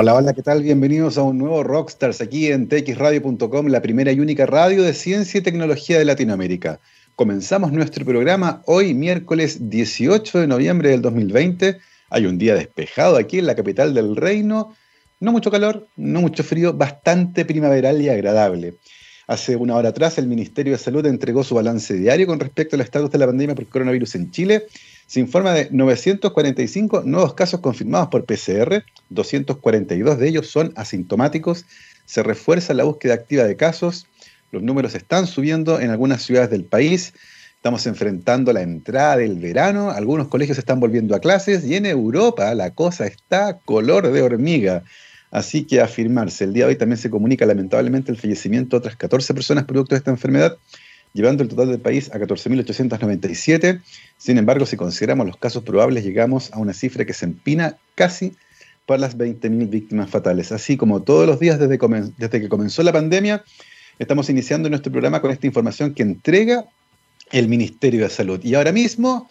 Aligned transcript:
Hola, 0.00 0.14
hola, 0.14 0.32
¿qué 0.32 0.44
tal? 0.44 0.62
Bienvenidos 0.62 1.18
a 1.18 1.24
un 1.24 1.38
nuevo 1.38 1.64
Rockstars 1.64 2.20
aquí 2.20 2.52
en 2.52 2.68
txradio.com, 2.68 3.66
la 3.66 3.82
primera 3.82 4.12
y 4.12 4.20
única 4.20 4.46
radio 4.46 4.84
de 4.84 4.94
ciencia 4.94 5.38
y 5.38 5.42
tecnología 5.42 5.98
de 5.98 6.04
Latinoamérica. 6.04 6.78
Comenzamos 7.16 7.72
nuestro 7.72 8.04
programa 8.04 8.62
hoy, 8.66 8.94
miércoles 8.94 9.68
18 9.68 10.38
de 10.38 10.46
noviembre 10.46 10.90
del 10.90 11.02
2020. 11.02 11.78
Hay 12.10 12.26
un 12.26 12.38
día 12.38 12.54
despejado 12.54 13.16
aquí 13.16 13.40
en 13.40 13.48
la 13.48 13.56
capital 13.56 13.92
del 13.92 14.14
reino. 14.14 14.72
No 15.18 15.32
mucho 15.32 15.50
calor, 15.50 15.88
no 15.96 16.20
mucho 16.20 16.44
frío, 16.44 16.74
bastante 16.74 17.44
primaveral 17.44 18.00
y 18.00 18.08
agradable. 18.08 18.76
Hace 19.26 19.56
una 19.56 19.74
hora 19.74 19.88
atrás, 19.88 20.16
el 20.18 20.28
Ministerio 20.28 20.74
de 20.74 20.78
Salud 20.78 21.04
entregó 21.06 21.42
su 21.42 21.56
balance 21.56 21.94
diario 21.94 22.28
con 22.28 22.38
respecto 22.38 22.76
al 22.76 22.82
estatus 22.82 23.10
de 23.10 23.18
la 23.18 23.26
pandemia 23.26 23.56
por 23.56 23.66
coronavirus 23.66 24.14
en 24.14 24.30
Chile. 24.30 24.66
Se 25.08 25.20
informa 25.20 25.54
de 25.54 25.68
945 25.70 27.02
nuevos 27.06 27.32
casos 27.32 27.60
confirmados 27.60 28.08
por 28.08 28.26
PCR, 28.26 28.84
242 29.08 30.18
de 30.18 30.28
ellos 30.28 30.48
son 30.48 30.70
asintomáticos. 30.76 31.64
Se 32.04 32.22
refuerza 32.22 32.74
la 32.74 32.84
búsqueda 32.84 33.14
activa 33.14 33.44
de 33.44 33.56
casos. 33.56 34.06
Los 34.52 34.62
números 34.62 34.94
están 34.94 35.26
subiendo 35.26 35.80
en 35.80 35.88
algunas 35.88 36.20
ciudades 36.22 36.50
del 36.50 36.64
país. 36.64 37.14
Estamos 37.56 37.86
enfrentando 37.86 38.52
la 38.52 38.60
entrada 38.60 39.16
del 39.16 39.38
verano, 39.38 39.92
algunos 39.92 40.28
colegios 40.28 40.58
están 40.58 40.78
volviendo 40.78 41.16
a 41.16 41.20
clases 41.20 41.64
y 41.64 41.74
en 41.74 41.86
Europa 41.86 42.54
la 42.54 42.74
cosa 42.74 43.06
está 43.06 43.58
color 43.64 44.12
de 44.12 44.20
hormiga. 44.20 44.84
Así 45.30 45.64
que 45.64 45.80
afirmarse, 45.80 46.44
el 46.44 46.52
día 46.52 46.64
de 46.66 46.72
hoy 46.72 46.76
también 46.76 46.98
se 46.98 47.08
comunica 47.08 47.46
lamentablemente 47.46 48.12
el 48.12 48.18
fallecimiento 48.18 48.76
de 48.76 48.80
otras 48.80 48.96
14 48.96 49.32
personas 49.32 49.64
producto 49.64 49.94
de 49.94 50.00
esta 50.00 50.10
enfermedad, 50.10 50.58
llevando 51.12 51.42
el 51.42 51.48
total 51.48 51.68
del 51.68 51.80
país 51.80 52.10
a 52.12 52.18
14.897. 52.18 53.80
Sin 54.16 54.38
embargo, 54.38 54.66
si 54.66 54.76
consideramos 54.76 55.26
los 55.26 55.36
casos 55.36 55.62
probables, 55.62 56.04
llegamos 56.04 56.52
a 56.52 56.58
una 56.58 56.72
cifra 56.72 57.04
que 57.04 57.14
se 57.14 57.24
empina 57.24 57.76
casi 57.94 58.34
por 58.86 58.98
las 58.98 59.18
20.000 59.18 59.68
víctimas 59.68 60.08
fatales. 60.08 60.50
Así 60.50 60.76
como 60.76 61.02
todos 61.02 61.26
los 61.26 61.38
días 61.38 61.58
desde, 61.58 61.78
que 61.78 62.48
comenzó 62.48 62.82
la 62.82 62.92
pandemia, 62.92 63.44
estamos 63.98 64.30
iniciando 64.30 64.70
nuestro 64.70 64.90
programa 64.90 65.20
con 65.20 65.30
esta 65.30 65.46
información 65.46 65.92
que 65.94 66.02
entrega 66.02 66.64
el 67.30 67.48
Ministerio 67.48 68.02
de 68.02 68.10
Salud. 68.10 68.40
Y 68.42 68.54
ahora 68.54 68.72
mismo 68.72 69.28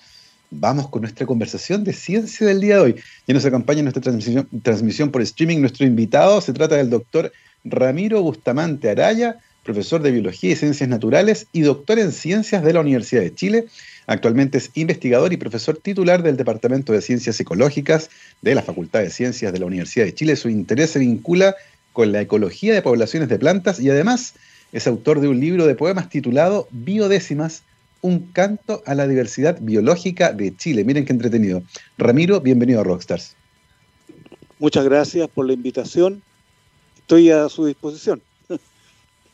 vamos 0.52 0.88
con 0.90 1.02
nuestra 1.02 1.26
conversación 1.26 1.84
de 1.84 1.94
ciencia 1.94 2.46
del 2.46 2.62
día 2.62 2.76
de 2.76 2.82
hoy. 2.82 2.96
Y 3.26 3.34
nos 3.34 3.46
acompaña 3.46 3.80
en 3.80 3.86
nuestra 3.86 4.14
transmisión 4.64 5.10
por 5.10 5.22
streaming 5.24 5.60
nuestro 5.60 5.88
invitado. 5.88 6.40
Se 6.40 6.54
trata 6.54 6.76
del 6.76 6.92
doctor 6.92 7.32
Ramiro 7.64 8.22
Bustamante 8.22 8.90
Araya, 8.90 9.38
profesor 9.68 10.02
de 10.02 10.12
Biología 10.12 10.54
y 10.54 10.56
Ciencias 10.56 10.88
Naturales 10.88 11.48
y 11.52 11.62
doctor 11.62 12.00
en 12.00 12.14
Ciencias 12.14 12.64
de 12.64 12.72
la 12.72 12.80
Universidad 12.80 13.22
de 13.22 13.36
Chile. 13.36 13.66
Actualmente 14.08 14.58
es 14.58 14.72
investigador 14.76 15.34
y 15.34 15.38
profesor 15.38 15.78
titular 15.78 16.24
del 16.24 16.38
Departamento 16.38 16.94
de 16.94 17.02
Ciencias 17.02 17.38
Ecológicas 17.42 18.10
de 18.42 18.56
la 18.56 18.62
Facultad 18.62 19.02
de 19.02 19.10
Ciencias 19.10 19.52
de 19.52 19.60
la 19.60 19.66
Universidad 19.66 20.06
de 20.06 20.14
Chile. 20.14 20.38
Su 20.38 20.48
interés 20.48 20.92
se 20.92 21.00
vincula 21.00 21.54
con 21.92 22.14
la 22.14 22.22
ecología 22.22 22.74
de 22.74 22.82
poblaciones 22.82 23.28
de 23.28 23.38
plantas 23.38 23.82
y 23.82 23.90
además 23.90 24.36
es 24.72 24.88
autor 24.88 25.20
de 25.20 25.28
un 25.28 25.42
libro 25.42 25.68
de 25.68 25.76
poemas 25.76 26.10
titulado 26.10 26.70
Biodécimas, 26.72 27.64
un 28.02 28.32
canto 28.32 28.82
a 28.86 28.96
la 28.96 29.06
diversidad 29.06 29.58
biológica 29.60 30.32
de 30.32 30.56
Chile. 30.56 30.86
Miren 30.86 31.04
qué 31.04 31.12
entretenido. 31.12 31.62
Ramiro, 31.98 32.40
bienvenido 32.40 32.80
a 32.80 32.84
Rockstars. 32.86 33.36
Muchas 34.60 34.86
gracias 34.86 35.28
por 35.28 35.46
la 35.46 35.52
invitación. 35.52 36.22
Estoy 37.00 37.32
a 37.32 37.50
su 37.50 37.66
disposición. 37.66 38.22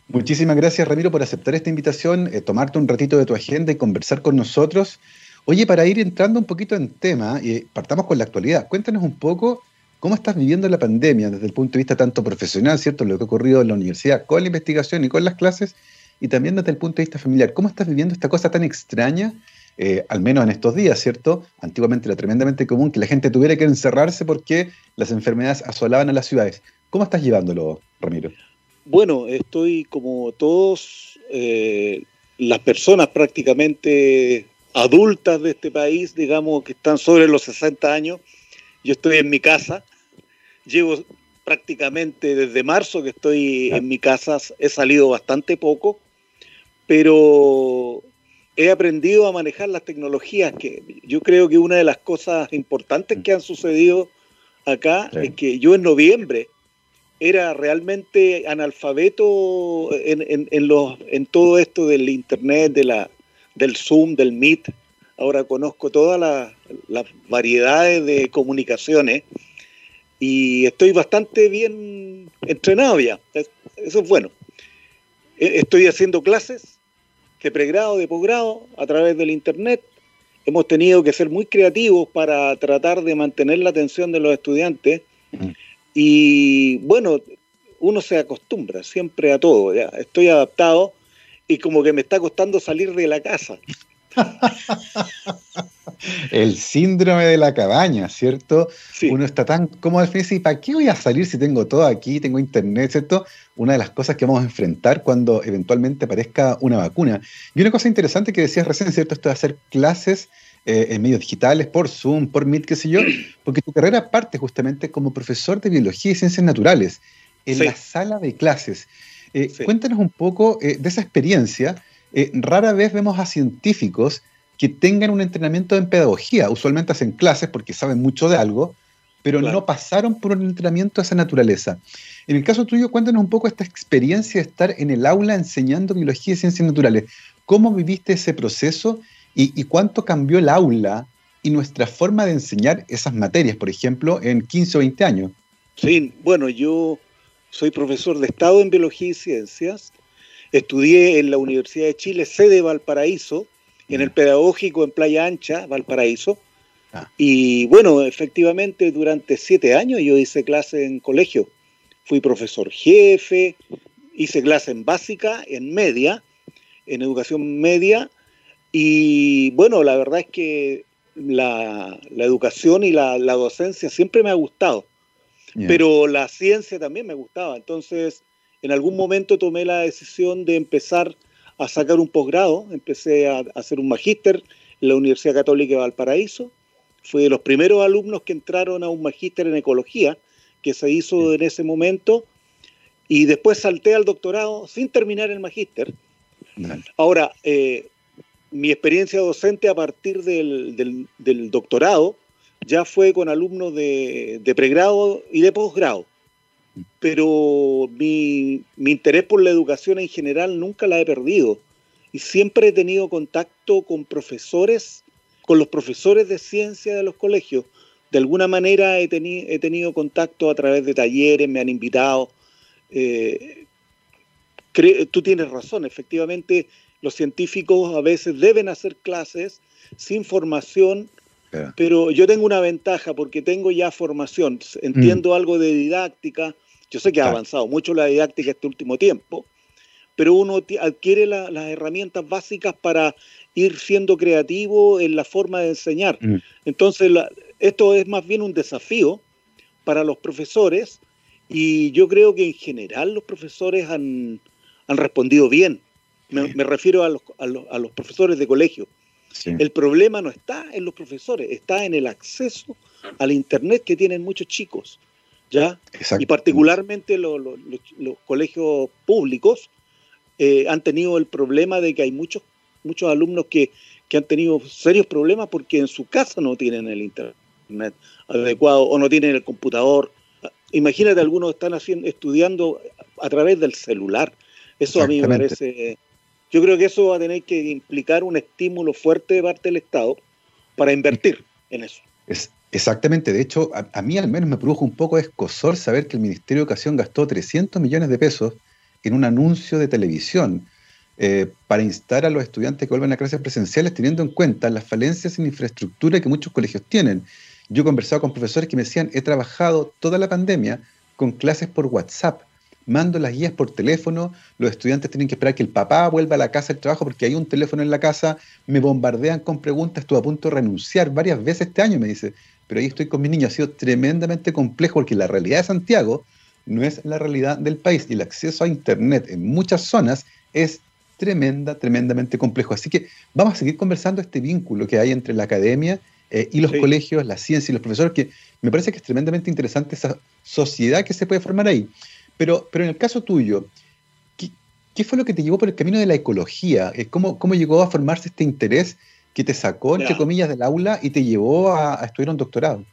Muchísimas 0.09 0.55
gracias, 0.55 0.87
Ramiro, 0.87 1.11
por 1.11 1.23
aceptar 1.23 1.55
esta 1.55 1.69
invitación, 1.69 2.29
eh, 2.33 2.41
tomarte 2.41 2.77
un 2.77 2.87
ratito 2.87 3.17
de 3.17 3.25
tu 3.25 3.33
agenda 3.33 3.71
y 3.71 3.75
conversar 3.75 4.21
con 4.21 4.35
nosotros. 4.35 4.99
Oye, 5.45 5.65
para 5.65 5.85
ir 5.85 5.99
entrando 5.99 6.39
un 6.39 6.45
poquito 6.45 6.75
en 6.75 6.89
tema, 6.89 7.39
y 7.41 7.61
partamos 7.61 8.05
con 8.05 8.17
la 8.17 8.25
actualidad, 8.25 8.67
cuéntanos 8.67 9.01
un 9.01 9.15
poco 9.15 9.63
cómo 9.99 10.15
estás 10.15 10.35
viviendo 10.35 10.67
la 10.67 10.77
pandemia 10.77 11.29
desde 11.29 11.45
el 11.45 11.53
punto 11.53 11.73
de 11.73 11.79
vista 11.79 11.95
tanto 11.95 12.23
profesional, 12.23 12.77
¿cierto? 12.77 13.05
Lo 13.05 13.17
que 13.17 13.23
ha 13.23 13.25
ocurrido 13.25 13.61
en 13.61 13.69
la 13.69 13.73
universidad 13.73 14.25
con 14.25 14.41
la 14.41 14.47
investigación 14.47 15.05
y 15.05 15.09
con 15.09 15.23
las 15.23 15.35
clases, 15.35 15.75
y 16.19 16.27
también 16.27 16.55
desde 16.55 16.71
el 16.71 16.77
punto 16.77 16.97
de 16.97 17.03
vista 17.03 17.19
familiar. 17.19 17.53
¿Cómo 17.53 17.69
estás 17.69 17.87
viviendo 17.87 18.13
esta 18.13 18.27
cosa 18.27 18.51
tan 18.51 18.63
extraña, 18.63 19.33
eh, 19.77 20.05
al 20.09 20.21
menos 20.21 20.43
en 20.43 20.51
estos 20.51 20.75
días, 20.75 20.99
¿cierto? 20.99 21.43
Antiguamente 21.59 22.07
era 22.09 22.15
tremendamente 22.17 22.67
común 22.67 22.91
que 22.91 22.99
la 22.99 23.07
gente 23.07 23.29
tuviera 23.29 23.55
que 23.55 23.63
encerrarse 23.63 24.25
porque 24.25 24.69
las 24.97 25.11
enfermedades 25.11 25.63
asolaban 25.65 26.09
a 26.09 26.13
las 26.13 26.25
ciudades. 26.25 26.61
¿Cómo 26.89 27.05
estás 27.05 27.23
llevándolo, 27.23 27.79
Ramiro? 27.99 28.31
Bueno, 28.85 29.27
estoy 29.27 29.85
como 29.85 30.33
todos 30.33 31.17
eh, 31.29 32.03
las 32.37 32.59
personas 32.59 33.07
prácticamente 33.07 34.45
adultas 34.73 35.41
de 35.41 35.51
este 35.51 35.71
país, 35.71 36.15
digamos, 36.15 36.63
que 36.63 36.73
están 36.73 36.97
sobre 36.97 37.27
los 37.27 37.43
60 37.43 37.93
años. 37.93 38.19
Yo 38.83 38.91
estoy 38.91 39.19
en 39.19 39.29
mi 39.29 39.39
casa, 39.39 39.85
llevo 40.65 41.01
prácticamente 41.45 42.35
desde 42.35 42.63
marzo 42.63 43.03
que 43.03 43.09
estoy 43.09 43.69
en 43.71 43.87
mi 43.87 43.99
casa, 43.99 44.37
he 44.59 44.67
salido 44.67 45.09
bastante 45.09 45.55
poco, 45.55 45.99
pero 46.85 48.03
he 48.57 48.69
aprendido 48.69 49.27
a 49.27 49.31
manejar 49.31 49.69
las 49.69 49.85
tecnologías, 49.85 50.53
que 50.59 50.83
yo 51.03 51.21
creo 51.21 51.47
que 51.47 51.57
una 51.57 51.77
de 51.77 51.85
las 51.85 51.99
cosas 51.99 52.51
importantes 52.51 53.19
que 53.23 53.31
han 53.31 53.41
sucedido 53.41 54.09
acá 54.65 55.09
es 55.13 55.33
que 55.35 55.59
yo 55.59 55.73
en 55.75 55.83
noviembre 55.83 56.49
era 57.23 57.53
realmente 57.53 58.45
analfabeto 58.47 59.89
en, 59.93 60.47
en, 60.51 60.67
los, 60.67 60.97
en 61.07 61.25
todo 61.25 61.57
esto 61.57 61.87
del 61.87 62.09
internet, 62.09 62.73
de 62.73 62.83
la, 62.83 63.09
del 63.55 63.77
Zoom, 63.77 64.15
del 64.15 64.33
Meet. 64.33 64.73
Ahora 65.17 65.45
conozco 65.45 65.89
todas 65.89 66.19
las 66.89 67.05
variedades 67.29 68.05
de 68.05 68.29
comunicaciones 68.29 69.23
y 70.19 70.65
estoy 70.65 70.91
bastante 70.91 71.47
bien 71.47 72.29
entrenado 72.41 72.99
ya. 72.99 73.19
Eso 73.33 74.01
es 74.01 74.09
bueno. 74.09 74.29
E, 75.37 75.59
estoy 75.59 75.87
haciendo 75.87 76.21
clases 76.21 76.77
de 77.41 77.51
pregrado, 77.51 77.97
de 77.97 78.07
posgrado, 78.07 78.67
a 78.77 78.85
través 78.85 79.17
del 79.17 79.29
Internet. 79.29 79.81
Hemos 80.45 80.67
tenido 80.67 81.03
que 81.03 81.13
ser 81.13 81.29
muy 81.29 81.45
creativos 81.45 82.09
para 82.09 82.53
tratar 82.57 83.01
de 83.01 83.15
mantener 83.15 83.59
la 83.59 83.69
atención 83.69 84.11
de 84.11 84.19
los 84.19 84.33
estudiantes. 84.33 85.01
Y 85.93 86.77
bueno, 86.79 87.19
uno 87.79 88.01
se 88.01 88.17
acostumbra 88.17 88.83
siempre 88.83 89.33
a 89.33 89.39
todo. 89.39 89.73
Ya. 89.73 89.87
Estoy 89.97 90.29
adaptado 90.29 90.93
y 91.47 91.57
como 91.57 91.83
que 91.83 91.93
me 91.93 92.01
está 92.01 92.19
costando 92.19 92.59
salir 92.59 92.93
de 92.95 93.07
la 93.07 93.21
casa. 93.21 93.57
el 96.31 96.55
síndrome 96.55 97.25
de 97.25 97.37
la 97.37 97.53
cabaña, 97.53 98.09
¿cierto? 98.09 98.69
Uno 99.09 99.25
está 99.25 99.45
tan 99.45 99.67
cómodo 99.67 100.03
al 100.03 100.31
y 100.31 100.39
¿para 100.39 100.61
qué 100.61 100.73
voy 100.73 100.87
a 100.87 100.95
salir 100.95 101.25
si 101.25 101.37
tengo 101.37 101.67
todo 101.67 101.85
aquí, 101.85 102.19
tengo 102.19 102.39
internet, 102.39 102.91
¿cierto? 102.91 103.25
Una 103.55 103.73
de 103.73 103.79
las 103.79 103.89
cosas 103.89 104.15
que 104.15 104.25
vamos 104.25 104.41
a 104.41 104.45
enfrentar 104.45 105.03
cuando 105.03 105.43
eventualmente 105.43 106.05
aparezca 106.05 106.57
una 106.61 106.77
vacuna. 106.77 107.21
Y 107.55 107.61
una 107.61 107.71
cosa 107.71 107.87
interesante 107.87 108.33
que 108.33 108.41
decías 108.41 108.67
recién, 108.67 108.91
¿cierto? 108.91 109.13
Esto 109.13 109.29
de 109.29 109.33
hacer 109.33 109.57
clases 109.69 110.29
eh, 110.65 110.87
en 110.91 111.01
medios 111.01 111.19
digitales, 111.19 111.67
por 111.67 111.89
Zoom, 111.89 112.27
por 112.27 112.45
Meet, 112.45 112.65
qué 112.65 112.75
sé 112.75 112.89
yo, 112.89 113.01
porque 113.43 113.61
tu 113.61 113.73
carrera 113.73 114.09
parte 114.09 114.37
justamente 114.37 114.91
como 114.91 115.13
profesor 115.13 115.59
de 115.59 115.69
biología 115.69 116.11
y 116.11 116.15
ciencias 116.15 116.43
naturales 116.43 117.01
en 117.45 117.59
la 117.59 117.75
sala 117.75 118.19
de 118.19 118.35
clases. 118.35 118.87
Eh, 119.33 119.51
cuéntanos 119.65 119.99
un 119.99 120.09
poco 120.09 120.59
eh, 120.61 120.77
de 120.79 120.89
esa 120.89 121.01
experiencia. 121.01 121.83
rara 122.33 122.71
vez 122.71 122.93
vemos 122.93 123.19
a 123.19 123.25
científicos 123.25 124.21
que 124.57 124.69
tengan 124.69 125.09
un 125.09 125.19
entrenamiento 125.19 125.75
en 125.75 125.89
pedagogía. 125.89 126.49
Usualmente 126.49 126.93
hacen 126.93 127.11
clases 127.11 127.49
porque 127.49 127.73
saben 127.73 128.01
mucho 128.01 128.29
de 128.29 128.37
algo, 128.37 128.75
pero 129.23 129.41
no 129.41 129.65
pasaron 129.65 130.19
por 130.19 130.31
un 130.31 130.43
entrenamiento 130.43 131.01
de 131.01 131.05
esa 131.05 131.15
naturaleza. 131.15 131.79
En 132.27 132.37
el 132.37 132.43
caso 132.43 132.65
tuyo, 132.65 132.89
cuéntanos 132.91 133.21
un 133.21 133.29
poco 133.29 133.47
esta 133.47 133.63
experiencia 133.63 134.41
de 134.41 134.47
estar 134.47 134.75
en 134.77 134.91
el 134.91 135.05
aula 135.05 135.35
enseñando 135.35 135.93
biología 135.93 136.35
y 136.35 136.37
ciencias 136.37 136.65
naturales. 136.65 137.05
¿Cómo 137.45 137.73
viviste 137.73 138.13
ese 138.13 138.33
proceso 138.33 139.01
y, 139.35 139.59
y 139.59 139.63
cuánto 139.65 140.05
cambió 140.05 140.39
el 140.39 140.49
aula 140.49 141.07
y 141.41 141.49
nuestra 141.49 141.85
forma 141.85 142.25
de 142.25 142.31
enseñar 142.31 142.85
esas 142.87 143.13
materias, 143.13 143.57
por 143.57 143.69
ejemplo, 143.69 144.21
en 144.23 144.41
15 144.45 144.77
o 144.77 144.79
20 144.79 145.03
años? 145.03 145.31
Sí, 145.75 146.13
bueno, 146.23 146.49
yo 146.49 146.99
soy 147.49 147.71
profesor 147.71 148.17
de 148.19 148.27
Estado 148.27 148.61
en 148.61 148.69
Biología 148.69 149.09
y 149.09 149.13
Ciencias. 149.13 149.91
Estudié 150.51 151.19
en 151.19 151.31
la 151.31 151.37
Universidad 151.37 151.87
de 151.87 151.95
Chile, 151.95 152.25
sede 152.25 152.61
Valparaíso, 152.61 153.47
en 153.89 154.01
el 154.01 154.11
pedagógico 154.11 154.83
en 154.83 154.91
Playa 154.91 155.25
Ancha, 155.25 155.67
Valparaíso. 155.67 156.37
Ah. 156.93 157.11
Y 157.17 157.65
bueno, 157.67 158.01
efectivamente 158.01 158.91
durante 158.91 159.37
siete 159.37 159.75
años 159.75 159.99
yo 160.01 160.17
hice 160.17 160.43
clase 160.43 160.85
en 160.85 160.99
colegio. 160.99 161.49
Fui 162.05 162.19
profesor 162.19 162.69
jefe, 162.69 163.55
hice 164.13 164.41
clase 164.41 164.71
en 164.71 164.85
básica, 164.85 165.43
en 165.47 165.73
media, 165.73 166.23
en 166.85 167.01
educación 167.01 167.59
media. 167.59 168.09
Y 168.75 169.51
bueno, 169.51 169.83
la 169.83 169.95
verdad 169.95 170.21
es 170.21 170.25
que 170.25 170.85
la, 171.13 171.99
educación 172.17 172.83
y 172.83 172.91
la, 172.91 173.17
docencia 173.19 173.87
siempre 173.89 174.23
me 174.23 174.31
ha 174.31 174.33
gustado. 174.33 174.85
Pero 175.55 176.07
la 176.07 176.27
ciencia 176.27 176.79
también 176.79 177.05
me 177.05 177.13
gustaba. 177.13 177.55
Entonces, 177.55 178.23
en 178.63 178.71
algún 178.71 178.97
momento 178.97 179.37
tomé 179.37 179.63
la 179.63 179.81
decisión 179.81 180.45
de 180.45 180.55
empezar 180.55 181.15
a 181.59 181.67
sacar 181.67 181.99
un 181.99 182.07
posgrado, 182.07 182.65
empecé 182.71 183.29
a, 183.29 183.43
hacer 183.53 183.79
un 183.79 183.87
magíster 183.87 184.41
en 184.81 184.87
la 184.87 184.95
Universidad 184.95 185.35
Católica 185.35 185.75
de 185.75 185.81
Valparaíso, 185.81 186.51
fui 187.03 187.21
de 187.21 187.29
los 187.29 187.41
primeros 187.41 187.85
alumnos 187.85 188.23
que 188.23 188.33
entraron 188.33 188.83
a 188.83 188.89
un 188.89 189.03
magíster 189.03 189.45
en 189.45 189.55
ecología, 189.55 190.17
que 190.63 190.73
se 190.73 190.89
hizo 190.89 191.35
en 191.35 191.43
ese 191.43 191.63
momento 191.63 192.25
y 193.07 193.25
después 193.25 193.59
salté 193.59 193.93
al 193.93 194.05
doctorado 194.05 194.67
sin 194.67 194.89
terminar 194.89 195.29
el 195.29 195.39
magíster. 195.39 195.93
Ahora, 196.97 197.31
eh, 197.43 197.89
mi 198.53 198.71
experiencia 198.71 199.19
docente 199.19 199.67
a 199.67 199.75
partir 199.75 200.23
del, 200.23 201.07
doctorado 201.49 202.15
ya 202.65 202.85
fue 202.85 203.11
con 203.11 203.27
alumnos 203.27 203.73
de, 203.73 204.53
pregrado 204.55 205.21
y 205.31 205.41
de 205.41 205.51
posgrado, 205.51 206.05
pero 206.99 207.89
mi, 207.91 208.61
mi 208.77 208.91
interés 208.91 209.23
por 209.23 209.41
la 209.41 209.49
educación 209.49 209.99
en 209.99 210.07
general 210.07 210.59
nunca 210.59 210.87
la 210.87 210.99
he 210.99 211.05
perdido 211.05 211.59
y 212.13 212.19
siempre 212.19 212.67
he 212.67 212.71
tenido 212.71 213.09
contacto 213.09 213.81
con 213.81 214.05
profesores, 214.05 215.03
con 215.41 215.57
los 215.57 215.67
profesores 215.67 216.29
de 216.29 216.37
ciencia 216.37 216.95
de 216.95 217.03
los 217.03 217.15
colegios. 217.15 217.65
De 218.11 218.19
alguna 218.19 218.47
manera 218.47 218.99
he, 218.99 219.09
he 219.11 219.59
tenido 219.59 219.93
contacto 219.93 220.51
a 220.51 220.55
través 220.55 220.85
de 220.85 220.93
talleres, 220.93 221.49
me 221.49 221.59
han 221.59 221.69
invitado. 221.69 222.29
Eh, 222.91 223.65
tú 225.09 225.21
tienes 225.23 225.49
razón, 225.49 225.85
efectivamente 225.85 226.67
los 227.03 227.13
científicos 227.13 227.95
a 227.95 228.01
veces 228.01 228.39
deben 228.39 228.67
hacer 228.69 228.95
clases 228.95 229.61
sin 229.97 230.25
formación, 230.25 231.09
pero 231.75 232.09
yo 232.09 232.25
tengo 232.25 232.47
una 232.47 232.59
ventaja 232.59 233.13
porque 233.13 233.43
tengo 233.43 233.69
ya 233.69 233.91
formación, 233.91 234.59
entiendo 234.81 235.29
mm. 235.29 235.33
algo 235.33 235.59
de 235.59 235.71
didáctica, 235.71 236.55
yo 236.89 236.99
sé 236.99 237.11
que 237.11 237.21
ha 237.21 237.29
avanzado 237.29 237.67
mucho 237.67 237.93
la 237.93 238.05
didáctica 238.05 238.51
este 238.51 238.65
último 238.65 238.97
tiempo, 238.97 239.45
pero 240.15 240.33
uno 240.33 240.63
adquiere 240.79 241.27
las 241.27 241.69
herramientas 241.69 242.27
básicas 242.27 242.73
para 242.81 243.15
ir 243.53 243.77
siendo 243.77 244.17
creativo 244.17 244.99
en 244.99 245.15
la 245.15 245.23
forma 245.23 245.59
de 245.59 245.69
enseñar. 245.69 246.17
Mm. 246.21 246.37
Entonces, 246.65 247.11
esto 247.59 247.93
es 247.93 248.07
más 248.07 248.25
bien 248.25 248.41
un 248.41 248.53
desafío 248.53 249.21
para 249.83 250.03
los 250.03 250.17
profesores 250.17 250.99
y 251.49 251.91
yo 251.91 252.07
creo 252.07 252.33
que 252.33 252.47
en 252.47 252.53
general 252.53 253.13
los 253.13 253.23
profesores 253.23 253.89
han, 253.89 254.39
respondido 254.87 255.49
bien. 255.49 255.81
Me, 256.33 256.63
refiero 256.63 257.03
a 257.03 257.09
los, 257.09 257.21
a, 257.37 257.79
los, 257.79 257.91
profesores 257.91 258.37
de 258.37 258.47
colegio. 258.47 258.87
El 259.45 259.71
problema 259.71 260.21
no 260.21 260.29
está 260.29 260.65
en 260.73 260.85
los 260.85 260.93
profesores, 260.93 261.49
está 261.49 261.85
en 261.85 261.93
el 261.93 262.05
acceso 262.05 262.75
al 263.17 263.31
Internet 263.31 263.83
que 263.83 263.95
tienen 263.95 264.23
muchos 264.23 264.47
chicos. 264.47 264.99
¿ya? 265.53 265.79
Y 266.19 266.25
particularmente 266.25 267.17
los 267.17 267.37
colegios 268.25 268.89
públicos 269.05 269.69
eh, 270.39 270.65
han 270.67 270.81
tenido 270.81 271.17
el 271.17 271.27
problema 271.27 271.79
de 271.79 271.93
que 271.93 272.01
hay 272.01 272.11
muchos, 272.11 272.41
muchos 272.83 273.09
alumnos 273.09 273.45
que, 273.49 273.71
han 274.13 274.25
tenido 274.25 274.59
serios 274.59 275.07
problemas 275.07 275.49
porque 275.49 275.79
en 275.79 275.87
su 275.87 276.05
casa 276.05 276.39
no 276.39 276.55
tienen 276.55 276.87
el 276.87 277.01
internet 277.01 277.95
adecuado 278.27 278.83
o 278.83 278.99
no 278.99 279.09
tienen 279.09 279.33
el 279.33 279.43
computador. 279.43 280.11
Imagínate, 280.71 281.19
algunos 281.19 281.55
están 281.55 281.73
haciendo, 281.73 282.07
estudiando 282.07 282.79
a 283.19 283.29
través 283.29 283.59
del 283.59 283.73
celular. 283.73 284.31
Eso 284.77 285.01
a 285.01 285.07
mí 285.07 285.19
me 285.19 285.27
parece... 285.27 285.97
Yo 286.53 286.61
creo 286.61 286.77
que 286.77 286.85
eso 286.85 287.07
va 287.07 287.15
a 287.15 287.19
tener 287.19 287.41
que 287.41 287.63
implicar 287.63 288.23
un 288.23 288.37
estímulo 288.37 288.93
fuerte 288.93 289.33
de 289.33 289.41
parte 289.41 289.69
del 289.69 289.77
Estado 289.77 290.15
para 290.77 290.93
invertir 290.93 291.43
en 291.71 291.83
eso. 291.83 292.03
Es, 292.27 292.51
exactamente, 292.71 293.33
de 293.33 293.41
hecho, 293.41 293.71
a, 293.73 294.01
mí 294.03 294.19
al 294.19 294.27
menos 294.27 294.47
me 294.47 294.57
produjo 294.57 294.85
un 294.85 294.95
poco 294.95 295.15
de 295.15 295.23
escosor 295.23 295.75
saber 295.75 296.07
que 296.07 296.15
el 296.15 296.21
Ministerio 296.21 296.61
de 296.61 296.65
Educación 296.65 296.95
gastó 296.95 297.25
300 297.25 297.81
millones 297.81 298.07
de 298.07 298.19
pesos 298.19 298.53
en 299.03 299.15
un 299.15 299.23
anuncio 299.23 299.79
de 299.79 299.87
televisión 299.87 300.67
eh, 301.17 301.51
para 301.65 301.81
instar 301.81 302.23
a 302.23 302.29
los 302.29 302.43
estudiantes 302.43 302.87
que 302.87 302.91
vuelvan 302.91 303.11
a 303.13 303.17
clases 303.17 303.41
presenciales 303.41 303.95
teniendo 303.95 304.21
en 304.21 304.29
cuenta 304.29 304.69
las 304.69 304.83
falencias 304.83 305.39
en 305.39 305.47
infraestructura 305.47 306.21
que 306.21 306.29
muchos 306.29 306.53
colegios 306.53 306.83
tienen. 306.87 307.23
Yo 307.67 307.81
he 307.81 307.85
conversado 307.85 308.21
con 308.21 308.31
profesores 308.31 308.69
que 308.69 308.75
me 308.75 308.83
decían, 308.83 309.09
he 309.13 309.23
trabajado 309.23 309.91
toda 309.99 310.19
la 310.19 310.29
pandemia 310.29 310.79
con 311.15 311.31
clases 311.31 311.67
por 311.67 311.87
WhatsApp, 311.87 312.43
mando 312.85 313.19
las 313.19 313.33
guías 313.33 313.51
por 313.51 313.71
teléfono, 313.71 314.33
los 314.57 314.71
estudiantes 314.71 315.09
tienen 315.11 315.27
que 315.27 315.35
esperar 315.35 315.55
que 315.55 315.63
el 315.63 315.69
papá 315.69 316.07
vuelva 316.09 316.35
a 316.35 316.37
la 316.39 316.51
casa 316.51 316.73
del 316.73 316.81
trabajo 316.81 317.05
porque 317.05 317.25
hay 317.25 317.35
un 317.35 317.45
teléfono 317.45 317.81
en 317.81 317.89
la 317.89 317.99
casa, 317.99 318.37
me 318.67 318.79
bombardean 318.79 319.39
con 319.39 319.61
preguntas, 319.61 320.03
estuve 320.03 320.19
a 320.19 320.23
punto 320.23 320.49
de 320.49 320.55
renunciar 320.55 321.13
varias 321.13 321.43
veces 321.43 321.67
este 321.67 321.81
año, 321.81 321.99
me 321.99 322.07
dice, 322.07 322.33
pero 322.67 322.79
ahí 322.79 322.87
estoy 322.87 323.07
con 323.07 323.21
mi 323.21 323.29
niño, 323.29 323.47
ha 323.47 323.51
sido 323.51 323.69
tremendamente 323.69 324.53
complejo 324.53 324.95
porque 324.95 325.15
la 325.15 325.27
realidad 325.27 325.59
de 325.59 325.63
Santiago 325.63 326.25
no 326.65 326.83
es 326.83 327.01
la 327.03 327.19
realidad 327.19 327.57
del 327.57 327.77
país 327.77 328.05
y 328.09 328.13
el 328.13 328.21
acceso 328.21 328.63
a 328.63 328.67
Internet 328.67 329.27
en 329.29 329.45
muchas 329.45 329.81
zonas 329.81 330.25
es 330.53 330.79
tremenda, 331.17 331.77
tremendamente 331.77 332.37
complejo. 332.37 332.73
Así 332.73 332.89
que 332.89 333.07
vamos 333.33 333.53
a 333.53 333.57
seguir 333.57 333.77
conversando 333.77 334.21
este 334.21 334.39
vínculo 334.39 334.87
que 334.87 334.99
hay 334.99 335.11
entre 335.11 335.33
la 335.33 335.43
academia 335.43 335.99
eh, 336.31 336.49
y 336.51 336.61
los 336.61 336.71
colegios, 336.71 337.25
la 337.25 337.37
ciencia 337.37 337.71
y 337.71 337.73
los 337.73 337.81
profesores, 337.81 338.13
que 338.13 338.29
me 338.61 338.71
parece 338.71 338.91
que 338.91 338.97
es 338.97 339.03
tremendamente 339.03 339.49
interesante 339.49 339.95
esa 339.95 340.17
sociedad 340.43 341.03
que 341.03 341.13
se 341.13 341.27
puede 341.27 341.41
formar 341.41 341.67
ahí. 341.67 341.87
Pero, 342.37 342.67
pero 342.71 342.83
en 342.83 342.89
el 342.89 342.97
caso 342.97 343.21
tuyo, 343.21 343.65
¿qué, 344.37 345.03
fue 345.03 345.17
lo 345.17 345.25
que 345.25 345.33
te 345.33 345.43
llevó 345.43 345.57
por 345.57 345.69
el 345.69 345.75
camino 345.75 345.99
de 345.99 346.05
la 346.05 346.15
ecología? 346.15 346.91
Eh, 346.95 347.07
¿Cómo, 347.07 347.39
cómo 347.39 347.55
llegó 347.55 347.81
a 347.81 347.89
formarse 347.89 348.29
este 348.29 348.43
interés 348.43 348.97
que 349.33 349.43
te 349.43 349.53
sacó, 349.53 349.95
entre 349.95 350.15
comillas, 350.17 350.49
del 350.49 350.61
aula 350.61 350.99
y 351.01 351.09
te 351.09 351.23
llevó 351.23 351.73
a 351.73 352.03
estudiar 352.05 352.29
un 352.29 352.37
doctorado? 352.37 352.85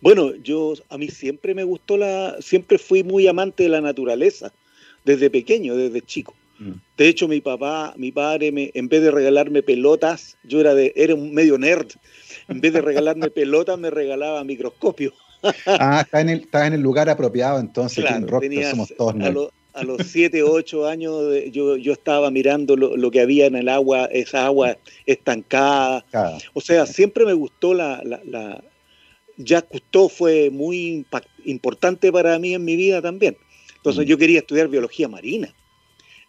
Bueno, 0.00 0.34
yo 0.36 0.74
a 0.88 0.98
mí 0.98 1.08
siempre 1.08 1.54
me 1.54 1.64
gustó 1.64 1.96
la, 1.96 2.36
siempre 2.40 2.78
fui 2.78 3.02
muy 3.02 3.26
amante 3.26 3.64
de 3.64 3.68
la 3.68 3.80
naturaleza, 3.80 4.52
desde 5.04 5.30
pequeño, 5.30 5.76
desde 5.76 6.02
chico. 6.02 6.34
Mm. 6.58 6.72
De 6.96 7.08
hecho, 7.08 7.28
mi 7.28 7.40
papá, 7.40 7.94
mi 7.96 8.10
padre, 8.10 8.50
me, 8.50 8.70
en 8.74 8.88
vez 8.88 9.02
de 9.02 9.10
regalarme 9.10 9.62
pelotas, 9.62 10.36
yo 10.44 10.60
era 10.60 10.74
de, 10.74 10.92
era 10.96 11.14
un 11.14 11.32
medio 11.32 11.58
nerd. 11.58 11.88
En 12.48 12.60
vez 12.60 12.72
de 12.72 12.80
regalarme 12.80 13.30
pelotas, 13.30 13.78
me 13.78 13.90
regalaba 13.90 14.42
microscopio. 14.44 15.12
ah, 15.66 16.02
está 16.04 16.20
en 16.20 16.28
el, 16.28 16.48
en 16.52 16.72
el 16.72 16.80
lugar 16.80 17.08
apropiado, 17.08 17.58
entonces. 17.58 18.04
Claro, 18.04 18.40
somos 18.70 18.92
todos 18.96 19.14
a, 19.76 19.84
los 19.84 20.06
7, 20.06 20.42
8 20.42 20.86
años 20.86 21.12
yo, 21.52 21.76
yo 21.76 21.92
estaba 21.92 22.30
mirando 22.30 22.76
lo, 22.76 23.10
que 23.10 23.20
había 23.20 23.44
en 23.44 23.56
el 23.56 23.68
agua, 23.68 24.06
esa 24.06 24.46
agua 24.46 24.78
estancada. 25.04 26.04
O 26.54 26.62
sea, 26.62 26.86
siempre 26.86 27.26
me 27.26 27.34
gustó 27.34 27.74
la, 27.74 28.00
Jacques 29.36 29.82
Cousteau 29.82 30.08
fue 30.08 30.48
muy 30.50 31.04
importante 31.44 32.10
para 32.10 32.38
mí 32.38 32.54
en 32.54 32.64
mi 32.64 32.74
vida 32.74 33.02
también. 33.02 33.36
Entonces 33.76 34.06
mm. 34.06 34.08
yo 34.08 34.18
quería 34.18 34.38
estudiar 34.38 34.68
biología 34.68 35.08
marina. 35.08 35.54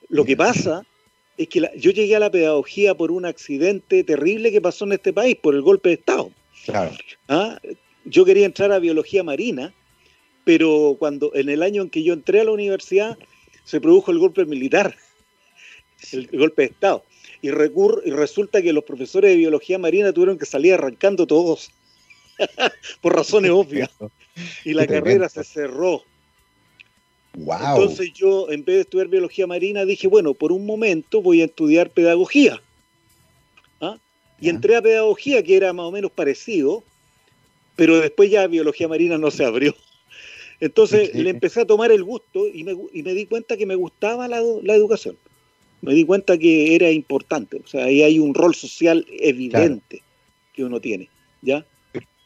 Lo 0.09 0.25
que 0.25 0.35
pasa 0.35 0.85
es 1.37 1.47
que 1.47 1.69
yo 1.77 1.91
llegué 1.91 2.15
a 2.15 2.19
la 2.19 2.31
pedagogía 2.31 2.95
por 2.95 3.11
un 3.11 3.25
accidente 3.25 4.03
terrible 4.03 4.51
que 4.51 4.61
pasó 4.61 4.85
en 4.85 4.93
este 4.93 5.13
país, 5.13 5.37
por 5.41 5.55
el 5.55 5.61
golpe 5.61 5.89
de 5.89 5.95
Estado. 5.95 6.31
Claro. 6.65 6.91
¿Ah? 7.29 7.59
Yo 8.09 8.25
quería 8.25 8.45
entrar 8.45 8.71
a 8.71 8.79
biología 8.79 9.23
marina, 9.23 9.73
pero 10.43 10.95
cuando 10.97 11.31
en 11.35 11.49
el 11.49 11.61
año 11.61 11.81
en 11.81 11.89
que 11.89 12.03
yo 12.03 12.13
entré 12.13 12.39
a 12.39 12.45
la 12.45 12.51
universidad 12.51 13.17
se 13.65 13.81
produjo 13.81 14.11
el 14.11 14.19
golpe 14.19 14.45
militar, 14.45 14.95
el, 16.11 16.27
golpe 16.27 16.63
de 16.63 16.67
Estado. 16.69 17.03
Y, 17.41 17.49
y 17.49 18.11
resulta 18.11 18.61
que 18.61 18.73
los 18.73 18.85
profesores 18.85 19.31
de 19.31 19.37
biología 19.37 19.77
marina 19.77 20.13
tuvieron 20.13 20.37
que 20.37 20.45
salir 20.45 20.73
arrancando 20.73 21.27
todos 21.27 21.71
por 23.01 23.15
razones 23.15 23.51
obvias. 23.51 23.89
Y 24.63 24.73
la 24.73 24.87
carrera 24.87 25.27
se 25.29 25.43
cerró. 25.43 26.03
Entonces 27.37 28.13
yo, 28.13 28.49
en 28.49 28.63
vez 28.65 28.75
de 28.75 28.81
estudiar 28.81 29.07
biología 29.09 29.45
marina, 29.45 29.85
dije, 29.85 30.07
bueno, 30.07 30.33
por 30.33 30.51
un 30.51 30.65
momento 30.65 31.21
voy 31.21 31.41
a 31.41 31.45
estudiar 31.45 31.91
pedagogía. 31.91 32.61
¿Ah? 33.79 33.97
Y 34.39 34.49
entré 34.49 34.75
a 34.75 34.81
pedagogía, 34.81 35.43
que 35.43 35.55
era 35.55 35.71
más 35.73 35.85
o 35.85 35.91
menos 35.91 36.11
parecido, 36.11 36.83
pero 37.77 38.01
después 38.01 38.29
ya 38.29 38.45
biología 38.47 38.89
marina 38.89 39.17
no 39.17 39.31
se 39.31 39.45
abrió. 39.45 39.73
Entonces 40.59 41.13
le 41.13 41.29
empecé 41.29 41.61
a 41.61 41.65
tomar 41.65 41.91
el 41.91 42.03
gusto 42.03 42.47
y 42.51 42.63
me, 42.63 42.75
y 42.91 43.03
me 43.03 43.13
di 43.13 43.27
cuenta 43.27 43.55
que 43.55 43.65
me 43.65 43.75
gustaba 43.75 44.27
la, 44.27 44.41
la, 44.63 44.73
educación. 44.73 45.15
Me 45.81 45.93
di 45.93 46.03
cuenta 46.03 46.37
que 46.37 46.75
era 46.75 46.89
importante. 46.89 47.61
O 47.63 47.67
sea, 47.67 47.85
ahí 47.85 48.01
hay 48.01 48.17
un 48.17 48.33
rol 48.33 48.55
social 48.55 49.05
evidente 49.19 50.01
que 50.53 50.65
uno 50.65 50.81
tiene. 50.81 51.07
¿Ya? 51.43 51.63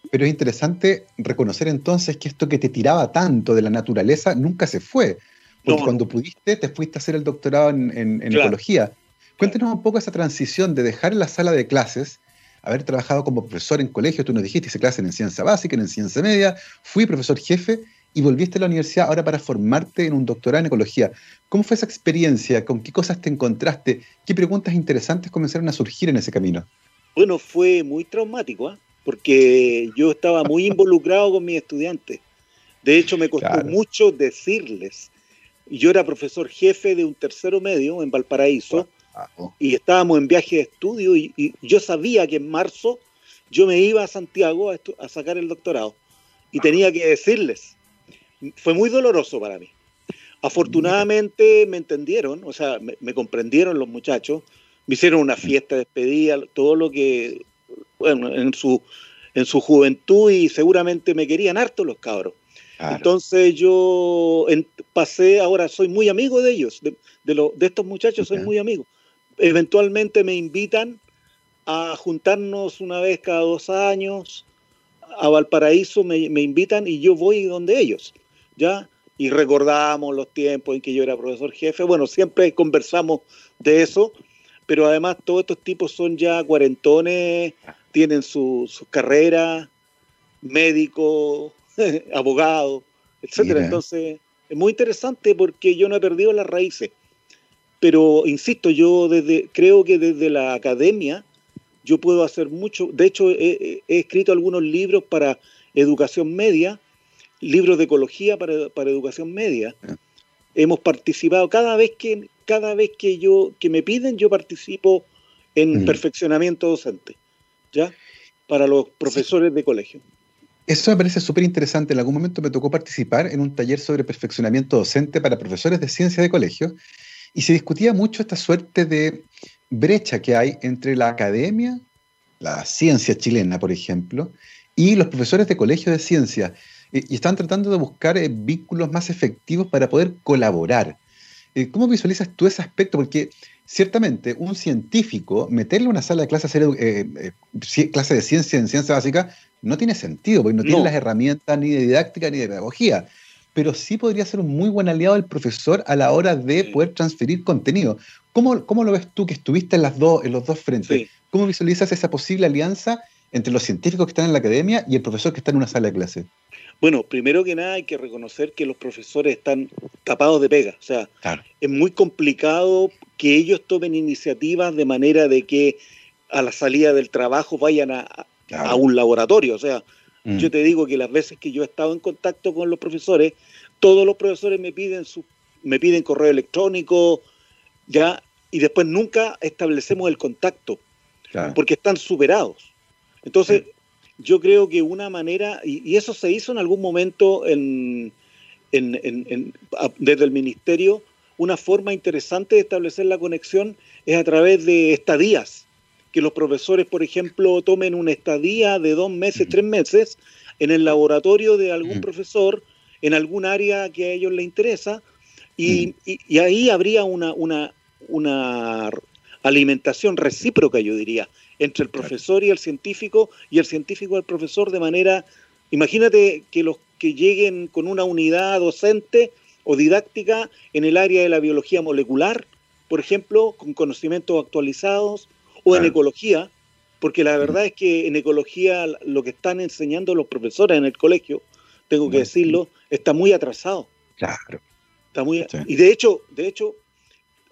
Pero 0.10 0.24
es 0.24 0.31
interesante 0.31 1.05
reconocer 1.17 1.67
entonces 1.67 2.15
que 2.15 2.29
esto 2.29 2.48
que 2.48 2.58
te 2.58 2.70
tiraba 2.70 3.12
tanto 3.12 3.53
de 3.53 3.62
la 3.62 3.70
naturaleza 3.70 4.34
nunca 4.34 4.65
se 4.65 4.79
fue. 4.79 5.17
Porque 5.65 5.84
cuando 5.84 6.08
pudiste, 6.08 6.55
te 6.55 6.70
fuiste 6.70 6.98
a 6.98 7.00
hacer 7.00 7.15
el 7.15 7.24
doctorado 7.24 7.70
en, 7.70 8.22
ecología. 8.24 8.93
Cuéntanos 9.38 9.74
un 9.74 9.84
poco 9.84 9.98
esa 9.98 10.12
transición 10.12 10.74
de 10.74 10.84
dejar 10.84 11.13
la 11.13 11.27
sala 11.27 11.51
de 11.51 11.67
clases, 11.67 12.20
haber 12.62 12.84
trabajado 12.84 13.24
como 13.24 13.46
profesor 13.46 13.82
en 13.82 13.88
colegio, 13.88 14.24
tú 14.24 14.34
nos 14.34 14.44
dijiste, 14.44 14.68
hice 14.68 14.80
clases 14.80 15.03
en 15.03 15.12
ciencia 15.12 15.44
básica, 15.44 15.75
en 15.75 15.88
ciencia 15.88 16.22
media, 16.22 16.56
fui 16.84 17.06
profesor 17.06 17.39
jefe 17.39 17.80
y 18.13 18.22
volviste 18.22 18.58
a 18.58 18.62
la 18.62 18.68
universidad 18.68 19.08
ahora 19.08 19.24
para 19.24 19.39
formarte 19.39 20.06
en 20.06 20.13
un 20.13 20.25
doctorado 20.25 20.60
en 20.60 20.65
ecología. 20.68 21.12
¿Cómo 21.50 21.63
fue 21.63 21.75
esa 21.75 21.86
experiencia? 21.86 22.65
¿Con 22.65 22.82
qué 22.82 22.91
cosas 22.91 23.22
te 23.22 23.30
encontraste? 23.30 24.01
¿Qué 24.25 24.36
preguntas 24.36 24.74
interesantes 24.74 25.32
comenzaron 25.32 25.70
a 25.70 25.74
surgir 25.74 26.10
en 26.10 26.18
ese 26.18 26.32
camino? 26.32 26.68
Bueno, 27.15 27.39
fue 27.39 27.84
muy 27.84 28.03
traumático. 28.03 28.72
¿eh? 28.72 28.77
porque 29.03 29.89
yo 29.96 30.12
estaba 30.12 30.44
muy 30.44 30.68
involucrado 30.68 31.32
con 31.32 31.46
mis 31.46 31.58
estudiantes. 31.58 32.20
De 32.84 32.98
hecho, 32.98 33.18
me 33.18 33.30
costó 33.30 33.63
mucho 33.65 34.12
decirles. 34.12 35.12
Yo 35.68 35.89
era 35.89 36.03
profesor 36.03 36.50
jefe 36.50 36.96
de 36.96 37.06
un 37.06 37.13
tercero 37.13 37.62
medio 37.62 38.03
en 38.03 38.12
Valparaíso 38.12 38.88
y 39.60 39.75
estábamos 39.75 40.18
en 40.18 40.27
viaje 40.27 40.58
de 40.58 40.62
estudio 40.63 41.15
y, 41.15 41.53
yo 41.62 41.80
sabía 41.80 42.27
que 42.27 42.38
en 42.38 42.50
marzo 42.50 43.00
yo 43.50 43.65
me 43.65 43.80
iba 43.80 44.03
a 44.03 44.08
Santiago 44.08 44.72
a, 44.72 45.10
sacar 45.10 45.38
el 45.38 45.48
doctorado 45.48 45.96
y 46.51 46.60
tenía 46.60 46.91
que 46.91 47.06
decirles. 47.06 47.75
fue 48.56 48.74
muy 48.74 48.89
doloroso 48.89 49.39
para 49.39 49.60
mí. 49.60 49.70
Afortunadamente 50.41 51.65
me 51.68 51.77
entendieron, 51.77 52.41
o 52.44 52.53
sea, 52.53 52.80
me, 52.80 53.13
comprendieron 53.13 53.77
los 53.77 53.88
muchachos, 53.88 54.44
me 54.88 54.96
hicieron 54.96 55.22
una 55.22 55.36
fiesta 55.36 55.75
de 55.75 55.80
despedida, 55.80 56.39
todo 56.53 56.75
lo 56.75 56.89
que, 56.89 57.46
bueno, 58.00 58.34
en 58.34 58.53
su, 58.53 58.82
en 59.36 59.46
su 59.46 59.60
juventud 59.60 60.32
y 60.32 60.50
seguramente 60.50 61.13
me 61.13 61.27
querían 61.27 61.58
harto 61.58 61.84
los 61.84 61.98
cabros. 62.00 62.34
Entonces 62.80 63.53
yo 63.53 64.48
pasé, 64.94 65.39
ahora 65.39 65.68
soy 65.68 65.88
muy 65.88 66.10
amigo 66.10 66.41
de 66.41 66.51
ellos, 66.51 66.80
de, 66.82 66.96
de, 67.24 67.65
estos 67.68 67.86
muchachos 67.86 68.27
soy 68.27 68.39
muy 68.39 68.58
amigo. 68.58 68.88
Eventualmente 69.38 70.24
me 70.24 70.36
invitan 70.36 71.00
a 71.66 71.96
juntarnos 71.98 72.82
una 72.82 73.00
vez 73.00 73.20
cada 73.20 73.42
dos 73.42 73.70
años, 73.70 74.46
a 75.18 75.30
Valparaíso 75.30 76.04
me, 76.04 76.30
me 76.30 76.42
invitan 76.42 76.88
y 76.88 77.00
yo 77.00 77.16
voy 77.16 77.44
donde 77.44 77.80
ellos, 77.80 78.14
¿ya? 78.56 78.90
y 79.22 79.30
recordamos 79.30 80.16
los 80.16 80.28
tiempos 80.30 80.74
en 80.74 80.82
que 80.82 80.96
yo 80.96 81.04
era 81.04 81.16
profesor 81.16 81.52
jefe. 81.52 81.84
Bueno, 81.84 82.08
siempre 82.08 82.56
conversamos 82.56 83.20
de 83.60 83.84
eso, 83.84 84.14
pero 84.66 84.88
además 84.88 85.18
todos 85.24 85.42
estos 85.42 85.60
tipos 85.60 85.92
son 85.92 86.18
ya 86.18 86.44
cuarentones, 86.44 87.54
tienen 87.92 88.24
su, 88.24 88.66
su 88.68 88.88
carrera, 88.88 89.70
médicos, 90.42 91.54
abogados, 92.16 92.82
etcétera. 93.22 93.64
Entonces, 93.64 94.20
es 94.50 94.58
muy 94.58 94.72
interesante 94.72 95.36
porque 95.36 95.76
yo 95.76 95.88
no 95.88 95.98
he 95.98 96.02
perdido 96.02 96.34
las 96.34 96.48
raíces. 96.48 96.90
Pero 97.82 98.24
insisto, 98.26 98.70
yo 98.70 99.10
desde 99.10 99.50
creo 99.52 99.84
que 99.84 99.98
desde 99.98 100.30
la 100.30 100.54
academia 100.54 101.26
yo 101.84 101.98
puedo 101.98 102.24
hacer 102.24 102.48
mucho. 102.48 102.88
De 102.94 103.08
hecho, 103.08 103.30
he 103.32 103.84
escrito 103.90 104.32
algunos 104.32 104.62
libros 104.62 105.04
para 105.04 105.38
educación 105.74 106.34
media 106.34 106.80
libros 107.42 107.78
de 107.78 107.84
ecología 107.84 108.38
para, 108.38 108.54
educación 108.54 109.34
media. 109.34 109.76
Hemos 110.56 110.80
participado 110.80 111.50
cada 111.50 111.76
vez 111.76 111.92
que 111.98 112.30
cada 112.46 112.76
vez 112.76 112.92
que 112.98 113.18
yo 113.18 113.54
que 113.60 113.70
me 113.70 113.84
piden 113.84 114.18
yo 114.18 114.30
participo 114.30 115.04
en 115.56 115.86
perfeccionamiento 115.86 116.68
docente, 116.70 117.16
¿ya? 117.74 117.94
Para 118.48 118.68
los 118.68 118.90
profesores 118.98 119.54
de 119.54 119.64
colegio. 119.64 120.02
Eso 120.68 120.92
me 120.92 120.98
parece 120.98 121.20
súper 121.20 121.44
interesante. 121.44 121.94
En 121.94 122.00
algún 122.00 122.14
momento 122.14 122.42
me 122.42 122.50
tocó 122.50 122.70
participar 122.70 123.28
en 123.28 123.42
un 123.42 123.56
taller 123.56 123.80
sobre 123.80 124.04
perfeccionamiento 124.04 124.78
docente 124.78 125.20
para 125.20 125.38
profesores 125.38 125.80
de 125.80 125.90
ciencia 125.90 126.22
de 126.22 126.30
colegio 126.30 126.76
y 127.34 127.42
se 127.42 127.54
discutía 127.54 127.94
mucho 127.94 128.22
esta 128.22 128.36
suerte 128.36 128.86
de 128.86 129.24
brecha 129.70 130.22
que 130.22 130.36
hay 130.36 130.58
entre 130.62 130.96
la 130.96 131.10
academia, 131.10 131.80
la 132.40 132.66
ciencia 132.66 133.18
chilena, 133.18 133.60
por 133.60 133.72
ejemplo, 133.72 134.32
y 134.76 134.96
los 134.96 135.08
profesores 135.08 135.48
de 135.48 135.58
colegio 135.58 135.92
de 135.92 136.00
ciencia 136.00 136.54
y 136.92 137.16
están 137.16 137.36
tratando 137.36 137.70
de 137.70 137.78
buscar 137.78 138.18
eh, 138.18 138.30
vínculos 138.30 138.92
más 138.92 139.10
efectivos 139.10 139.68
para 139.68 139.90
poder 139.90 140.16
colaborar. 140.24 140.98
Eh, 141.56 141.70
¿Cómo 141.70 141.88
visualizas 141.88 142.30
tú 142.36 142.48
ese 142.48 142.62
aspecto? 142.62 142.98
Porque 142.98 143.30
ciertamente 143.66 144.36
un 144.38 144.56
científico, 144.56 145.48
meterle 145.50 145.88
una 145.88 146.02
sala 146.02 146.24
de 146.24 146.28
clase, 146.28 146.48
hacer, 146.48 146.68
eh, 146.78 147.32
clase 147.92 148.16
de 148.16 148.22
ciencia 148.22 148.60
en 148.60 148.68
ciencia 148.68 148.96
básica, 148.96 149.34
no 149.62 149.78
tiene 149.78 149.96
sentido, 149.96 150.44
porque 150.44 150.58
no, 150.58 150.64
tiene 150.64 150.84
las 150.84 150.94
herramientas 150.94 151.58
ni 151.58 151.70
de 151.70 151.82
didáctica 151.82 152.30
ni 152.30 152.40
de 152.40 152.48
pedagogía. 152.48 153.08
Pero 153.53 153.74
sí 153.74 153.98
podría 153.98 154.25
ser 154.25 154.39
un 154.39 154.48
muy 154.48 154.70
buen 154.70 154.88
aliado 154.88 155.15
del 155.15 155.25
profesor 155.25 155.84
a 155.88 155.96
la 155.96 156.12
hora 156.12 156.36
de 156.36 156.63
poder 156.65 156.93
transferir 156.93 157.43
contenido. 157.43 157.98
¿Cómo, 158.34 158.65
¿Cómo, 158.65 158.84
lo 158.84 158.93
ves 158.93 159.08
tú 159.13 159.25
que 159.25 159.34
estuviste 159.34 159.75
en, 159.75 159.81
las 159.81 160.00
dos, 160.00 160.24
en 160.24 160.31
los 160.31 160.46
dos 160.46 160.60
frentes? 160.60 161.10
¿Cómo 161.29 161.48
visualizas 161.48 161.91
esa 161.91 162.10
posible 162.10 162.46
alianza 162.46 163.01
entre 163.31 163.51
los 163.51 163.63
científicos 163.63 164.05
que 164.05 164.12
están 164.12 164.25
en 164.25 164.34
la 164.34 164.39
academia 164.39 164.86
y 164.88 164.96
el 164.96 165.01
profesor 165.01 165.34
que 165.34 165.39
está 165.39 165.51
en 165.51 165.58
una 165.58 165.67
sala 165.67 165.88
de 165.88 165.93
clase? 165.93 166.25
Bueno, 166.81 167.03
primero 167.03 167.43
que 167.43 167.53
nada 167.53 167.74
hay 167.74 167.84
que 167.84 167.98
reconocer 167.98 168.53
que 168.53 168.65
los 168.65 168.75
profesores 168.75 169.38
están 169.38 169.70
tapados 170.03 170.41
de 170.41 170.50
pega. 170.50 170.75
O 170.79 170.84
sea, 170.84 171.08
es 171.62 171.70
muy 171.70 171.91
complicado 171.91 172.91
que 173.17 173.36
ellos 173.36 173.62
tomen 173.67 173.93
iniciativas 173.93 174.75
de 174.75 174.86
manera 174.86 175.27
de 175.27 175.43
que 175.43 175.77
a 176.31 176.41
la 176.41 176.51
salida 176.51 176.91
del 176.93 177.12
trabajo 177.12 177.60
vayan 177.60 177.91
a, 177.91 178.25
un 178.75 178.96
laboratorio. 178.96 179.55
O 179.55 179.60
sea, 179.60 179.84
mm. 180.24 180.38
yo 180.38 180.51
te 180.51 180.63
digo 180.63 180.86
que 180.86 180.98
las 180.98 181.12
veces 181.12 181.38
que 181.38 181.51
yo 181.51 181.62
he 181.62 181.66
estado 181.66 181.94
en 181.94 182.00
contacto 182.00 182.54
con 182.54 182.70
los 182.70 182.80
profesores, 182.80 183.34
todos 183.80 184.06
los 184.06 184.16
profesores 184.18 184.60
me 184.60 184.72
piden 184.72 185.06
su, 185.06 185.24
me 185.63 185.80
piden 185.80 186.04
correo 186.04 186.30
electrónico, 186.30 187.22
ya, 187.88 188.22
y 188.51 188.60
después 188.60 188.88
nunca 188.88 189.38
establecemos 189.42 190.10
el 190.10 190.18
contacto, 190.18 190.80
porque 191.56 191.75
están 191.75 191.98
superados. 191.98 192.72
Entonces, 193.24 193.63
yo 194.18 194.40
creo 194.40 194.68
que 194.68 194.82
una 194.82 195.10
manera, 195.10 195.62
y, 195.63 195.96
eso 195.96 196.13
se 196.13 196.32
hizo 196.32 196.51
en 196.51 196.58
algún 196.58 196.82
momento 196.82 197.46
en, 197.48 198.12
desde 198.72 200.24
el 200.24 200.32
ministerio, 200.32 201.01
una 201.38 201.58
forma 201.58 201.94
interesante 201.94 202.56
de 202.56 202.62
establecer 202.62 203.06
la 203.06 203.18
conexión 203.18 203.75
es 204.06 204.18
a 204.18 204.24
través 204.24 204.66
de 204.66 204.94
estadías, 204.94 205.66
que 206.12 206.22
los 206.22 206.34
profesores, 206.34 206.86
por 206.86 207.03
ejemplo, 207.03 207.62
tomen 207.62 207.96
una 207.96 208.12
estadía 208.12 208.80
de 208.80 208.96
dos 208.96 209.10
meses, 209.10 209.48
tres 209.50 209.63
meses 209.63 210.18
en 210.60 210.72
el 210.72 210.84
laboratorio 210.84 211.58
de 211.58 211.72
algún 211.72 212.01
profesor, 212.01 212.63
en 213.01 213.13
algún 213.13 213.46
área 213.46 213.89
que 213.89 214.06
a 214.06 214.12
ellos 214.12 214.32
les 214.32 214.46
interesa, 214.46 215.01
y, 215.58 215.96
y 216.06 216.39
ahí 216.39 216.70
habría 216.70 217.03
una, 217.03 217.34
una, 217.34 217.74
una 218.08 218.89
alimentación 219.44 220.18
recíproca, 220.18 220.80
yo 220.80 220.96
diría, 220.96 221.30
entre 221.60 221.84
el 221.84 221.89
profesor 221.89 222.44
y 222.44 222.50
el 222.50 222.58
científico 222.58 223.30
y 223.50 223.60
el 223.60 223.65
científico 223.65 224.15
al 224.15 224.24
profesor 224.24 224.72
de 224.72 224.80
manera, 224.80 225.25
imagínate 225.70 226.44
que 226.51 226.63
los 226.63 226.77
que 226.98 227.13
lleguen 227.13 227.68
con 227.68 227.88
una 227.88 228.03
unidad 228.03 228.60
docente 228.60 229.32
o 229.63 229.75
didáctica 229.75 230.50
en 230.74 230.86
el 230.86 230.98
área 230.98 231.22
de 231.22 231.30
la 231.30 231.39
biología 231.39 231.82
molecular, 231.82 232.46
por 232.89 233.00
ejemplo, 233.00 233.53
con 233.58 233.74
conocimientos 233.74 234.44
actualizados, 234.44 235.30
o 235.63 235.75
en 235.75 235.86
ecología, 235.86 236.51
porque 237.00 237.24
la 237.24 237.38
verdad 237.38 237.65
es 237.65 237.74
que 237.74 238.08
en 238.08 238.15
ecología 238.15 238.88
lo 239.06 239.24
que 239.24 239.32
están 239.32 239.60
enseñando 239.60 240.15
los 240.15 240.27
profesores 240.27 240.77
en 240.77 240.86
el 240.86 240.98
colegio, 240.98 241.41
tengo 241.88 242.10
que 242.10 242.20
decirlo, 242.20 242.70
está 242.89 243.13
muy 243.13 243.34
atrasado. 243.34 243.88
Claro. 244.18 244.62
Está 245.08 245.24
muy, 245.24 245.46
Y 245.68 245.75
de 245.75 245.91
hecho, 245.91 246.22
de 246.30 246.48
hecho, 246.48 246.75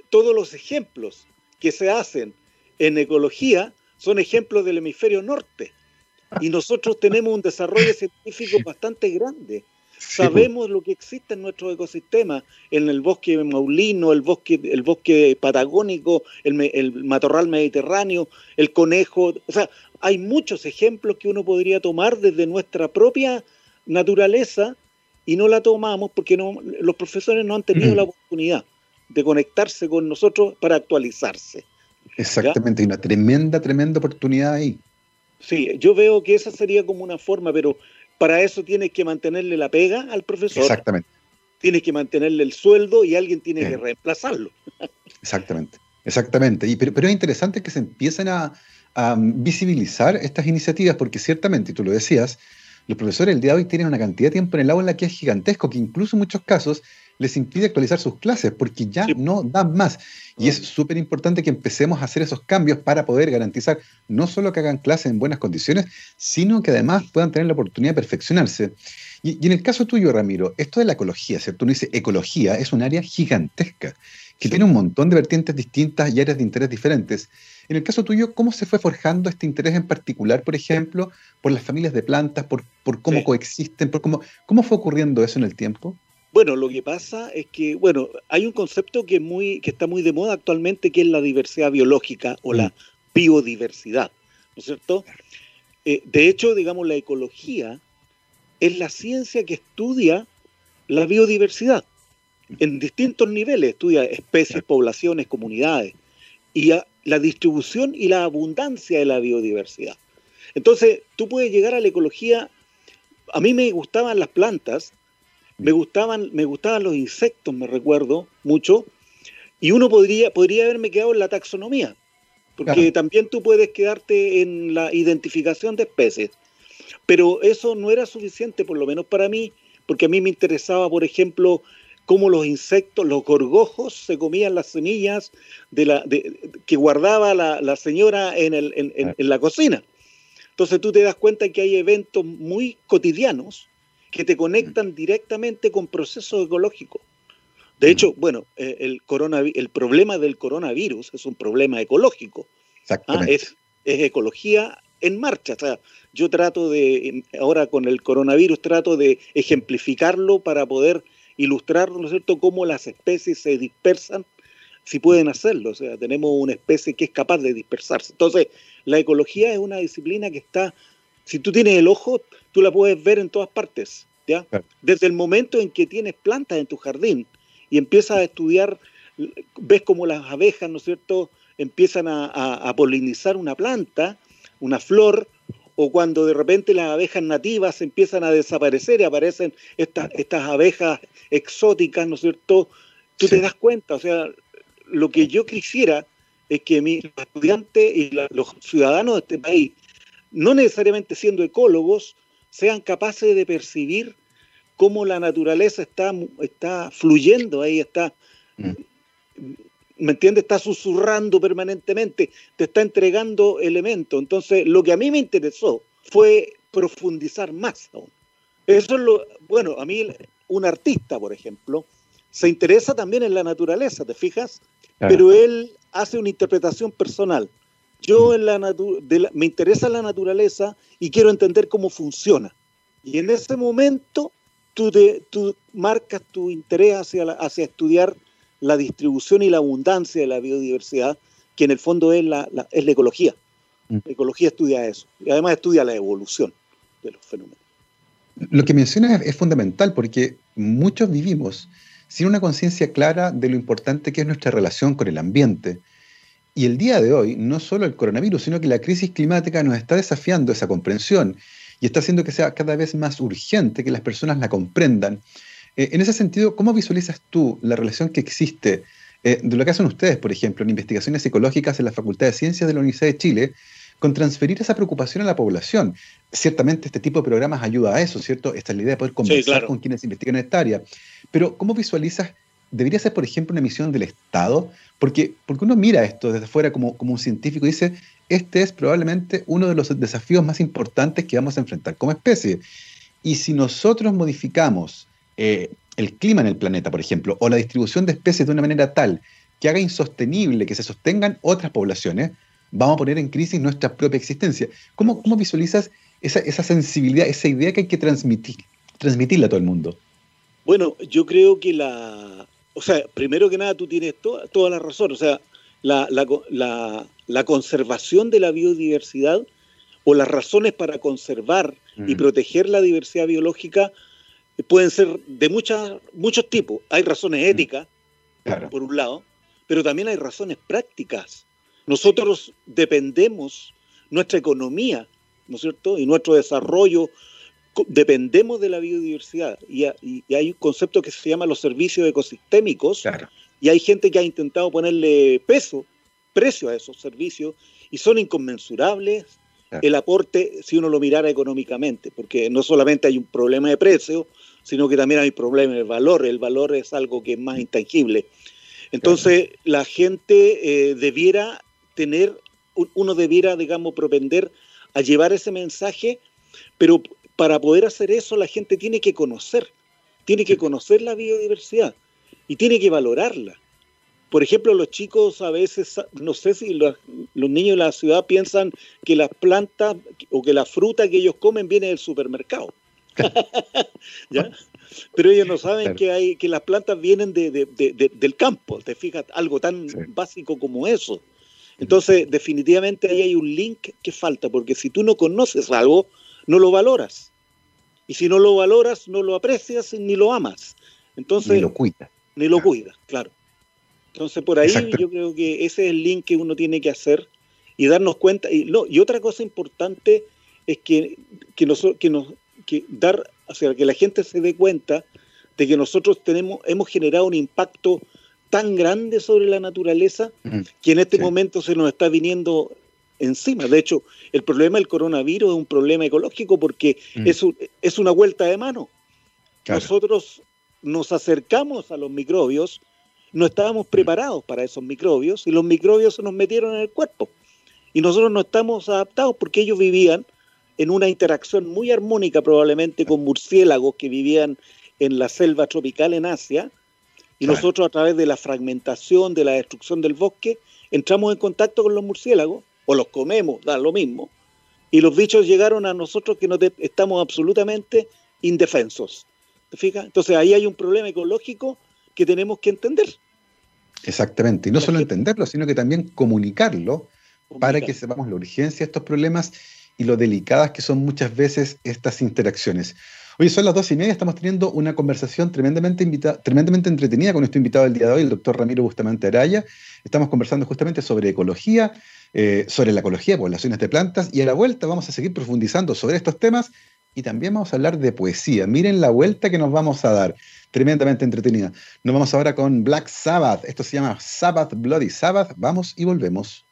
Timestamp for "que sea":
262.26-262.54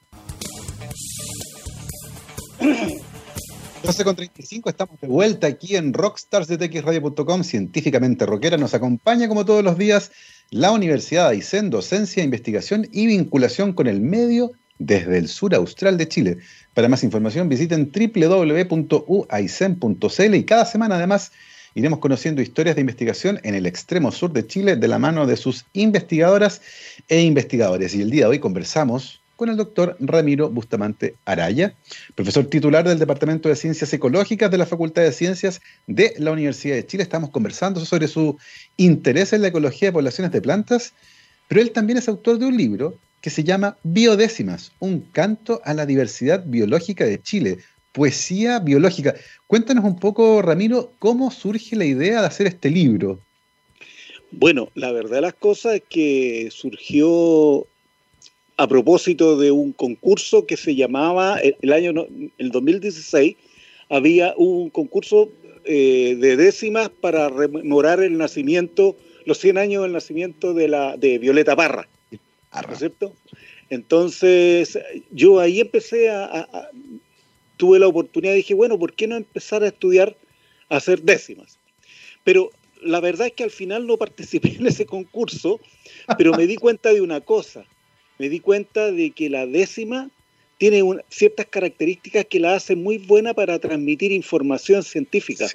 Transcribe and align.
12 3.83 4.03
con 4.03 4.15
35, 4.15 4.69
estamos 4.69 4.99
de 4.99 5.07
vuelta 5.07 5.47
aquí 5.47 5.75
en 5.75 5.93
rockstarsdetxradio.com, 5.93 7.43
científicamente 7.43 8.25
rockera. 8.25 8.57
Nos 8.57 8.73
acompaña 8.73 9.29
como 9.29 9.45
todos 9.45 9.63
los 9.63 9.77
días 9.77 10.11
la 10.49 10.71
Universidad 10.71 11.29
de 11.29 11.37
Aysén, 11.37 11.69
docencia, 11.69 12.23
investigación 12.23 12.87
y 12.91 13.07
vinculación 13.07 13.73
con 13.73 13.87
el 13.87 14.01
medio 14.01 14.51
desde 14.79 15.17
el 15.17 15.27
sur 15.27 15.53
austral 15.55 15.97
de 15.97 16.07
Chile. 16.07 16.37
Para 16.73 16.89
más 16.89 17.03
información 17.03 17.49
visiten 17.49 17.91
www.uaisen.cl 17.91 18.75
y 20.35 20.43
cada 20.43 20.65
semana 20.65 20.95
además 20.95 21.31
iremos 21.75 21.99
conociendo 21.99 22.41
historias 22.41 22.75
de 22.75 22.81
investigación 22.81 23.39
en 23.43 23.55
el 23.55 23.65
extremo 23.65 24.11
sur 24.11 24.31
de 24.33 24.47
Chile 24.47 24.75
de 24.75 24.87
la 24.87 24.99
mano 24.99 25.25
de 25.27 25.37
sus 25.37 25.65
investigadoras 25.73 26.61
e 27.07 27.21
investigadores. 27.21 27.93
Y 27.93 28.01
el 28.01 28.09
día 28.09 28.23
de 28.23 28.31
hoy 28.31 28.39
conversamos 28.39 29.21
con 29.35 29.49
el 29.49 29.55
doctor 29.55 29.95
Ramiro 29.99 30.49
Bustamante 30.49 31.15
Araya, 31.23 31.75
profesor 32.15 32.45
titular 32.47 32.87
del 32.87 32.97
Departamento 32.97 33.47
de 33.47 33.55
Ciencias 33.55 33.93
Ecológicas 33.93 34.49
de 34.49 34.57
la 34.57 34.65
Facultad 34.65 35.03
de 35.03 35.11
Ciencias 35.11 35.61
de 35.85 36.15
la 36.17 36.31
Universidad 36.31 36.75
de 36.75 36.87
Chile. 36.87 37.03
Estamos 37.03 37.29
conversando 37.29 37.85
sobre 37.85 38.07
su 38.07 38.37
interés 38.77 39.33
en 39.33 39.43
la 39.43 39.49
ecología 39.49 39.89
de 39.89 39.93
poblaciones 39.93 40.31
de 40.31 40.41
plantas, 40.41 40.93
pero 41.47 41.61
él 41.61 41.71
también 41.71 41.99
es 41.99 42.09
autor 42.09 42.39
de 42.39 42.47
un 42.47 42.57
libro 42.57 42.97
que 43.27 43.31
se 43.31 43.43
llama 43.43 43.77
Biodécimas, 43.83 44.71
un 44.79 45.01
canto 45.01 45.59
a 45.65 45.73
la 45.73 45.85
diversidad 45.85 46.45
biológica 46.45 47.03
de 47.03 47.21
Chile, 47.21 47.57
poesía 47.91 48.59
biológica. 48.59 49.15
Cuéntanos 49.47 49.83
un 49.83 49.99
poco, 49.99 50.41
Ramiro, 50.41 50.93
cómo 50.97 51.29
surge 51.29 51.75
la 51.75 51.83
idea 51.83 52.21
de 52.21 52.27
hacer 52.27 52.47
este 52.47 52.69
libro. 52.69 53.19
Bueno, 54.31 54.69
la 54.75 54.93
verdad 54.93 55.17
de 55.17 55.21
las 55.23 55.33
cosas 55.33 55.75
es 55.75 55.83
que 55.89 56.47
surgió 56.51 57.67
a 58.55 58.65
propósito 58.65 59.37
de 59.37 59.51
un 59.51 59.73
concurso 59.73 60.45
que 60.45 60.55
se 60.55 60.73
llamaba, 60.73 61.37
el 61.41 61.73
año 61.73 62.07
el 62.37 62.49
2016, 62.49 63.35
había 63.89 64.35
un 64.37 64.69
concurso 64.69 65.29
eh, 65.65 66.15
de 66.17 66.37
décimas 66.37 66.87
para 66.87 67.27
rememorar 67.27 68.01
el 68.01 68.17
nacimiento, 68.17 68.95
los 69.25 69.37
100 69.39 69.57
años 69.57 69.83
del 69.83 69.91
nacimiento 69.91 70.53
de, 70.53 70.69
la, 70.69 70.95
de 70.95 71.17
Violeta 71.17 71.57
Parra. 71.57 71.89
¿No 72.65 72.73
es 72.73 72.79
cierto? 72.79 73.13
Entonces, 73.69 74.79
yo 75.11 75.39
ahí 75.39 75.59
empecé 75.59 76.09
a, 76.09 76.69
tuve 77.57 77.79
la 77.79 77.87
oportunidad, 77.87 78.33
dije, 78.33 78.53
bueno, 78.53 78.79
¿por 78.79 78.93
qué 78.93 79.07
no 79.07 79.17
empezar 79.17 79.63
a 79.63 79.67
estudiar, 79.67 80.15
a 80.69 80.77
hacer 80.77 81.01
décimas? 81.01 81.59
Pero 82.23 82.51
la 82.81 82.99
verdad 82.99 83.27
es 83.27 83.33
que 83.33 83.43
al 83.43 83.51
final 83.51 83.87
no 83.87 83.97
participé 83.97 84.49
en 84.59 84.67
ese 84.67 84.85
concurso, 84.85 85.59
pero 86.17 86.33
me 86.33 86.47
di 86.47 86.55
cuenta 86.57 86.93
de 86.93 87.01
una 87.01 87.21
cosa, 87.21 87.65
me 88.19 88.29
di 88.29 88.39
cuenta 88.39 88.91
de 88.91 89.11
que 89.11 89.29
la 89.29 89.45
décima 89.45 90.09
tiene 90.57 90.81
ciertas 91.09 91.45
características 91.47 92.25
que 92.25 92.39
la 92.39 92.55
hacen 92.55 92.81
muy 92.81 92.97
buena 92.97 93.33
para 93.33 93.59
transmitir 93.59 94.11
información 94.11 94.81
científica. 94.81 95.47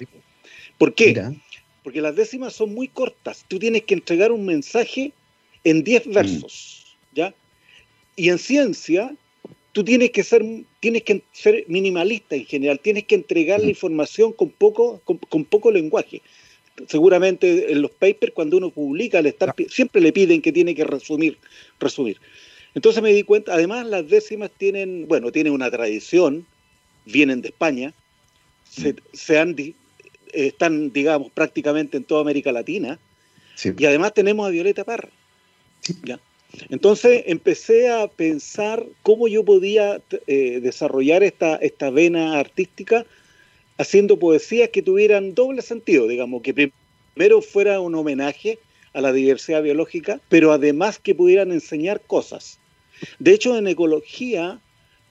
¿Por 0.77 0.93
qué? 0.93 1.35
Porque 1.83 1.99
las 1.99 2.15
décimas 2.15 2.53
son 2.53 2.73
muy 2.73 2.87
cortas. 2.87 3.43
Tú 3.49 3.59
tienes 3.59 3.83
que 3.83 3.95
entregar 3.95 4.31
un 4.31 4.45
mensaje 4.45 5.11
en 5.65 5.83
10 5.83 6.07
mm. 6.07 6.45
¿Ya? 7.13 7.33
Y 8.15 8.29
en 8.29 8.37
ciencia, 8.37 9.15
tú 9.73 9.83
tienes 9.83 10.11
que 10.11 10.23
ser, 10.23 10.43
tienes 10.79 11.03
que 11.03 11.23
ser 11.33 11.65
minimalista 11.67 12.35
en 12.35 12.45
general, 12.45 12.79
tienes 12.79 13.05
que 13.05 13.15
entregar 13.15 13.59
la 13.59 13.69
información 13.69 14.31
con 14.31 14.49
poco, 14.49 15.01
con, 15.03 15.45
poco 15.45 15.71
lenguaje. 15.71 16.21
Seguramente 16.87 17.71
en 17.71 17.81
los 17.81 17.91
papers, 17.91 18.33
cuando 18.33 18.57
uno 18.57 18.69
publica, 18.69 19.21
le 19.21 19.35
siempre 19.69 20.01
le 20.01 20.13
piden 20.13 20.41
que 20.41 20.51
tiene 20.51 20.73
que 20.73 20.83
resumir, 20.83 21.37
resumir. 21.79 22.19
Entonces 22.75 23.03
me 23.03 23.13
di 23.13 23.23
cuenta, 23.23 23.53
además 23.53 23.85
las 23.85 24.07
décimas 24.07 24.49
tienen, 24.57 25.07
bueno, 25.07 25.31
tienen 25.31 25.53
una 25.53 25.69
tradición, 25.69 26.45
vienen 27.05 27.41
de 27.41 27.49
España, 27.49 27.93
se, 28.63 28.95
están, 30.33 30.91
digamos, 30.91 31.31
prácticamente 31.31 31.97
en 31.97 32.03
toda 32.03 32.21
América 32.21 32.51
Latina, 32.51 32.99
y 33.77 33.85
además 33.85 34.15
tenemos 34.15 34.47
a 34.47 34.49
Violeta 34.49 34.83
Parra. 34.83 35.09
Entonces 36.69 37.23
empecé 37.27 37.89
a 37.89 38.07
pensar 38.07 38.85
cómo 39.01 39.27
yo 39.27 39.43
podía 39.43 40.01
eh, 40.27 40.59
desarrollar 40.61 41.23
esta, 41.23 41.55
esta 41.55 41.89
vena 41.89 42.39
artística 42.39 43.05
haciendo 43.77 44.19
poesías 44.19 44.69
que 44.69 44.81
tuvieran 44.81 45.33
doble 45.33 45.61
sentido, 45.61 46.07
digamos, 46.07 46.43
que 46.43 46.53
primero 46.53 47.41
fuera 47.41 47.79
un 47.79 47.95
homenaje 47.95 48.59
a 48.93 49.01
la 49.01 49.11
diversidad 49.11 49.63
biológica, 49.63 50.19
pero 50.29 50.51
además 50.51 50.99
que 50.99 51.15
pudieran 51.15 51.51
enseñar 51.51 52.01
cosas. 52.01 52.59
De 53.17 53.33
hecho, 53.33 53.57
en 53.57 53.67
ecología, 53.67 54.59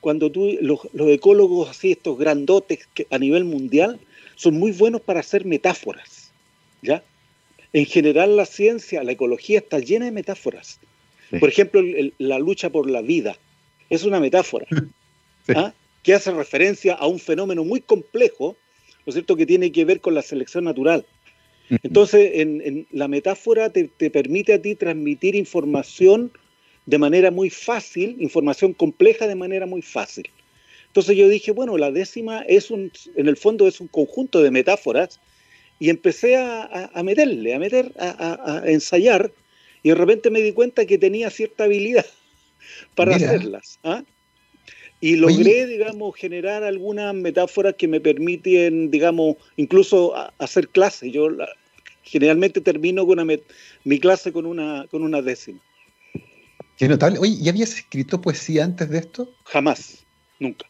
cuando 0.00 0.30
tú, 0.30 0.56
los, 0.60 0.80
ecólogos 0.94 1.70
así, 1.70 1.92
estos 1.92 2.16
grandotes 2.18 2.86
que 2.94 3.06
a 3.10 3.18
nivel 3.18 3.44
mundial, 3.44 3.98
son 4.36 4.54
muy 4.54 4.72
buenos 4.72 5.00
para 5.00 5.20
hacer 5.20 5.44
metáforas, 5.44 6.32
¿ya? 6.80 7.02
En 7.72 7.86
general 7.86 8.36
la 8.36 8.46
ciencia, 8.46 9.02
la 9.02 9.12
ecología 9.12 9.58
está 9.58 9.78
llena 9.78 10.04
de 10.04 10.12
metáforas. 10.12 10.78
Por 11.38 11.48
ejemplo, 11.48 11.82
la 12.18 12.38
lucha 12.38 12.70
por 12.70 12.90
la 12.90 13.02
vida 13.02 13.36
es 13.90 14.04
una 14.04 14.20
metáfora 14.20 14.66
¿ah? 15.54 15.72
que 16.02 16.14
hace 16.14 16.30
referencia 16.30 16.94
a 16.94 17.06
un 17.06 17.18
fenómeno 17.18 17.64
muy 17.64 17.80
complejo, 17.80 18.56
¿no 19.06 19.10
es 19.10 19.14
cierto?, 19.14 19.36
que 19.36 19.46
tiene 19.46 19.72
que 19.72 19.84
ver 19.84 20.00
con 20.00 20.14
la 20.14 20.22
selección 20.22 20.64
natural. 20.64 21.06
Entonces, 21.82 22.32
en, 22.34 22.86
la 22.90 23.08
metáfora 23.08 23.70
te, 23.70 23.84
te, 23.84 24.10
permite 24.10 24.52
a 24.52 24.60
ti 24.60 24.74
transmitir 24.74 25.34
información 25.34 26.30
de 26.84 26.98
manera 26.98 27.30
muy 27.30 27.48
fácil, 27.48 28.16
información 28.20 28.74
compleja 28.74 29.26
de 29.26 29.36
manera 29.36 29.64
muy 29.64 29.80
fácil. 29.80 30.28
Entonces 30.92 31.16
yo 31.16 31.26
dije, 31.26 31.52
bueno, 31.52 31.78
la 31.78 31.90
décima 31.90 32.42
es 32.42 32.70
un, 32.70 32.92
en 33.16 33.26
el 33.26 33.38
fondo 33.38 33.66
es 33.66 33.80
un 33.80 33.88
conjunto 33.88 34.42
de 34.42 34.50
metáforas 34.50 35.20
y 35.78 35.88
empecé 35.88 36.36
a, 36.36 36.92
meterle, 37.02 37.54
a 37.54 37.58
meter, 37.58 37.92
a, 37.98 38.62
ensayar 38.66 39.32
y 39.82 39.90
de 39.90 39.94
repente 39.94 40.30
me 40.30 40.40
di 40.40 40.52
cuenta 40.52 40.86
que 40.86 40.98
tenía 40.98 41.30
cierta 41.30 41.64
habilidad 41.64 42.06
para 42.94 43.16
hacerlas. 43.16 43.78
¿ah? 43.84 44.02
Y 45.00 45.16
logré, 45.16 45.66
digamos, 45.66 46.14
generar 46.16 46.62
algunas 46.62 47.14
metáforas 47.14 47.74
que 47.76 47.88
me 47.88 48.00
permiten, 48.00 48.90
digamos, 48.90 49.36
incluso 49.56 50.14
hacer 50.38 50.68
clases. 50.68 51.12
Yo 51.12 51.28
Generalmente 52.02 52.60
termino 52.60 53.06
con 53.06 53.26
mi 53.84 53.98
clase 54.00 54.32
con 54.32 54.44
una, 54.46 54.86
con 54.90 55.02
una 55.02 55.22
décima. 55.22 55.60
Qué 56.76 56.88
notable. 56.88 57.18
Oye, 57.18 57.36
¿y 57.40 57.48
habías 57.48 57.74
escrito 57.74 58.20
poesía 58.20 58.64
antes 58.64 58.90
de 58.90 58.98
esto? 58.98 59.32
Jamás, 59.44 60.04
nunca. 60.40 60.66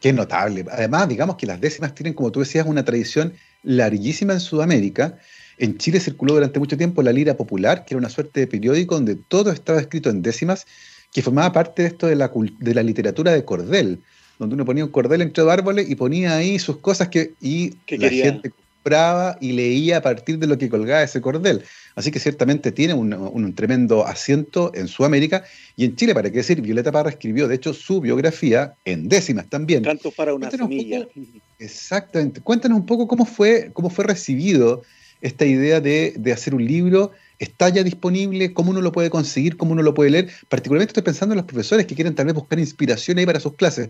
Qué 0.00 0.12
notable. 0.12 0.64
Además, 0.70 1.08
digamos 1.08 1.36
que 1.36 1.46
las 1.46 1.60
décimas 1.60 1.94
tienen, 1.94 2.14
como 2.14 2.32
tú 2.32 2.40
decías, 2.40 2.66
una 2.66 2.84
tradición 2.84 3.34
larguísima 3.62 4.32
en 4.32 4.40
Sudamérica. 4.40 5.18
En 5.58 5.78
Chile 5.78 6.00
circuló 6.00 6.34
durante 6.34 6.58
mucho 6.58 6.76
tiempo 6.76 7.02
la 7.02 7.12
Lira 7.12 7.36
Popular, 7.36 7.84
que 7.84 7.94
era 7.94 7.98
una 7.98 8.08
suerte 8.08 8.40
de 8.40 8.46
periódico 8.46 8.94
donde 8.94 9.16
todo 9.16 9.52
estaba 9.52 9.80
escrito 9.80 10.10
en 10.10 10.22
décimas, 10.22 10.66
que 11.12 11.22
formaba 11.22 11.52
parte 11.52 11.82
de 11.82 11.88
esto 11.88 12.06
de 12.06 12.16
la, 12.16 12.30
de 12.58 12.74
la 12.74 12.82
literatura 12.82 13.32
de 13.32 13.44
cordel, 13.44 14.00
donde 14.38 14.56
uno 14.56 14.64
ponía 14.64 14.84
un 14.84 14.90
cordel 14.90 15.22
entre 15.22 15.44
dos 15.44 15.52
árboles 15.52 15.88
y 15.88 15.94
ponía 15.94 16.36
ahí 16.36 16.58
sus 16.58 16.78
cosas 16.78 17.08
que, 17.08 17.34
y 17.40 17.74
la 17.88 18.08
gente 18.10 18.50
compraba 18.50 19.38
y 19.40 19.52
leía 19.52 19.98
a 19.98 20.02
partir 20.02 20.38
de 20.38 20.48
lo 20.48 20.58
que 20.58 20.68
colgaba 20.68 21.02
ese 21.02 21.20
cordel. 21.20 21.62
Así 21.94 22.10
que 22.10 22.18
ciertamente 22.18 22.72
tiene 22.72 22.94
un, 22.94 23.54
tremendo 23.54 24.04
asiento 24.04 24.72
en 24.74 24.88
Sudamérica 24.88 25.44
y 25.76 25.84
en 25.84 25.94
Chile, 25.94 26.14
para 26.14 26.30
qué 26.30 26.38
decir, 26.38 26.60
Violeta 26.60 26.90
Parra 26.90 27.10
escribió, 27.10 27.46
de 27.46 27.54
hecho, 27.54 27.72
su 27.72 28.00
biografía 28.00 28.74
en 28.84 29.08
décimas 29.08 29.48
también. 29.48 29.84
Canto 29.84 30.10
para 30.10 30.34
una 30.34 30.50
semilla. 30.50 31.06
exactamente. 31.60 32.40
Cuéntanos 32.40 32.76
un 32.76 32.86
poco 32.86 33.06
cómo 33.06 33.24
fue, 33.24 33.70
cómo 33.72 33.88
fue 33.88 34.04
recibido 34.04 34.82
esta 35.24 35.46
idea 35.46 35.80
de, 35.80 36.32
hacer 36.32 36.54
un 36.54 36.66
libro. 36.66 37.12
¿Está 37.38 37.70
ya 37.70 37.82
disponible? 37.82 38.52
¿Cómo 38.52 38.70
uno 38.70 38.82
lo 38.82 38.92
puede 38.92 39.08
conseguir? 39.08 39.56
¿Cómo 39.56 39.72
uno 39.72 39.82
lo 39.82 39.94
puede 39.94 40.10
leer? 40.10 40.30
Particularmente 40.50 40.90
estoy 40.90 41.02
pensando 41.02 41.32
en 41.32 41.38
los 41.38 41.46
profesores 41.46 41.86
que 41.86 41.94
quieren 41.94 42.14
tal 42.14 42.26
vez 42.26 42.34
buscar 42.34 42.58
inspiración 42.58 43.18
ahí 43.18 43.24
para 43.24 43.40
sus 43.40 43.54
clases. 43.54 43.88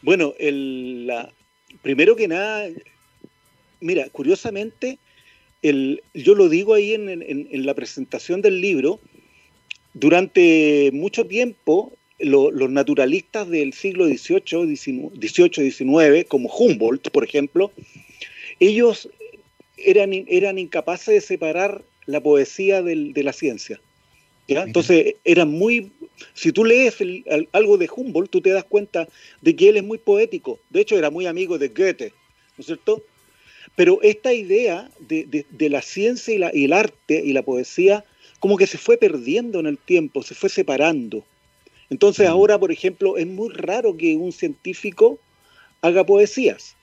Bueno, 0.00 0.32
el, 0.38 1.06
la, 1.06 1.30
primero 1.82 2.16
que 2.16 2.26
nada, 2.26 2.68
mira, 3.80 4.08
curiosamente, 4.08 4.98
yo 5.62 6.34
lo 6.34 6.48
digo 6.48 6.72
ahí 6.72 6.94
en, 6.94 7.66
la 7.66 7.74
presentación 7.74 8.40
del 8.40 8.62
libro, 8.62 8.98
durante 9.92 10.90
mucho 10.94 11.26
tiempo 11.26 11.92
los 12.18 12.70
naturalistas 12.70 13.50
del 13.50 13.74
siglo 13.74 14.06
XVIII, 14.06 14.74
XIX, 14.74 16.26
como 16.26 16.48
Humboldt, 16.48 17.10
por 17.10 17.24
ejemplo, 17.24 17.72
ellos 18.58 19.10
eran, 19.76 20.12
eran 20.28 20.58
incapaces 20.58 21.14
de 21.14 21.20
separar 21.20 21.82
la 22.06 22.20
poesía 22.20 22.82
de 22.82 23.22
la 23.22 23.32
ciencia. 23.32 23.80
Entonces, 24.48 25.16
eran 25.24 25.50
muy... 25.50 25.90
Si 26.34 26.52
tú 26.52 26.64
lees 26.64 26.96
algo 27.52 27.76
de 27.78 27.90
Humboldt, 27.94 28.30
tú 28.30 28.40
te 28.40 28.50
das 28.50 28.64
cuenta 28.64 29.08
de 29.42 29.56
que 29.56 29.68
él 29.68 29.76
es 29.76 29.84
muy 29.84 29.98
poético. 29.98 30.58
De 30.70 30.80
hecho, 30.80 30.96
era 30.96 31.10
muy 31.10 31.26
amigo 31.26 31.58
de 31.58 31.68
Goethe, 31.68 32.12
¿no 32.56 32.60
es 32.60 32.66
cierto? 32.66 33.02
Pero 33.74 34.00
esta 34.02 34.32
idea 34.32 34.90
de, 35.00 35.44
la 35.68 35.82
ciencia 35.82 36.50
y, 36.54 36.64
el 36.64 36.72
arte 36.72 37.22
y 37.24 37.32
la 37.32 37.42
poesía 37.42 38.04
como 38.40 38.56
que 38.56 38.66
se 38.66 38.78
fue 38.78 38.96
perdiendo 38.96 39.60
en 39.60 39.66
el 39.66 39.78
tiempo, 39.78 40.22
se 40.22 40.34
fue 40.34 40.48
separando. 40.48 41.24
Entonces 41.90 42.26
mm. 42.28 42.30
ahora, 42.30 42.58
por 42.58 42.72
ejemplo, 42.72 43.18
es 43.18 43.26
muy 43.26 43.50
raro 43.52 43.96
que 43.96 44.16
un 44.16 44.32
científico 44.32 45.18
haga 45.82 46.04
poesías. 46.04 46.76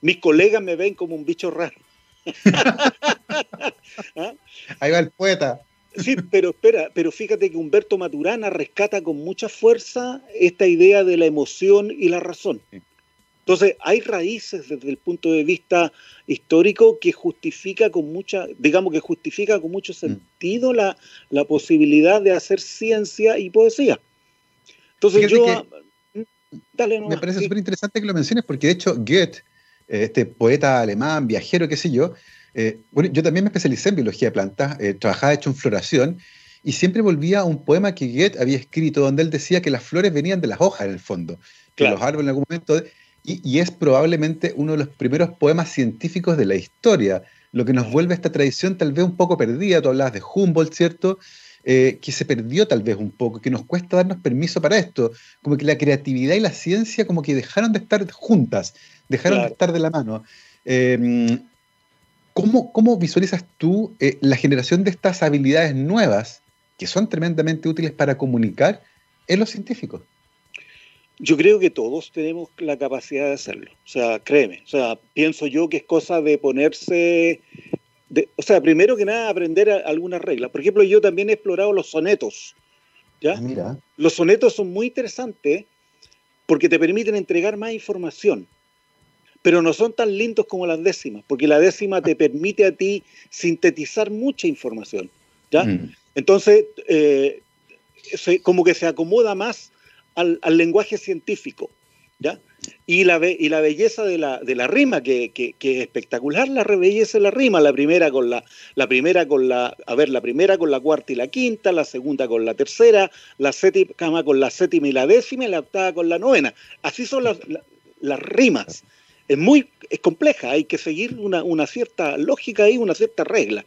Mis 0.00 0.16
colegas 0.16 0.62
me 0.62 0.76
ven 0.76 0.94
como 0.94 1.14
un 1.14 1.24
bicho 1.24 1.50
raro. 1.50 1.76
¿Ah? 4.16 4.34
Ahí 4.80 4.90
va 4.90 4.98
el 4.98 5.10
poeta. 5.10 5.60
Sí, 5.96 6.16
pero 6.30 6.50
espera, 6.50 6.90
pero 6.94 7.10
fíjate 7.10 7.50
que 7.50 7.56
Humberto 7.56 7.98
Maturana 7.98 8.48
rescata 8.48 9.02
con 9.02 9.16
mucha 9.16 9.48
fuerza 9.48 10.22
esta 10.34 10.66
idea 10.66 11.02
de 11.02 11.16
la 11.16 11.26
emoción 11.26 11.90
y 11.90 12.08
la 12.08 12.20
razón. 12.20 12.60
Entonces, 13.50 13.76
hay 13.80 14.00
raíces 14.00 14.68
desde 14.68 14.88
el 14.88 14.96
punto 14.96 15.32
de 15.32 15.42
vista 15.42 15.92
histórico 16.28 16.98
que 17.00 17.10
justifica 17.10 17.90
con 17.90 18.12
mucha, 18.12 18.46
digamos 18.58 18.92
que 18.92 19.00
justifica 19.00 19.58
con 19.58 19.72
mucho 19.72 19.92
mm. 19.92 19.96
sentido 19.96 20.72
la, 20.72 20.96
posibilidad 21.48 22.22
de 22.22 22.30
hacer 22.30 22.60
ciencia 22.60 23.38
y 23.38 23.50
poesía. 23.50 23.98
Entonces 24.94 25.28
yo... 25.28 25.66
Mm, 26.14 26.22
dale, 26.74 27.00
me 27.00 27.18
parece 27.18 27.40
súper 27.40 27.58
interesante 27.58 28.00
que 28.00 28.06
lo 28.06 28.14
menciones 28.14 28.44
porque 28.44 28.68
de 28.68 28.74
hecho 28.74 28.94
Goethe, 28.94 29.42
este 29.90 30.26
poeta 30.26 30.80
alemán, 30.80 31.26
viajero, 31.26 31.68
qué 31.68 31.76
sé 31.76 31.90
yo, 31.90 32.14
eh, 32.54 32.80
bueno, 32.90 33.10
yo 33.12 33.22
también 33.22 33.44
me 33.44 33.48
especialicé 33.48 33.90
en 33.90 33.96
biología 33.96 34.28
de 34.28 34.32
plantas, 34.32 34.80
eh, 34.80 34.94
trabajaba 34.94 35.32
hecho 35.34 35.50
en 35.50 35.56
floración 35.56 36.18
y 36.62 36.72
siempre 36.72 37.02
volvía 37.02 37.40
a 37.40 37.44
un 37.44 37.64
poema 37.64 37.94
que 37.94 38.06
Goethe 38.08 38.40
había 38.40 38.56
escrito 38.56 39.00
donde 39.00 39.22
él 39.22 39.30
decía 39.30 39.62
que 39.62 39.70
las 39.70 39.82
flores 39.82 40.12
venían 40.12 40.40
de 40.40 40.48
las 40.48 40.60
hojas 40.60 40.86
en 40.86 40.92
el 40.92 41.00
fondo, 41.00 41.38
que 41.74 41.84
los 41.84 42.00
árboles 42.00 42.24
en 42.24 42.28
algún 42.28 42.44
momento... 42.48 42.82
Y, 43.22 43.58
es 43.58 43.70
probablemente 43.70 44.54
uno 44.56 44.72
de 44.72 44.78
los 44.78 44.88
primeros 44.88 45.28
poemas 45.36 45.70
científicos 45.70 46.38
de 46.38 46.46
la 46.46 46.54
historia, 46.54 47.22
lo 47.52 47.66
que 47.66 47.74
nos 47.74 47.90
vuelve 47.92 48.14
a 48.14 48.16
esta 48.16 48.32
tradición 48.32 48.78
tal 48.78 48.94
vez 48.94 49.04
un 49.04 49.14
poco 49.14 49.36
perdida. 49.36 49.82
Tú 49.82 49.90
hablabas 49.90 50.14
de 50.14 50.22
Humboldt, 50.34 50.72
¿cierto? 50.72 51.18
Eh, 51.62 51.98
que 52.00 52.12
se 52.12 52.24
perdió 52.24 52.66
tal 52.66 52.82
vez 52.82 52.96
un 52.96 53.10
poco, 53.10 53.38
que 53.42 53.50
nos 53.50 53.66
cuesta 53.66 53.98
darnos 53.98 54.22
permiso 54.22 54.62
para 54.62 54.78
esto, 54.78 55.12
como 55.42 55.58
que 55.58 55.66
la 55.66 55.76
creatividad 55.76 56.34
y 56.34 56.40
la 56.40 56.50
ciencia 56.50 57.06
como 57.06 57.20
que 57.20 57.34
dejaron 57.34 57.72
de 57.72 57.80
estar 57.80 58.10
juntas, 58.10 58.72
dejaron 59.10 59.42
de 59.42 59.48
estar 59.48 59.72
de 59.72 59.78
la 59.80 59.90
mano. 59.90 60.24
Em, 60.64 61.42
¿cómo, 62.32 62.96
visualizas 62.96 63.44
tú 63.58 63.94
eh, 64.00 64.16
la 64.22 64.36
generación 64.36 64.84
de 64.84 64.90
estas 64.90 65.22
habilidades 65.22 65.74
nuevas 65.74 66.42
que 66.78 66.86
son 66.86 67.08
tremendamente 67.08 67.68
útiles 67.68 67.90
para 67.90 68.16
comunicar 68.16 68.82
en 69.26 69.40
los 69.40 69.50
científicos? 69.50 70.02
Yo 71.18 71.36
creo 71.36 71.58
que 71.58 71.68
todos 71.68 72.12
tenemos 72.12 72.48
la 72.56 72.78
capacidad 72.78 73.26
de 73.26 73.34
hacerlo. 73.34 73.70
O 73.84 73.88
sea, 73.88 74.20
créeme. 74.20 74.62
O 74.64 74.68
sea, 74.68 74.98
pienso 75.12 75.46
yo 75.46 75.68
que 75.68 75.78
es 75.78 75.82
cosa 75.82 76.22
de 76.22 76.38
ponerse. 76.38 77.42
o 78.36 78.42
sea, 78.42 78.62
primero 78.62 78.96
que 78.96 79.04
nada, 79.04 79.28
aprender 79.28 79.70
algunas 79.70 80.22
reglas. 80.22 80.50
Por 80.50 80.62
ejemplo, 80.62 80.82
yo 80.82 81.00
también 81.02 81.28
he 81.28 81.34
explorado 81.34 81.74
los 81.74 81.90
sonetos. 81.90 82.54
¿ya? 83.20 83.34
Ah, 83.36 83.40
mira. 83.42 83.76
Los 83.98 84.14
sonetos 84.14 84.54
son 84.54 84.72
muy 84.72 84.86
interesantes 84.86 85.66
porque 86.46 86.68
te 86.68 86.78
permiten 86.78 87.16
entregar 87.16 87.56
más 87.58 87.72
información. 87.72 88.46
Pero 89.42 89.62
no 89.62 89.72
son 89.72 89.92
tan 89.92 90.16
lindos 90.16 90.46
como 90.46 90.66
las 90.66 90.82
décimas, 90.82 91.24
porque 91.26 91.48
la 91.48 91.58
décima 91.58 92.02
te 92.02 92.14
permite 92.14 92.66
a 92.66 92.72
ti 92.72 93.02
sintetizar 93.30 94.10
mucha 94.10 94.46
información. 94.46 95.10
¿ya? 95.50 95.64
Mm. 95.64 95.94
Entonces, 96.14 96.66
eh, 96.88 97.40
como 98.42 98.64
que 98.64 98.74
se 98.74 98.86
acomoda 98.86 99.34
más 99.34 99.72
al, 100.14 100.38
lenguaje 100.56 100.98
científico. 100.98 101.70
¿ya? 102.18 102.38
Y, 102.86 103.04
la, 103.04 103.20
y 103.26 103.48
la 103.48 103.60
belleza 103.60 104.04
de 104.04 104.18
la, 104.18 104.38
de 104.40 104.54
la 104.54 104.66
rima, 104.66 105.02
que, 105.02 105.30
que, 105.30 105.54
es 105.58 105.80
espectacular 105.80 106.48
la 106.48 106.64
belleza 106.64 107.18
de 107.18 107.22
la 107.22 107.30
rima, 107.30 107.60
la 107.60 107.72
primera 107.72 108.10
con 108.10 108.28
la, 108.28 108.44
la 108.74 108.86
primera 108.86 109.26
con 109.26 109.48
la, 109.48 109.74
a 109.86 109.94
ver, 109.94 110.10
la 110.10 110.20
primera 110.20 110.58
con 110.58 110.70
la 110.70 110.80
cuarta 110.80 111.12
y 111.12 111.16
la 111.16 111.28
quinta, 111.28 111.72
la 111.72 111.84
segunda 111.84 112.28
con 112.28 112.44
la 112.44 112.54
tercera, 112.54 113.10
la 113.38 113.52
séptima 113.52 114.22
con 114.22 114.40
la 114.40 114.50
séptima 114.50 114.88
y 114.88 114.92
la 114.92 115.06
décima, 115.06 115.46
y 115.46 115.48
la 115.48 115.60
octava 115.60 115.94
con 115.94 116.08
la 116.08 116.18
novena. 116.18 116.52
Así 116.82 117.06
son 117.06 117.24
las, 117.24 117.38
las 118.00 118.18
rimas. 118.20 118.84
Es 119.30 119.38
muy 119.38 119.68
es 119.90 120.00
compleja, 120.00 120.50
hay 120.50 120.64
que 120.64 120.76
seguir 120.76 121.16
una, 121.20 121.44
una 121.44 121.66
cierta 121.66 122.16
lógica 122.16 122.68
y 122.68 122.78
una 122.78 122.94
cierta 122.94 123.22
regla. 123.22 123.64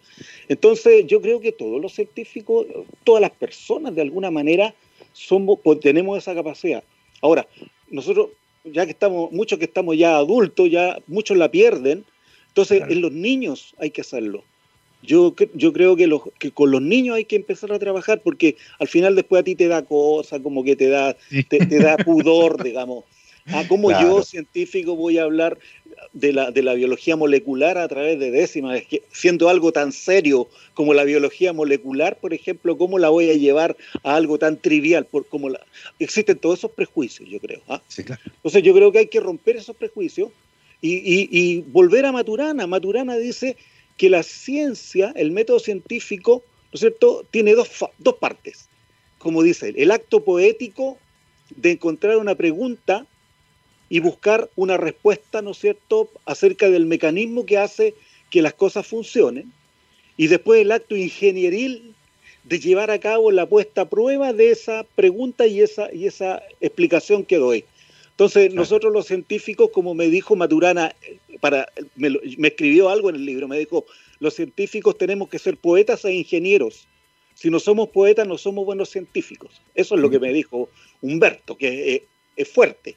Entonces, 0.49 1.05
yo 1.07 1.21
creo 1.21 1.39
que 1.39 1.53
todos 1.53 1.81
los 1.81 1.93
científicos, 1.93 2.65
todas 3.05 3.21
las 3.21 3.31
personas 3.31 3.95
de 3.95 4.01
alguna 4.01 4.29
manera 4.29 4.75
somos, 5.13 5.59
pues, 5.63 5.79
tenemos 5.79 6.17
esa 6.17 6.35
capacidad. 6.35 6.83
Ahora, 7.21 7.47
nosotros, 7.89 8.31
ya 8.65 8.85
que 8.85 8.91
estamos, 8.91 9.31
muchos 9.31 9.57
que 9.57 9.65
estamos 9.65 9.97
ya 9.97 10.17
adultos, 10.17 10.69
ya 10.69 10.97
muchos 11.07 11.37
la 11.37 11.49
pierden, 11.49 12.03
entonces 12.49 12.83
en 12.89 12.99
los 12.99 13.13
niños 13.13 13.73
hay 13.77 13.91
que 13.91 14.01
hacerlo. 14.01 14.43
Yo, 15.01 15.33
yo 15.53 15.71
creo 15.71 15.95
que, 15.95 16.07
los, 16.07 16.23
que 16.39 16.51
con 16.51 16.71
los 16.71 16.81
niños 16.81 17.15
hay 17.15 17.25
que 17.25 17.37
empezar 17.37 17.71
a 17.71 17.79
trabajar 17.79 18.21
porque 18.21 18.55
al 18.79 18.87
final 18.89 19.15
después 19.15 19.41
a 19.41 19.43
ti 19.43 19.55
te 19.55 19.67
da 19.69 19.83
cosa, 19.83 20.41
como 20.41 20.63
que 20.63 20.75
te 20.75 20.87
da, 20.87 21.15
te 21.49 21.79
da 21.79 21.97
pudor, 22.05 22.63
digamos. 22.63 23.05
Ah, 23.47 23.65
¿cómo 23.67 23.91
yo, 23.91 24.23
científico, 24.23 24.95
voy 24.95 25.17
a 25.17 25.23
hablar 25.23 25.57
de 26.13 26.31
la, 26.31 26.51
de 26.51 26.63
la 26.63 26.73
biología 26.75 27.15
molecular 27.17 27.77
a 27.77 27.87
través 27.87 28.17
de 28.17 28.31
décimas? 28.31 28.77
Es 28.77 28.87
que, 28.87 29.03
siendo 29.11 29.49
algo 29.49 29.73
tan 29.73 29.91
serio 29.91 30.47
como 30.73 30.93
la 30.93 31.03
biología 31.03 31.51
molecular, 31.51 32.17
por 32.19 32.33
ejemplo, 32.33 32.77
¿cómo 32.77 32.99
la 32.99 33.09
voy 33.09 33.29
a 33.29 33.33
llevar 33.33 33.75
a 34.03 34.15
algo 34.15 34.39
tan 34.39 34.57
trivial? 34.57 35.05
Por, 35.05 35.27
como 35.27 35.49
la... 35.49 35.59
Existen 35.99 36.37
todos 36.37 36.59
esos 36.59 36.71
prejuicios, 36.71 37.27
yo 37.29 37.39
creo. 37.39 37.61
¿ah? 37.67 37.81
Entonces 37.97 38.63
yo 38.63 38.73
creo 38.73 38.91
que 38.91 38.99
hay 38.99 39.07
que 39.07 39.19
romper 39.19 39.57
esos 39.57 39.75
prejuicios 39.75 40.29
y, 40.79 41.29
y, 41.31 41.61
volver 41.61 42.05
a 42.05 42.11
Maturana. 42.11 42.65
Maturana 42.65 43.17
dice 43.17 43.57
que 43.97 44.09
la 44.09 44.23
ciencia, 44.23 45.13
el 45.15 45.31
método 45.31 45.59
científico, 45.59 46.43
¿no 46.71 46.75
es 46.75 46.79
cierto?, 46.79 47.25
tiene 47.29 47.55
dos, 47.55 47.69
dos 47.97 48.15
partes. 48.15 48.69
Como 49.17 49.43
dice, 49.43 49.73
el 49.75 49.91
acto 49.91 50.23
poético 50.23 50.97
de 51.55 51.71
encontrar 51.71 52.17
una 52.17 52.35
pregunta 52.35 53.05
y 53.93 53.99
buscar 53.99 54.49
una 54.55 54.75
respuesta, 54.75 55.43
¿no 55.43 55.51
es 55.51 55.59
cierto?, 55.59 56.09
acerca 56.25 56.67
del 56.67 56.87
mecanismo 56.87 57.45
que 57.45 57.59
hace 57.59 57.93
que 58.31 58.41
las 58.41 58.55
cosas 58.55 58.87
funcionen. 58.87 59.53
Y 60.17 60.25
después 60.25 60.61
el 60.61 60.71
acto 60.71 60.95
ingenieril 60.95 61.93
de 62.43 62.59
llevar 62.59 62.89
a 62.89 62.99
cabo 62.99 63.29
la 63.29 63.45
puesta 63.45 63.81
a 63.81 63.89
prueba 63.89 64.33
de 64.33 64.49
esa 64.49 64.83
pregunta 64.95 65.45
y 65.45 65.61
esa, 65.61 65.93
y 65.93 66.07
esa 66.07 66.41
explicación 66.59 67.23
que 67.23 67.37
doy. 67.37 67.65
Entonces, 68.09 68.51
nosotros 68.51 68.91
los 68.91 69.05
científicos, 69.05 69.69
como 69.71 69.93
me 69.93 70.07
dijo 70.07 70.35
Maturana, 70.35 70.95
para, 71.39 71.71
me, 71.95 72.17
escribió 72.47 72.89
algo 72.89 73.11
en 73.11 73.17
el 73.17 73.25
libro, 73.27 73.47
me 73.47 73.59
dijo, 73.59 73.85
los 74.19 74.33
científicos 74.33 74.97
tenemos 74.97 75.29
que 75.29 75.37
ser 75.37 75.55
poetas 75.55 76.03
e 76.05 76.13
ingenieros. 76.15 76.87
Si 77.35 77.51
no 77.51 77.59
somos 77.59 77.89
poetas, 77.89 78.27
no 78.27 78.39
somos 78.39 78.65
buenos 78.65 78.89
científicos. 78.89 79.61
Eso 79.75 79.93
es 79.93 80.01
lo 80.01 80.09
que 80.09 80.19
me 80.19 80.33
dijo 80.33 80.67
Humberto, 80.99 81.55
que 81.55 82.07
es, 82.35 82.49
fuerte. 82.49 82.95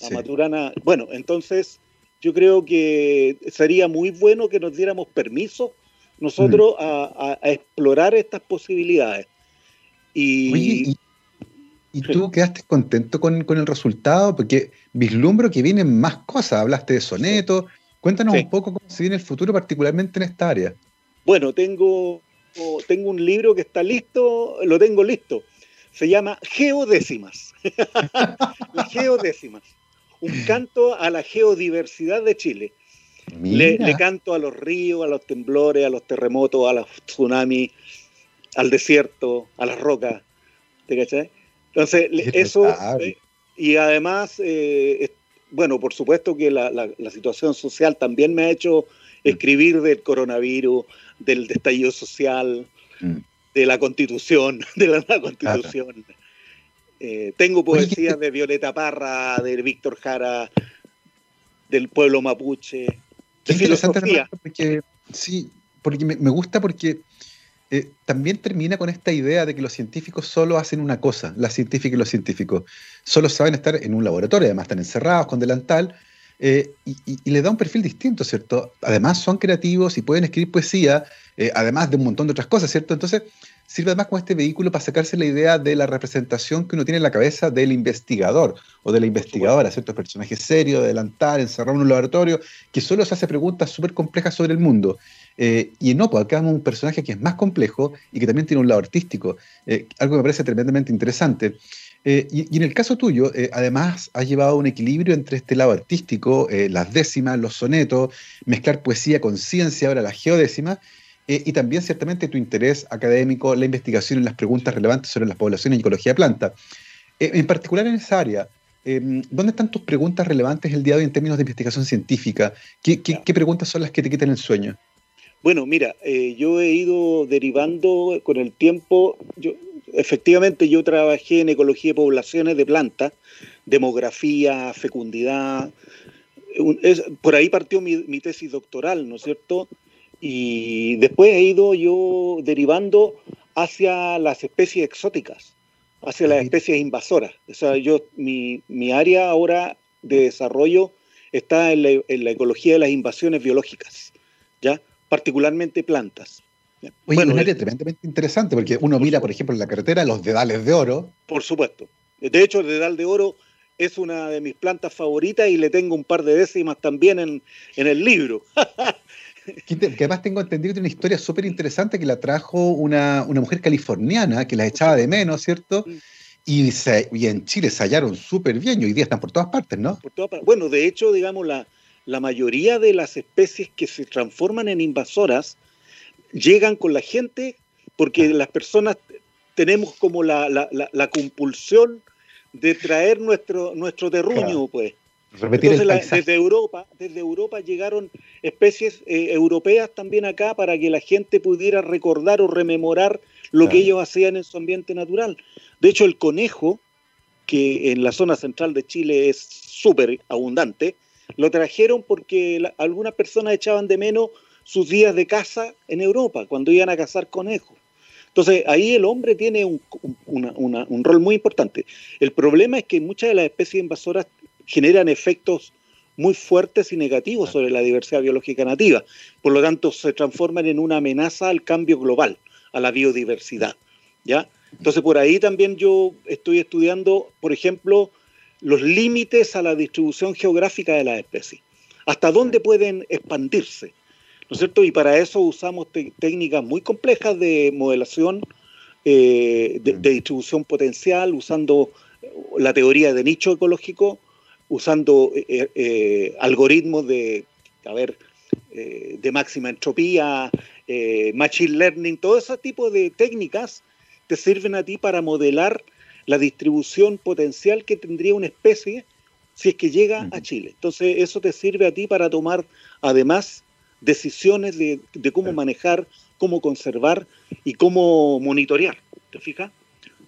La 0.00 0.10
Maturana, 0.10 0.72
bueno, 0.82 1.06
entonces 1.10 1.80
yo 2.20 2.34
creo 2.34 2.64
que 2.64 3.38
sería 3.50 3.88
muy 3.88 4.10
bueno 4.10 4.48
que 4.48 4.60
nos 4.60 4.76
diéramos 4.76 5.08
permiso 5.08 5.74
nosotros 6.18 6.74
a, 6.78 7.38
explorar 7.42 8.14
estas 8.14 8.42
posibilidades. 8.42 9.26
Y, 10.12 10.96
¿y, 11.92 12.00
tú 12.02 12.30
quedaste 12.30 12.62
contento 12.66 13.20
con, 13.20 13.44
el 13.48 13.66
resultado? 13.66 14.36
Porque 14.36 14.70
vislumbro 14.92 15.50
que 15.50 15.62
vienen 15.62 15.98
más 15.98 16.18
cosas. 16.18 16.60
Hablaste 16.60 16.94
de 16.94 17.00
soneto. 17.00 17.66
Cuéntanos 18.00 18.34
un 18.34 18.50
poco 18.50 18.74
cómo 18.74 18.80
se 18.86 19.02
viene 19.02 19.16
el 19.16 19.22
futuro, 19.22 19.52
particularmente 19.52 20.18
en 20.18 20.24
esta 20.24 20.50
área. 20.50 20.74
Bueno, 21.24 21.54
tengo, 21.54 22.20
tengo 22.86 23.10
un 23.10 23.24
libro 23.24 23.54
que 23.54 23.62
está 23.62 23.82
listo, 23.82 24.58
lo 24.64 24.78
tengo 24.78 25.02
listo. 25.02 25.42
Se 25.92 26.08
llama 26.08 26.38
Geodécimas. 26.42 27.54
Las 28.74 28.90
geodécimas 28.92 29.62
un 30.20 30.44
canto 30.44 30.94
a 30.98 31.10
la 31.10 31.22
geodiversidad 31.22 32.22
de 32.22 32.36
Chile. 32.36 32.72
Le, 33.42 33.78
canto 33.96 34.34
a 34.34 34.38
los 34.38 34.56
ríos, 34.56 35.04
a 35.04 35.06
los 35.06 35.24
temblores, 35.24 35.86
a 35.86 35.90
los 35.90 36.06
terremotos, 36.06 36.68
a 36.68 36.72
los 36.72 36.86
tsunamis, 37.06 37.70
al 38.56 38.70
desierto, 38.70 39.48
a 39.56 39.66
las 39.66 39.78
rocas. 39.78 40.22
¿Te 40.86 40.96
cachai? 40.96 41.30
Entonces, 41.68 42.10
eso. 42.34 42.68
Eh, 43.00 43.16
y 43.56 43.76
además, 43.76 44.40
eh, 44.44 45.10
bueno, 45.50 45.78
por 45.78 45.92
supuesto 45.92 46.36
que 46.36 46.50
la, 46.50 46.90
situación 47.10 47.54
social 47.54 47.96
también 47.96 48.34
me 48.34 48.44
ha 48.44 48.50
hecho 48.50 48.86
mm. 49.24 49.28
escribir 49.28 49.80
del 49.80 50.02
coronavirus, 50.02 50.86
del 51.18 51.50
estallido 51.50 51.90
social, 51.90 52.66
mm. 53.00 53.16
de 53.54 53.66
la 53.66 53.78
constitución, 53.78 54.60
de 54.76 54.86
la 54.88 55.04
nueva 55.06 55.20
constitución. 55.20 56.04
Eh, 57.02 57.32
tengo 57.38 57.64
poesías 57.64 58.20
de 58.20 58.30
Violeta 58.30 58.74
Parra, 58.74 59.38
de 59.38 59.62
Víctor 59.62 59.96
Jara, 59.98 60.50
del 61.70 61.88
pueblo 61.88 62.20
mapuche, 62.20 63.00
de 63.46 63.54
filosofía. 63.54 64.28
Porque, 64.42 64.82
sí, 65.10 65.50
porque 65.80 66.04
me, 66.04 66.30
gusta 66.30 66.60
porque 66.60 67.00
eh, 67.70 67.88
también 68.04 68.36
termina 68.36 68.76
con 68.76 68.90
esta 68.90 69.12
idea 69.12 69.46
de 69.46 69.54
que 69.54 69.62
los 69.62 69.72
científicos 69.72 70.26
solo 70.26 70.58
hacen 70.58 70.78
una 70.78 71.00
cosa, 71.00 71.32
las 71.38 71.54
científicas 71.54 71.94
y 71.94 71.98
los 71.98 72.10
científicos. 72.10 72.64
Solo 73.02 73.30
saben 73.30 73.54
estar 73.54 73.82
en 73.82 73.94
un 73.94 74.04
laboratorio, 74.04 74.48
además 74.48 74.64
están 74.64 74.80
encerrados 74.80 75.26
con 75.26 75.40
delantal, 75.40 75.96
eh, 76.38 76.70
y, 76.84 76.96
y, 77.06 77.30
le 77.30 77.40
da 77.40 77.50
un 77.50 77.56
perfil 77.56 77.82
distinto, 77.82 78.24
¿cierto? 78.24 78.74
Además 78.82 79.18
son 79.22 79.38
creativos 79.38 79.96
y 79.96 80.02
pueden 80.02 80.24
escribir 80.24 80.50
poesía, 80.50 81.04
además 81.54 81.90
de 81.90 81.96
un 81.96 82.04
montón 82.04 82.26
de 82.26 82.32
otras 82.32 82.46
cosas, 82.46 82.70
¿cierto? 82.70 82.92
Entonces, 82.92 83.22
sirve 83.70 83.92
además 83.92 84.08
como 84.08 84.18
este 84.18 84.34
vehículo 84.34 84.72
para 84.72 84.84
sacarse 84.84 85.16
la 85.16 85.26
idea 85.26 85.56
de 85.56 85.76
la 85.76 85.86
representación 85.86 86.66
que 86.66 86.74
uno 86.74 86.84
tiene 86.84 86.96
en 86.96 87.04
la 87.04 87.12
cabeza 87.12 87.50
del 87.50 87.70
investigador 87.70 88.56
o 88.82 88.90
de 88.90 88.98
la 88.98 89.06
investigadora, 89.06 89.70
¿cierto? 89.70 89.94
Personaje 89.94 90.34
serio, 90.34 90.80
adelantar, 90.80 91.38
encerrado 91.38 91.76
en 91.76 91.82
un 91.82 91.88
laboratorio, 91.88 92.40
que 92.72 92.80
solo 92.80 93.04
se 93.04 93.14
hace 93.14 93.28
preguntas 93.28 93.70
súper 93.70 93.94
complejas 93.94 94.34
sobre 94.34 94.54
el 94.54 94.58
mundo. 94.58 94.98
Eh, 95.36 95.70
y 95.78 95.94
no, 95.94 96.10
pues 96.10 96.24
acá 96.24 96.40
vemos 96.40 96.54
un 96.54 96.62
personaje 96.62 97.04
que 97.04 97.12
es 97.12 97.20
más 97.20 97.34
complejo 97.34 97.92
y 98.10 98.18
que 98.18 98.26
también 98.26 98.44
tiene 98.44 98.60
un 98.60 98.66
lado 98.66 98.80
artístico, 98.80 99.36
eh, 99.66 99.86
algo 100.00 100.14
que 100.14 100.16
me 100.16 100.22
parece 100.24 100.42
tremendamente 100.42 100.90
interesante. 100.90 101.56
Eh, 102.04 102.26
y, 102.32 102.56
en 102.56 102.64
el 102.64 102.74
caso 102.74 102.96
tuyo, 102.96 103.30
además, 103.52 104.10
has 104.14 104.28
llevado 104.28 104.56
un 104.56 104.66
equilibrio 104.66 105.14
entre 105.14 105.36
este 105.36 105.54
lado 105.54 105.70
artístico, 105.70 106.48
las 106.50 106.92
décimas, 106.92 107.38
los 107.38 107.54
sonetos, 107.54 108.12
mezclar 108.46 108.82
poesía 108.82 109.20
con 109.20 109.38
ciencia, 109.38 109.86
ahora 109.86 110.02
la 110.02 110.10
geodécima, 110.10 110.80
eh, 111.30 111.44
y 111.46 111.52
también 111.52 111.80
ciertamente 111.80 112.26
tu 112.26 112.36
interés 112.36 112.88
académico, 112.90 113.54
la 113.54 113.64
investigación 113.64 114.18
en 114.18 114.24
las 114.24 114.34
preguntas 114.34 114.74
relevantes 114.74 115.12
sobre 115.12 115.28
las 115.28 115.36
poblaciones 115.36 115.78
y 115.78 115.80
ecología 115.80 116.10
de 116.10 116.16
planta. 116.16 116.54
Eh, 117.20 117.30
en 117.34 117.46
particular 117.46 117.86
en 117.86 117.94
esa 117.94 118.18
área, 118.18 118.48
em, 118.84 119.22
¿dónde 119.30 119.50
están 119.50 119.70
tus 119.70 119.82
preguntas 119.82 120.26
relevantes 120.26 120.72
el 120.72 120.82
día 120.82 120.94
de 120.94 121.02
hoy 121.02 121.04
en 121.04 121.12
términos 121.12 121.38
de 121.38 121.42
investigación 121.42 121.84
científica? 121.84 122.52
¿Qué, 122.82 122.98
preguntas 123.32 123.68
son 123.68 123.82
las 123.82 123.92
que 123.92 124.02
te 124.02 124.10
quitan 124.10 124.30
el 124.30 124.38
sueño? 124.38 124.76
Bueno, 125.44 125.66
mira, 125.66 125.94
eh, 126.02 126.34
yo 126.36 126.60
he 126.60 126.72
ido 126.72 127.26
derivando 127.26 128.20
con 128.24 128.36
el 128.36 128.50
tiempo, 128.50 129.16
yo, 129.36 129.52
efectivamente 129.92 130.68
yo 130.68 130.82
trabajé 130.82 131.42
en 131.42 131.50
ecología 131.50 131.90
de 131.90 131.94
poblaciones 131.94 132.56
de 132.56 132.66
plantas, 132.66 133.12
demografía, 133.66 134.74
fecundidad, 134.74 135.70
por 137.20 137.36
ahí 137.36 137.48
partió 137.48 137.80
mi, 137.80 137.98
mi, 138.08 138.18
tesis 138.18 138.50
doctoral, 138.50 139.08
¿no 139.08 139.14
es 139.14 139.22
cierto? 139.22 139.68
Y 140.20 140.96
después 140.96 141.32
he 141.32 141.42
ido 141.42 141.74
yo 141.74 142.38
derivando 142.42 143.14
hacia 143.54 144.18
las 144.18 144.44
especies 144.44 144.84
exóticas, 144.84 145.54
hacia 146.02 146.28
las 146.28 146.44
especies 146.44 146.78
invasoras. 146.78 147.32
O 147.48 147.54
sea, 147.54 147.76
yo, 147.76 148.02
mi, 148.16 148.62
mi 148.68 148.92
área 148.92 149.30
ahora 149.30 149.76
de 150.02 150.22
desarrollo 150.22 150.92
está 151.32 151.72
en 151.72 151.82
la, 151.82 152.30
ecología 152.30 152.74
de 152.74 152.80
las 152.80 152.90
invasiones 152.90 153.42
biológicas, 153.42 154.12
¿ya? 154.60 154.80
particularmente 155.08 155.82
plantas. 155.82 156.42
Oye, 156.82 156.92
bueno, 157.16 157.34
un 157.34 157.38
área 157.38 157.54
tremendamente 157.54 158.06
interesante, 158.06 158.56
porque 158.56 158.78
uno 158.80 158.98
mira, 158.98 159.20
por 159.20 159.30
ejemplo, 159.30 159.54
en 159.54 159.58
la 159.58 159.66
carretera 159.66 160.04
los 160.04 160.22
dedales 160.22 160.64
de 160.64 160.72
oro. 160.72 161.10
Por 161.26 161.42
supuesto. 161.42 161.88
De 162.20 162.42
hecho, 162.42 162.60
el 162.60 162.66
dedal 162.66 162.96
de 162.96 163.04
oro 163.04 163.36
es 163.76 163.98
una 163.98 164.28
de 164.28 164.40
mis 164.40 164.54
plantas 164.54 164.94
favoritas 164.94 165.48
y 165.48 165.56
le 165.56 165.70
tengo 165.70 165.94
un 165.94 166.04
par 166.04 166.22
de 166.22 166.34
décimas 166.34 166.78
también 166.80 167.18
en, 167.18 167.42
en 167.76 167.86
el 167.86 168.04
libro. 168.04 168.44
Que, 169.66 169.74
además 169.74 170.22
tengo 170.22 170.40
entendido 170.40 170.70
que 170.70 170.80
tiene 170.80 170.88
una 170.88 170.94
historia 170.94 171.18
súper 171.18 171.44
interesante 171.44 171.98
que 171.98 172.06
la 172.06 172.20
trajo 172.20 172.70
una, 172.70 173.24
mujer 173.28 173.60
californiana 173.60 174.46
que 174.46 174.56
la 174.56 174.66
echaba 174.66 174.96
de 174.96 175.08
menos, 175.08 175.42
¿cierto? 175.42 175.84
Y, 176.44 176.70
y 177.12 177.26
en 177.26 177.44
Chile 177.44 177.70
se 177.70 177.82
hallaron 177.82 178.16
súper 178.16 178.58
bien 178.58 178.80
y 178.80 178.86
hoy 178.86 178.92
día 178.92 179.04
están 179.04 179.20
por 179.20 179.32
todas 179.32 179.48
partes, 179.48 179.78
¿no? 179.78 179.98
Bueno, 180.42 180.68
de 180.68 180.86
hecho, 180.86 181.12
digamos, 181.12 181.46
la, 181.46 181.66
la 182.06 182.20
mayoría 182.20 182.78
de 182.78 182.94
las 182.94 183.16
especies 183.16 183.70
que 183.74 183.86
se 183.86 184.04
transforman 184.04 184.68
en 184.68 184.80
invasoras 184.80 185.56
llegan 186.32 186.76
con 186.76 186.92
la 186.92 187.00
gente 187.00 187.56
porque 187.96 188.28
las 188.28 188.48
personas 188.48 188.96
tenemos 189.54 189.94
como 189.96 190.22
la, 190.22 190.48
la, 190.48 191.10
compulsión 191.10 192.02
de 192.52 192.74
traer 192.74 193.20
nuestro, 193.20 193.74
nuestro 193.74 194.10
terruño, 194.10 194.68
pues. 194.68 194.94
Entonces, 195.32 196.10
desde 196.10 196.34
Europa, 196.34 196.86
desde 196.98 197.20
Europa 197.20 197.60
llegaron 197.60 198.10
especies 198.42 199.02
eh, 199.06 199.28
europeas 199.32 199.90
también 199.94 200.24
acá 200.24 200.54
para 200.54 200.76
que 200.76 200.90
la 200.90 201.00
gente 201.00 201.38
pudiera 201.38 201.82
recordar 201.82 202.40
o 202.40 202.48
rememorar 202.48 203.20
lo 203.52 203.68
que 203.68 203.78
ellos 203.78 204.02
hacían 204.02 204.36
en 204.36 204.44
su 204.44 204.56
ambiente 204.56 204.94
natural. 204.94 205.36
De 205.80 205.88
hecho, 205.88 206.04
el 206.04 206.18
conejo, 206.18 206.80
que 207.46 207.92
en 207.92 208.02
la 208.02 208.12
zona 208.12 208.36
central 208.36 208.74
de 208.74 208.84
Chile 208.84 209.28
es 209.28 209.38
súper 209.38 210.20
abundante, 210.28 210.96
lo 211.36 211.50
trajeron 211.50 212.02
porque 212.02 212.60
algunas 212.76 213.14
personas 213.14 213.54
echaban 213.54 213.86
de 213.86 213.98
menos 213.98 214.30
sus 214.64 214.88
días 214.88 215.14
de 215.14 215.26
caza 215.26 215.74
en 215.88 216.00
Europa, 216.00 216.46
cuando 216.46 216.72
iban 216.72 216.90
a 216.90 216.96
cazar 216.96 217.28
conejos. 217.28 217.76
Entonces, 218.28 218.62
ahí 218.66 218.94
el 218.94 219.04
hombre 219.04 219.34
tiene 219.34 219.64
un, 219.64 219.80
un, 220.26 221.04
rol 221.04 221.20
muy 221.20 221.34
importante. 221.36 221.84
El 222.20 222.30
problema 222.30 222.78
es 222.78 222.84
que 222.84 223.00
muchas 223.00 223.30
de 223.30 223.34
las 223.34 223.44
especies 223.46 223.82
invasoras 223.82 224.26
generan 224.66 225.08
efectos 225.08 225.72
muy 226.16 226.34
fuertes 226.34 226.92
y 226.92 226.96
negativos 226.96 227.50
sobre 227.50 227.70
la 227.70 227.80
diversidad 227.80 228.22
biológica 228.22 228.64
nativa. 228.64 229.04
Por 229.42 229.52
lo 229.52 229.62
tanto, 229.62 229.90
se 229.90 230.12
transforman 230.12 230.66
en 230.66 230.78
una 230.78 230.98
amenaza 230.98 231.48
al 231.48 231.62
cambio 231.62 231.98
global, 231.98 232.36
a 232.72 232.80
la 232.80 232.90
biodiversidad. 232.90 233.74
¿ya? 234.24 234.48
Entonces, 234.72 235.02
por 235.02 235.18
ahí 235.18 235.38
también 235.38 235.76
yo 235.76 236.12
estoy 236.26 236.58
estudiando, 236.58 237.28
por 237.40 237.52
ejemplo, 237.52 238.10
los 238.60 238.82
límites 238.82 239.56
a 239.56 239.62
la 239.62 239.74
distribución 239.74 240.34
geográfica 240.34 240.94
de 240.94 241.04
las 241.04 241.18
especies. 241.18 241.62
¿Hasta 242.06 242.30
dónde 242.32 242.60
pueden 242.60 243.06
expandirse? 243.08 243.94
¿No 244.48 244.54
es 244.54 244.58
cierto? 244.58 244.84
Y 244.84 244.90
para 244.90 245.16
eso 245.18 245.40
usamos 245.40 245.86
técnicas 246.18 246.62
muy 246.62 246.80
complejas 246.80 247.38
de 247.38 247.70
modelación, 247.72 248.42
eh, 249.04 249.78
de, 249.82 250.10
distribución 250.10 250.64
potencial, 250.64 251.34
usando 251.34 251.90
la 252.58 252.74
teoría 252.74 253.14
de 253.14 253.24
nicho 253.24 253.52
ecológico, 253.52 254.18
usando 254.70 255.32
eh, 255.34 255.68
eh, 255.74 256.36
algoritmos 256.40 257.06
de, 257.06 257.44
a 257.84 257.92
ver, 257.92 258.16
eh, 258.70 259.18
de 259.20 259.32
máxima 259.32 259.68
entropía, 259.68 260.50
machine 261.34 261.76
learning, 261.76 262.16
todo 262.16 262.38
ese 262.38 262.56
tipo 262.56 262.90
de 262.90 263.10
técnicas 263.10 263.82
te 264.26 264.36
sirven 264.36 264.74
a 264.74 264.82
ti 264.82 264.96
para 264.96 265.22
modelar 265.22 265.84
la 266.26 266.38
distribución 266.38 267.18
potencial 267.18 267.84
que 267.84 267.96
tendría 267.96 268.34
una 268.34 268.46
especie 268.46 269.04
si 269.54 269.68
es 269.70 269.74
que 269.74 269.90
llega 269.90 270.28
a 270.32 270.40
Chile. 270.40 270.70
Entonces 270.70 271.16
eso 271.18 271.40
te 271.40 271.52
sirve 271.52 271.86
a 271.86 271.94
ti 271.94 272.06
para 272.06 272.30
tomar 272.30 272.64
además 273.02 273.62
decisiones 274.00 274.78
de, 274.78 275.00
de 275.12 275.32
cómo 275.32 275.52
manejar, 275.52 276.08
cómo 276.38 276.60
conservar 276.60 277.26
y 277.64 277.74
cómo 277.74 278.40
monitorear. 278.40 278.98
¿Te 279.30 279.38
fijas? 279.40 279.70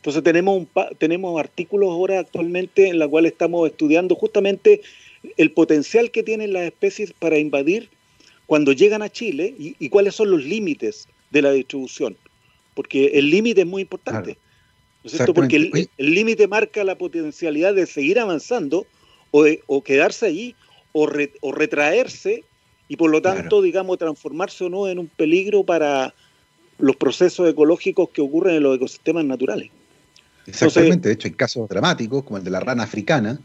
Entonces 0.03 0.24
tenemos, 0.24 0.66
tenemos 0.98 1.38
artículos 1.38 1.90
ahora 1.90 2.18
actualmente 2.18 2.88
en 2.88 2.98
la 2.98 3.07
cual 3.07 3.24
estamos 3.24 3.70
estudiando 3.70 4.16
justamente 4.16 4.82
el 5.36 5.53
potencial 5.53 6.11
que 6.11 6.24
tienen 6.24 6.53
las 6.53 6.64
especies 6.64 7.12
para 7.12 7.38
invadir 7.38 7.88
cuando 8.46 8.72
llegan 8.72 9.03
a 9.03 9.11
Chile 9.11 9.55
y, 9.57 9.88
cuáles 9.90 10.16
son 10.16 10.32
los 10.32 10.42
límites 10.44 11.07
de 11.30 11.42
la 11.42 11.53
distribución. 11.53 12.16
Porque 12.74 13.12
el 13.14 13.30
límite 13.30 13.61
es 13.61 13.66
muy 13.68 13.82
importante. 13.82 14.38
Porque 15.36 15.88
el 15.96 16.14
límite 16.14 16.48
marca 16.48 16.82
la 16.82 16.98
potencialidad 16.98 17.72
de 17.72 17.86
seguir 17.86 18.18
avanzando 18.18 18.88
o, 19.30 19.84
quedarse 19.84 20.26
allí 20.26 20.57
o, 20.90 21.09
o, 21.42 21.53
retraerse 21.53 22.42
y 22.88 22.96
por 22.96 23.09
lo 23.09 23.22
tanto, 23.22 23.62
digamos, 23.62 23.98
transformarse 23.98 24.64
o 24.64 24.68
no 24.68 24.88
en 24.88 24.98
un 24.98 25.07
peligro 25.07 25.62
para 25.62 26.12
los 26.78 26.96
procesos 26.96 27.48
ecológicos 27.48 28.09
que 28.09 28.20
ocurren 28.20 28.57
en 28.57 28.64
los 28.64 28.74
ecosistemas 28.74 29.24
naturales. 29.24 29.70
Exactamente, 30.47 31.09
de 31.09 31.14
hecho 31.14 31.28
hay 31.28 31.34
casos 31.34 31.68
dramáticos 31.68 32.24
como 32.24 32.38
el 32.38 32.45
de 32.45 32.51
la 32.51 32.61
rana 32.61 32.82
africana, 32.82 33.40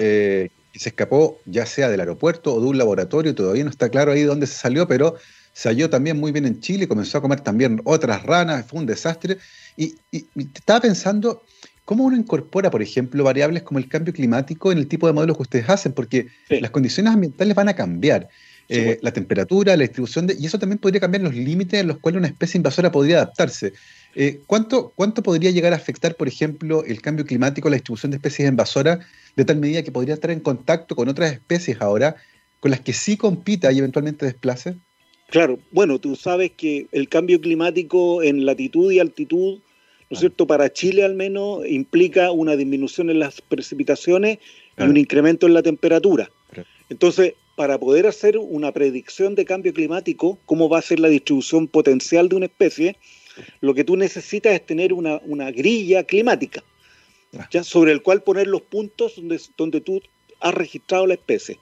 eh, 0.00 0.50
que 0.72 0.78
se 0.78 0.90
escapó 0.90 1.38
ya 1.46 1.66
sea 1.66 1.88
del 1.88 2.00
aeropuerto 2.00 2.54
o 2.54 2.60
de 2.60 2.66
un 2.66 2.78
laboratorio, 2.78 3.34
todavía 3.34 3.64
no 3.64 3.70
está 3.70 3.88
claro 3.88 4.12
ahí 4.12 4.22
dónde 4.22 4.46
se 4.46 4.54
salió, 4.54 4.86
pero 4.86 5.16
se 5.58 5.68
halló 5.68 5.90
también 5.90 6.20
muy 6.20 6.30
bien 6.30 6.46
en 6.46 6.60
Chile, 6.60 6.86
comenzó 6.86 7.18
a 7.18 7.20
comer 7.20 7.40
también 7.40 7.80
otras 7.82 8.22
ranas, 8.22 8.64
fue 8.64 8.78
un 8.78 8.86
desastre. 8.86 9.38
Y, 9.76 9.96
estaba 10.12 10.80
pensando, 10.80 11.42
¿cómo 11.84 12.04
uno 12.04 12.16
incorpora, 12.16 12.70
por 12.70 12.80
ejemplo, 12.80 13.24
variables 13.24 13.64
como 13.64 13.80
el 13.80 13.88
cambio 13.88 14.12
climático 14.14 14.70
en 14.70 14.78
el 14.78 14.86
tipo 14.86 15.08
de 15.08 15.14
modelos 15.14 15.36
que 15.36 15.42
ustedes 15.42 15.68
hacen? 15.68 15.94
Porque 15.94 16.28
las 16.48 16.70
condiciones 16.70 17.12
ambientales 17.12 17.56
van 17.56 17.68
a 17.68 17.74
cambiar. 17.74 18.28
Eh, 18.70 18.98
la 19.00 19.12
temperatura, 19.12 19.74
la 19.76 19.82
distribución, 19.82 20.26
de, 20.26 20.36
y 20.38 20.44
eso 20.44 20.58
también 20.58 20.78
podría 20.78 21.00
cambiar 21.00 21.22
los 21.22 21.34
límites 21.34 21.80
en 21.80 21.86
los 21.86 21.98
cuales 22.00 22.18
una 22.18 22.28
especie 22.28 22.58
invasora 22.58 22.92
podría 22.92 23.16
adaptarse. 23.16 23.72
Eh, 24.14 24.40
¿cuánto, 24.46 24.92
¿Cuánto 24.94 25.22
podría 25.22 25.50
llegar 25.50 25.72
a 25.72 25.76
afectar, 25.76 26.16
por 26.16 26.28
ejemplo, 26.28 26.84
el 26.84 27.00
cambio 27.00 27.24
climático, 27.24 27.70
la 27.70 27.76
distribución 27.76 28.10
de 28.10 28.16
especies 28.18 28.46
invasoras, 28.46 28.98
de 29.36 29.44
tal 29.46 29.56
medida 29.56 29.82
que 29.82 29.90
podría 29.90 30.14
estar 30.14 30.30
en 30.30 30.40
contacto 30.40 30.94
con 30.96 31.08
otras 31.08 31.32
especies 31.32 31.80
ahora, 31.80 32.16
con 32.60 32.70
las 32.70 32.80
que 32.80 32.92
sí 32.92 33.16
compita 33.16 33.72
y 33.72 33.78
eventualmente 33.78 34.26
desplace? 34.26 34.74
Claro, 35.30 35.58
bueno, 35.70 35.98
tú 35.98 36.14
sabes 36.14 36.50
que 36.56 36.88
el 36.92 37.08
cambio 37.08 37.40
climático 37.40 38.22
en 38.22 38.44
latitud 38.44 38.92
y 38.92 38.98
altitud, 38.98 39.60
¿no 40.10 40.14
es 40.14 40.20
cierto? 40.20 40.46
Para 40.46 40.70
Chile 40.72 41.04
al 41.04 41.14
menos 41.14 41.66
implica 41.66 42.32
una 42.32 42.54
disminución 42.54 43.08
en 43.08 43.18
las 43.18 43.40
precipitaciones 43.40 44.38
y 44.76 44.82
un 44.82 44.96
incremento 44.98 45.46
en 45.46 45.54
la 45.54 45.62
temperatura. 45.62 46.30
Entonces, 46.90 47.34
para 47.58 47.76
poder 47.76 48.06
hacer 48.06 48.38
una 48.38 48.70
predicción 48.70 49.34
de 49.34 49.44
cambio 49.44 49.74
climático, 49.74 50.38
cómo 50.46 50.68
va 50.68 50.78
a 50.78 50.82
ser 50.82 51.00
la 51.00 51.08
distribución 51.08 51.66
potencial 51.66 52.28
de 52.28 52.36
una 52.36 52.46
especie, 52.46 52.96
lo 53.60 53.74
que 53.74 53.82
tú 53.82 53.96
necesitas 53.96 54.52
es 54.52 54.64
tener 54.64 54.92
una, 54.92 55.50
grilla 55.50 56.04
climática, 56.04 56.62
¿ya? 57.50 57.64
sobre 57.64 57.90
el 57.90 58.00
cual 58.00 58.22
poner 58.22 58.46
los 58.46 58.62
puntos 58.62 59.16
donde, 59.16 59.40
donde 59.56 59.80
tú 59.80 60.00
has 60.38 60.54
registrado 60.54 61.08
la 61.08 61.14
especie. 61.14 61.58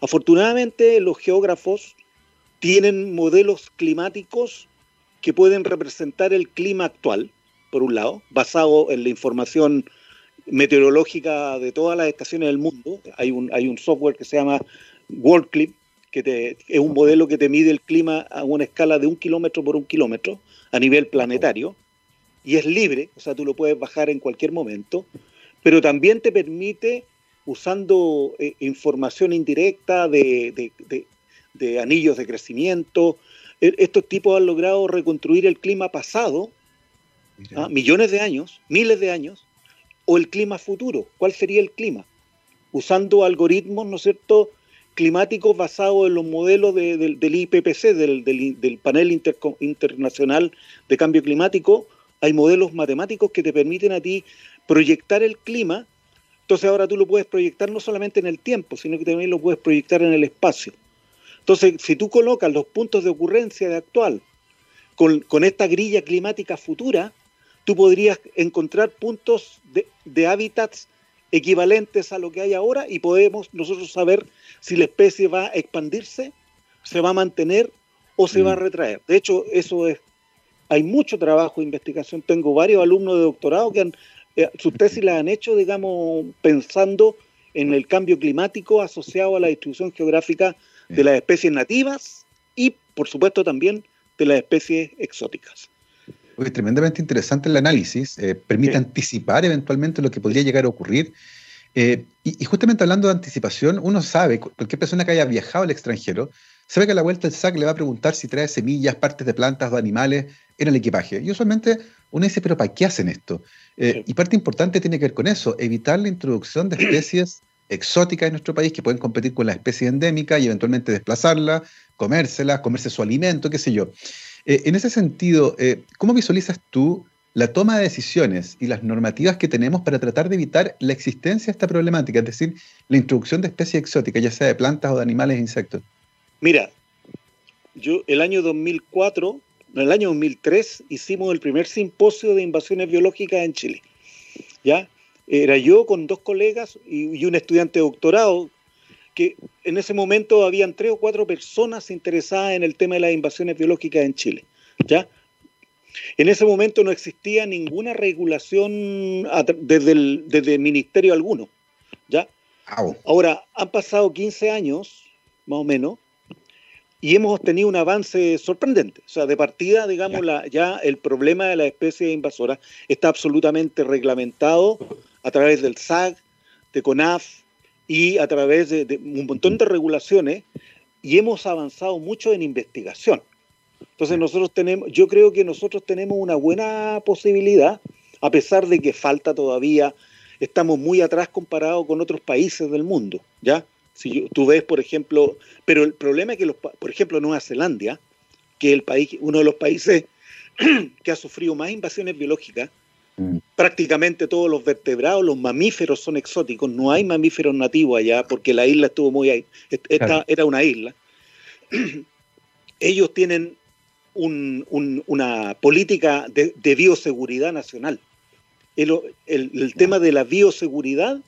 Afortunadamente, 0.00 0.98
los 0.98 1.16
geógrafos 1.18 1.94
tienen 2.58 3.14
modelos 3.14 3.70
climáticos 3.76 4.66
que 5.20 5.32
pueden 5.32 5.62
representar 5.62 6.32
el 6.32 6.48
clima 6.48 6.86
actual, 6.86 7.30
por 7.70 7.84
un 7.84 7.94
lado, 7.94 8.20
basado 8.30 8.90
en 8.90 9.04
la 9.04 9.10
información 9.10 9.84
meteorológica 10.46 11.60
de 11.60 11.70
todas 11.70 11.96
las 11.96 12.08
estaciones 12.08 12.48
del 12.48 12.58
mundo. 12.58 13.00
Hay 13.16 13.30
un, 13.30 13.48
hay 13.52 13.68
un 13.68 13.78
software 13.78 14.16
que 14.16 14.24
se 14.24 14.36
llama 14.36 14.60
WorldClip, 15.18 15.74
que 16.10 16.56
es 16.68 16.78
un 16.78 16.94
modelo 16.94 17.28
que 17.28 17.38
te 17.38 17.48
mide 17.48 17.70
el 17.70 17.80
clima 17.80 18.20
a 18.30 18.44
una 18.44 18.64
escala 18.64 18.98
de 18.98 19.06
un 19.06 19.16
kilómetro 19.16 19.62
por 19.62 19.76
un 19.76 19.84
kilómetro 19.84 20.40
a 20.72 20.78
nivel 20.78 21.06
planetario 21.06 21.76
y 22.44 22.56
es 22.56 22.64
libre, 22.64 23.10
o 23.16 23.20
sea, 23.20 23.34
tú 23.34 23.44
lo 23.44 23.54
puedes 23.54 23.78
bajar 23.78 24.08
en 24.10 24.18
cualquier 24.18 24.52
momento, 24.52 25.04
pero 25.62 25.80
también 25.80 26.20
te 26.20 26.32
permite, 26.32 27.04
usando 27.44 28.34
eh, 28.38 28.54
información 28.60 29.32
indirecta 29.32 30.08
de, 30.08 30.70
anillos 31.80 32.16
de 32.16 32.26
crecimiento, 32.26 33.18
e, 33.60 33.74
estos 33.78 34.08
tipos 34.08 34.36
han 34.36 34.46
logrado 34.46 34.86
reconstruir 34.86 35.46
el 35.46 35.58
clima 35.58 35.90
pasado, 35.90 36.50
¿ah? 37.56 37.68
millones 37.68 38.10
de 38.10 38.20
años, 38.20 38.60
miles 38.68 39.00
de 39.00 39.10
años, 39.10 39.44
o 40.06 40.16
el 40.16 40.28
clima 40.28 40.58
futuro. 40.58 41.06
¿Cuál 41.18 41.32
sería 41.32 41.60
el 41.60 41.70
clima? 41.70 42.06
Usando 42.72 43.24
algoritmos, 43.24 43.86
¿no 43.86 43.96
es 43.96 44.02
cierto?, 44.02 44.50
climáticos 45.00 45.56
basados 45.56 46.08
en 46.08 46.14
los 46.14 46.26
modelos 46.26 46.74
del 46.74 47.34
IPPC, 47.34 47.94
del, 47.94 48.78
Panel 48.82 49.10
Internacional 49.60 50.52
de 50.90 50.96
Cambio 50.98 51.22
Climático, 51.22 51.86
hay 52.20 52.34
modelos 52.34 52.74
matemáticos 52.74 53.30
que 53.30 53.42
te 53.42 53.50
permiten 53.50 53.92
a 53.92 54.00
ti 54.02 54.26
proyectar 54.68 55.22
el 55.22 55.38
clima. 55.38 55.86
Entonces 56.42 56.68
ahora 56.68 56.86
tú 56.86 56.98
lo 56.98 57.06
puedes 57.06 57.26
proyectar 57.26 57.70
no 57.70 57.80
solamente 57.80 58.20
en 58.20 58.26
el 58.26 58.38
tiempo, 58.38 58.76
sino 58.76 58.98
que 58.98 59.06
también 59.06 59.30
lo 59.30 59.38
puedes 59.38 59.58
proyectar 59.58 60.02
en 60.02 60.12
el 60.12 60.22
espacio. 60.22 60.74
Entonces, 61.38 61.76
si 61.78 61.96
tú 61.96 62.10
colocas 62.10 62.52
los 62.52 62.66
puntos 62.66 63.02
de 63.02 63.08
ocurrencia 63.08 63.70
de 63.70 63.76
actual 63.76 64.20
con, 64.96 65.44
esta 65.44 65.66
grilla 65.66 66.02
climática 66.02 66.58
futura, 66.58 67.14
tú 67.64 67.74
podrías 67.74 68.20
encontrar 68.34 68.90
puntos 68.90 69.62
de, 69.72 69.86
de 70.04 70.26
hábitats 70.26 70.88
equivalentes 71.32 72.12
a 72.12 72.18
lo 72.18 72.32
que 72.32 72.40
hay 72.40 72.54
ahora 72.54 72.86
y 72.88 72.98
podemos 72.98 73.48
nosotros 73.52 73.92
saber 73.92 74.26
si 74.60 74.76
la 74.76 74.84
especie 74.84 75.28
va 75.28 75.46
a 75.46 75.52
expandirse, 75.54 76.32
se 76.82 77.00
va 77.00 77.10
a 77.10 77.14
mantener 77.14 77.72
o 78.16 78.28
se 78.28 78.42
va 78.42 78.52
a 78.52 78.56
mm. 78.56 78.60
retraer. 78.60 79.00
De 79.06 79.16
hecho, 79.16 79.44
eso 79.52 79.86
es, 79.88 79.98
hay 80.68 80.82
mucho 80.82 81.18
trabajo 81.18 81.60
de 81.60 81.66
investigación. 81.66 82.22
Tengo 82.22 82.54
varios 82.54 82.82
alumnos 82.82 83.14
de 83.14 83.22
doctorado 83.22 83.72
que 83.72 83.80
han, 83.80 83.92
eh, 84.36 84.50
sus 84.58 84.74
tesis 84.74 85.04
las 85.04 85.18
han 85.18 85.28
hecho, 85.28 85.56
digamos, 85.56 86.26
pensando 86.42 87.16
en 87.54 87.74
el 87.74 87.86
cambio 87.86 88.18
climático 88.18 88.80
asociado 88.80 89.36
a 89.36 89.40
la 89.40 89.48
distribución 89.48 89.92
geográfica 89.92 90.56
de 90.88 91.04
las 91.04 91.16
especies 91.16 91.52
nativas 91.52 92.26
y, 92.54 92.74
por 92.94 93.08
supuesto, 93.08 93.44
también 93.44 93.84
de 94.18 94.26
las 94.26 94.38
especies 94.38 94.90
exóticas. 94.98 95.70
Es 96.40 96.52
tremendamente 96.52 97.02
interesante 97.02 97.48
el 97.48 97.56
análisis, 97.56 98.18
eh, 98.18 98.34
permite 98.34 98.76
anticipar 98.76 99.44
eventualmente 99.44 100.00
lo 100.00 100.10
que 100.10 100.20
podría 100.20 100.42
llegar 100.42 100.64
a 100.64 100.68
ocurrir 100.68 101.12
eh, 101.74 102.04
y, 102.24 102.44
justamente 102.44 102.84
hablando 102.84 103.08
de 103.08 103.14
anticipación, 103.14 103.78
uno 103.82 104.02
sabe, 104.02 104.40
cualquier 104.40 104.78
persona 104.78 105.04
que 105.04 105.12
haya 105.12 105.24
viajado 105.24 105.64
al 105.64 105.70
extranjero, 105.70 106.30
sabe 106.66 106.86
que 106.86 106.92
a 106.92 106.94
la 106.94 107.02
vuelta 107.02 107.26
el 107.26 107.32
SAC 107.32 107.56
le 107.56 107.64
va 107.64 107.72
a 107.72 107.74
preguntar 107.74 108.14
si 108.14 108.28
trae 108.28 108.48
semillas, 108.48 108.96
partes 108.96 109.26
de 109.26 109.34
plantas 109.34 109.72
o 109.72 109.76
animales 109.76 110.26
en 110.58 110.68
el 110.68 110.76
equipaje. 110.76 111.20
Y 111.22 111.30
usualmente 111.30 111.78
uno 112.10 112.24
dice, 112.24 112.40
pero 112.40 112.56
¿para 112.56 112.74
qué 112.74 112.86
hacen 112.86 113.08
esto? 113.08 113.42
Eh, 113.76 114.02
y 114.06 114.14
parte 114.14 114.36
importante 114.36 114.80
tiene 114.80 114.98
que 114.98 115.06
ver 115.06 115.14
con 115.14 115.26
eso, 115.26 115.56
evitar 115.58 115.98
la 115.98 116.08
introducción 116.08 116.68
de 116.68 116.76
especies 116.76 117.42
exóticas 117.68 118.26
en 118.26 118.32
nuestro 118.32 118.52
país 118.52 118.72
que 118.72 118.82
pueden 118.82 118.98
competir 118.98 119.32
con 119.32 119.46
las 119.46 119.56
especies 119.56 119.90
endémicas 119.90 120.40
y 120.40 120.46
eventualmente 120.46 120.90
desplazarlas, 120.90 121.62
comérselas, 121.96 122.60
comerse 122.60 122.90
su 122.90 123.02
alimento, 123.02 123.48
qué 123.48 123.58
sé 123.58 123.72
yo. 123.72 123.90
Eh, 124.50 124.62
en 124.64 124.74
ese 124.74 124.90
sentido, 124.90 125.56
¿cómo 125.96 126.12
visualizas 126.12 126.60
tú 126.70 127.06
la 127.34 127.52
toma 127.52 127.76
de 127.76 127.84
decisiones 127.84 128.56
y 128.58 128.66
las 128.66 128.82
normativas 128.82 129.36
que 129.36 129.46
tenemos 129.46 129.82
para 129.82 130.00
tratar 130.00 130.28
de 130.28 130.34
evitar 130.34 130.76
la 130.80 130.92
existencia 130.92 131.46
de 131.46 131.52
esta 131.52 131.68
problemática, 131.68 132.18
es 132.18 132.24
decir, 132.24 132.54
la 132.88 132.96
introducción 132.96 133.42
de 133.42 133.48
especies 133.48 133.80
exóticas, 133.80 134.20
ya 134.20 134.32
sea 134.32 134.48
de 134.48 134.56
plantas 134.56 134.90
o 134.90 134.96
de 134.96 135.02
animales 135.02 135.36
e 135.36 135.40
insectos? 135.40 135.82
Mira, 136.40 136.68
yo 137.76 138.02
el 138.08 138.20
año 138.20 138.42
2004, 138.42 139.40
en 139.76 139.82
el 139.82 139.92
año 139.92 140.08
2003, 140.08 140.82
hicimos 140.88 141.32
el 141.32 141.38
primer 141.38 141.68
simposio 141.68 142.34
de 142.34 142.42
invasiones 142.42 142.90
biológicas 142.90 143.44
en 143.44 143.52
Chile. 143.52 143.82
¿Ya? 144.64 144.88
Era 145.28 145.56
yo 145.56 145.86
con 145.86 146.08
dos 146.08 146.18
colegas 146.18 146.76
y 146.84 147.24
un 147.24 147.36
estudiante 147.36 147.78
de 147.78 147.84
doctorado, 147.84 148.50
que 149.20 149.36
en 149.64 149.76
ese 149.76 149.92
momento 149.92 150.46
habían 150.46 150.72
tres 150.72 150.92
o 150.92 150.96
cuatro 150.96 151.26
personas 151.26 151.90
interesadas 151.90 152.52
en 152.52 152.62
el 152.62 152.74
tema 152.74 152.94
de 152.94 153.00
las 153.00 153.12
invasiones 153.12 153.58
biológicas 153.58 154.02
en 154.02 154.14
Chile. 154.14 154.44
¿Ya? 154.86 155.06
En 156.16 156.30
ese 156.30 156.46
momento 156.46 156.82
no 156.82 156.90
existía 156.90 157.44
ninguna 157.44 157.92
regulación 157.92 159.28
desde 159.58 159.92
el, 159.92 160.58
ministerio 160.58 161.12
alguno. 161.12 161.50
¿ya? 162.08 162.28
Ahora, 163.04 163.44
han 163.52 163.70
pasado 163.70 164.10
15 164.10 164.52
años, 164.52 165.04
más 165.44 165.58
o 165.58 165.64
menos, 165.64 165.98
y 167.02 167.14
hemos 167.14 167.42
tenido 167.42 167.68
un 167.68 167.76
avance 167.76 168.38
sorprendente. 168.38 169.02
O 169.04 169.08
sea, 169.08 169.26
de 169.26 169.36
partida, 169.36 169.86
digamos, 169.86 170.22
ya 170.50 170.76
el 170.76 170.96
problema 170.96 171.44
de 171.44 171.56
la 171.56 171.66
especie 171.66 172.10
invasora 172.10 172.58
está 172.88 173.08
absolutamente 173.08 173.84
reglamentado 173.84 174.78
a 175.22 175.30
través 175.30 175.60
del 175.60 175.76
SAG, 175.76 176.16
de 176.72 176.80
CONAF 176.80 177.40
y 177.90 178.18
a 178.18 178.28
través 178.28 178.70
de 178.70 179.00
un 179.02 179.26
montón 179.26 179.58
de 179.58 179.64
regulaciones, 179.64 180.44
y 181.02 181.18
hemos 181.18 181.44
avanzado 181.44 181.98
mucho 181.98 182.32
en 182.32 182.40
investigación. 182.40 183.20
Entonces 183.80 184.16
nosotros 184.16 184.52
tenemos, 184.54 184.92
yo 184.92 185.08
creo 185.08 185.32
que 185.32 185.42
nosotros 185.42 185.82
tenemos 185.84 186.16
una 186.16 186.36
buena 186.36 187.02
posibilidad, 187.04 187.80
a 188.20 188.30
pesar 188.30 188.68
de 188.68 188.78
que 188.78 188.92
falta 188.92 189.34
todavía, 189.34 189.92
estamos 190.38 190.78
muy 190.78 191.00
atrás 191.00 191.30
comparado 191.30 191.84
con 191.84 192.00
otros 192.00 192.20
países 192.20 192.70
del 192.70 192.84
mundo, 192.84 193.20
¿ya? 193.42 193.64
Si 193.92 194.28
tú 194.34 194.46
ves, 194.46 194.62
por 194.62 194.78
ejemplo, 194.78 195.36
pero 195.64 195.82
el 195.82 195.92
problema 195.92 196.34
es 196.34 196.38
que, 196.38 196.46
los, 196.46 196.54
por 196.54 196.90
ejemplo, 196.90 197.20
Nueva 197.20 197.40
Zelanda, 197.40 197.98
que 198.60 198.68
es 198.68 198.74
el 198.74 198.84
país, 198.84 199.16
uno 199.18 199.38
de 199.38 199.44
los 199.44 199.56
países 199.56 200.04
que 201.02 201.10
ha 201.10 201.16
sufrido 201.16 201.56
más 201.56 201.72
invasiones 201.72 202.16
biológicas, 202.16 202.70
mm. 203.16 203.38
prácticamente 203.56 204.26
todos 204.26 204.50
los 204.50 204.64
vertebrados, 204.64 205.24
los 205.24 205.36
mamíferos 205.36 206.00
son 206.00 206.16
exóticos, 206.16 206.70
no 206.70 206.90
hay 206.90 207.04
mamíferos 207.04 207.54
nativos 207.54 207.98
allá 207.98 208.24
porque 208.24 208.54
la 208.54 208.66
isla 208.66 208.86
estuvo 208.86 209.10
muy 209.10 209.30
ahí, 209.30 209.44
esta 209.70 210.24
era 210.26 210.44
una 210.44 210.62
isla. 210.62 210.94
Ellos 212.80 213.12
tienen 213.12 213.56
una 214.14 215.54
política 215.60 216.26
de, 216.28 216.74
bioseguridad 216.74 217.52
nacional. 217.52 218.00
El, 218.76 219.74
tema 219.76 219.98
de 219.98 220.12
la 220.12 220.24
bioseguridad 220.24 221.20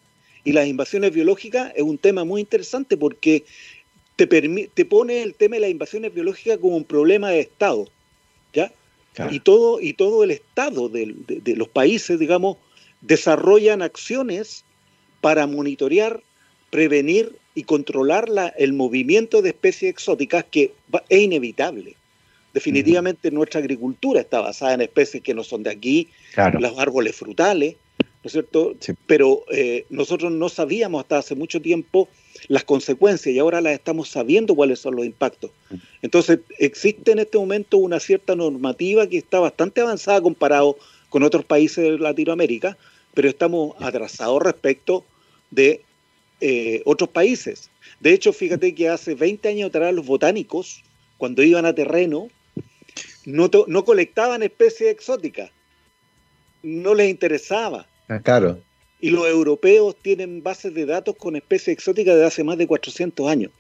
y 0.44 0.52
las 0.52 0.66
invasiones 0.66 1.12
biológicas 1.12 1.72
es 1.76 1.82
un 1.82 1.98
tema 1.98 2.24
muy 2.24 2.40
interesante 2.40 2.96
porque 2.96 3.44
te, 4.16 4.26
te 4.26 4.84
pone 4.84 5.22
el 5.22 5.34
tema 5.34 5.56
de 5.56 5.60
las 5.60 5.70
invasiones 5.70 6.12
biológicas 6.12 6.58
como 6.58 6.76
un 6.76 6.84
problema 6.84 7.30
de 7.30 7.40
Estado. 7.40 7.88
Y, 9.30 9.40
todo, 9.40 9.80
y 9.80 9.92
todo 9.92 10.24
el 10.24 10.30
Estado 10.30 10.88
de, 10.88 11.14
los 11.56 11.68
países, 11.68 12.18
digamos, 12.18 12.56
desarrollan 13.00 13.82
acciones 13.82 14.64
para 15.20 15.46
monitorear, 15.46 16.22
prevenir 16.70 17.36
y 17.54 17.64
controlar 17.64 18.26
el 18.56 18.72
movimiento 18.72 19.42
de 19.42 19.50
especies 19.50 19.90
exóticas 19.90 20.44
que 20.50 20.72
es 21.08 21.20
inevitable. 21.20 21.96
Definitivamente 22.54 23.30
nuestra 23.30 23.60
agricultura 23.60 24.20
está 24.20 24.40
basada 24.40 24.74
en 24.74 24.82
especies 24.82 25.22
que 25.22 25.34
no 25.34 25.44
son 25.44 25.62
de 25.62 25.70
aquí, 25.70 26.08
los 26.58 26.78
árboles 26.78 27.16
frutales, 27.16 27.76
¿no 27.98 28.28
es 28.28 28.32
cierto? 28.32 28.74
Pero 29.06 29.44
eh, 29.50 29.84
nosotros 29.90 30.32
no 30.32 30.48
sabíamos 30.48 31.02
hasta 31.02 31.18
hace 31.18 31.34
mucho 31.34 31.60
tiempo 31.60 32.08
las 32.48 32.64
consecuencias 32.64 33.34
y 33.34 33.38
ahora 33.38 33.60
las 33.60 33.74
estamos 33.74 34.08
sabiendo 34.08 34.54
cuáles 34.54 34.80
son 34.80 34.96
los 34.96 35.04
impactos. 35.04 35.50
Entonces, 36.02 36.40
existe 36.58 37.12
en 37.12 37.20
este 37.20 37.38
momento 37.38 37.78
una 37.78 38.00
cierta 38.00 38.34
normativa 38.34 39.06
que 39.06 39.18
está 39.18 39.40
bastante 39.40 39.80
avanzada 39.80 40.20
comparado 40.20 40.76
con 41.08 41.22
otros 41.22 41.44
países 41.44 41.84
de 41.84 41.98
Latinoamérica, 41.98 42.76
pero 43.14 43.28
estamos 43.28 43.74
atrasados 43.80 44.42
respecto 44.42 45.04
de 45.50 45.82
eh, 46.40 46.82
otros 46.84 47.10
países. 47.10 47.70
De 48.00 48.12
hecho, 48.12 48.32
fíjate 48.32 48.74
que 48.74 48.88
hace 48.88 49.14
20 49.14 49.48
años 49.48 49.68
atrás 49.68 49.94
los 49.94 50.06
botánicos, 50.06 50.82
cuando 51.18 51.42
iban 51.42 51.66
a 51.66 51.74
terreno, 51.74 52.28
no, 53.24 53.50
no 53.68 53.84
colectaban 53.84 54.42
especies 54.42 54.90
exóticas, 54.90 55.50
no 56.62 56.94
les 56.94 57.10
interesaba. 57.10 57.86
Ah, 58.08 58.20
claro. 58.20 58.58
Y 59.02 59.10
los 59.10 59.26
europeos 59.26 59.94
tienen 60.00 60.42
bases 60.42 60.72
de 60.72 60.86
datos 60.86 61.14
con 61.16 61.36
especies 61.36 61.76
exóticas 61.76 62.16
de 62.16 62.24
hace 62.24 62.42
más 62.42 62.56
de 62.56 62.66
400 62.66 63.28
años. 63.28 63.52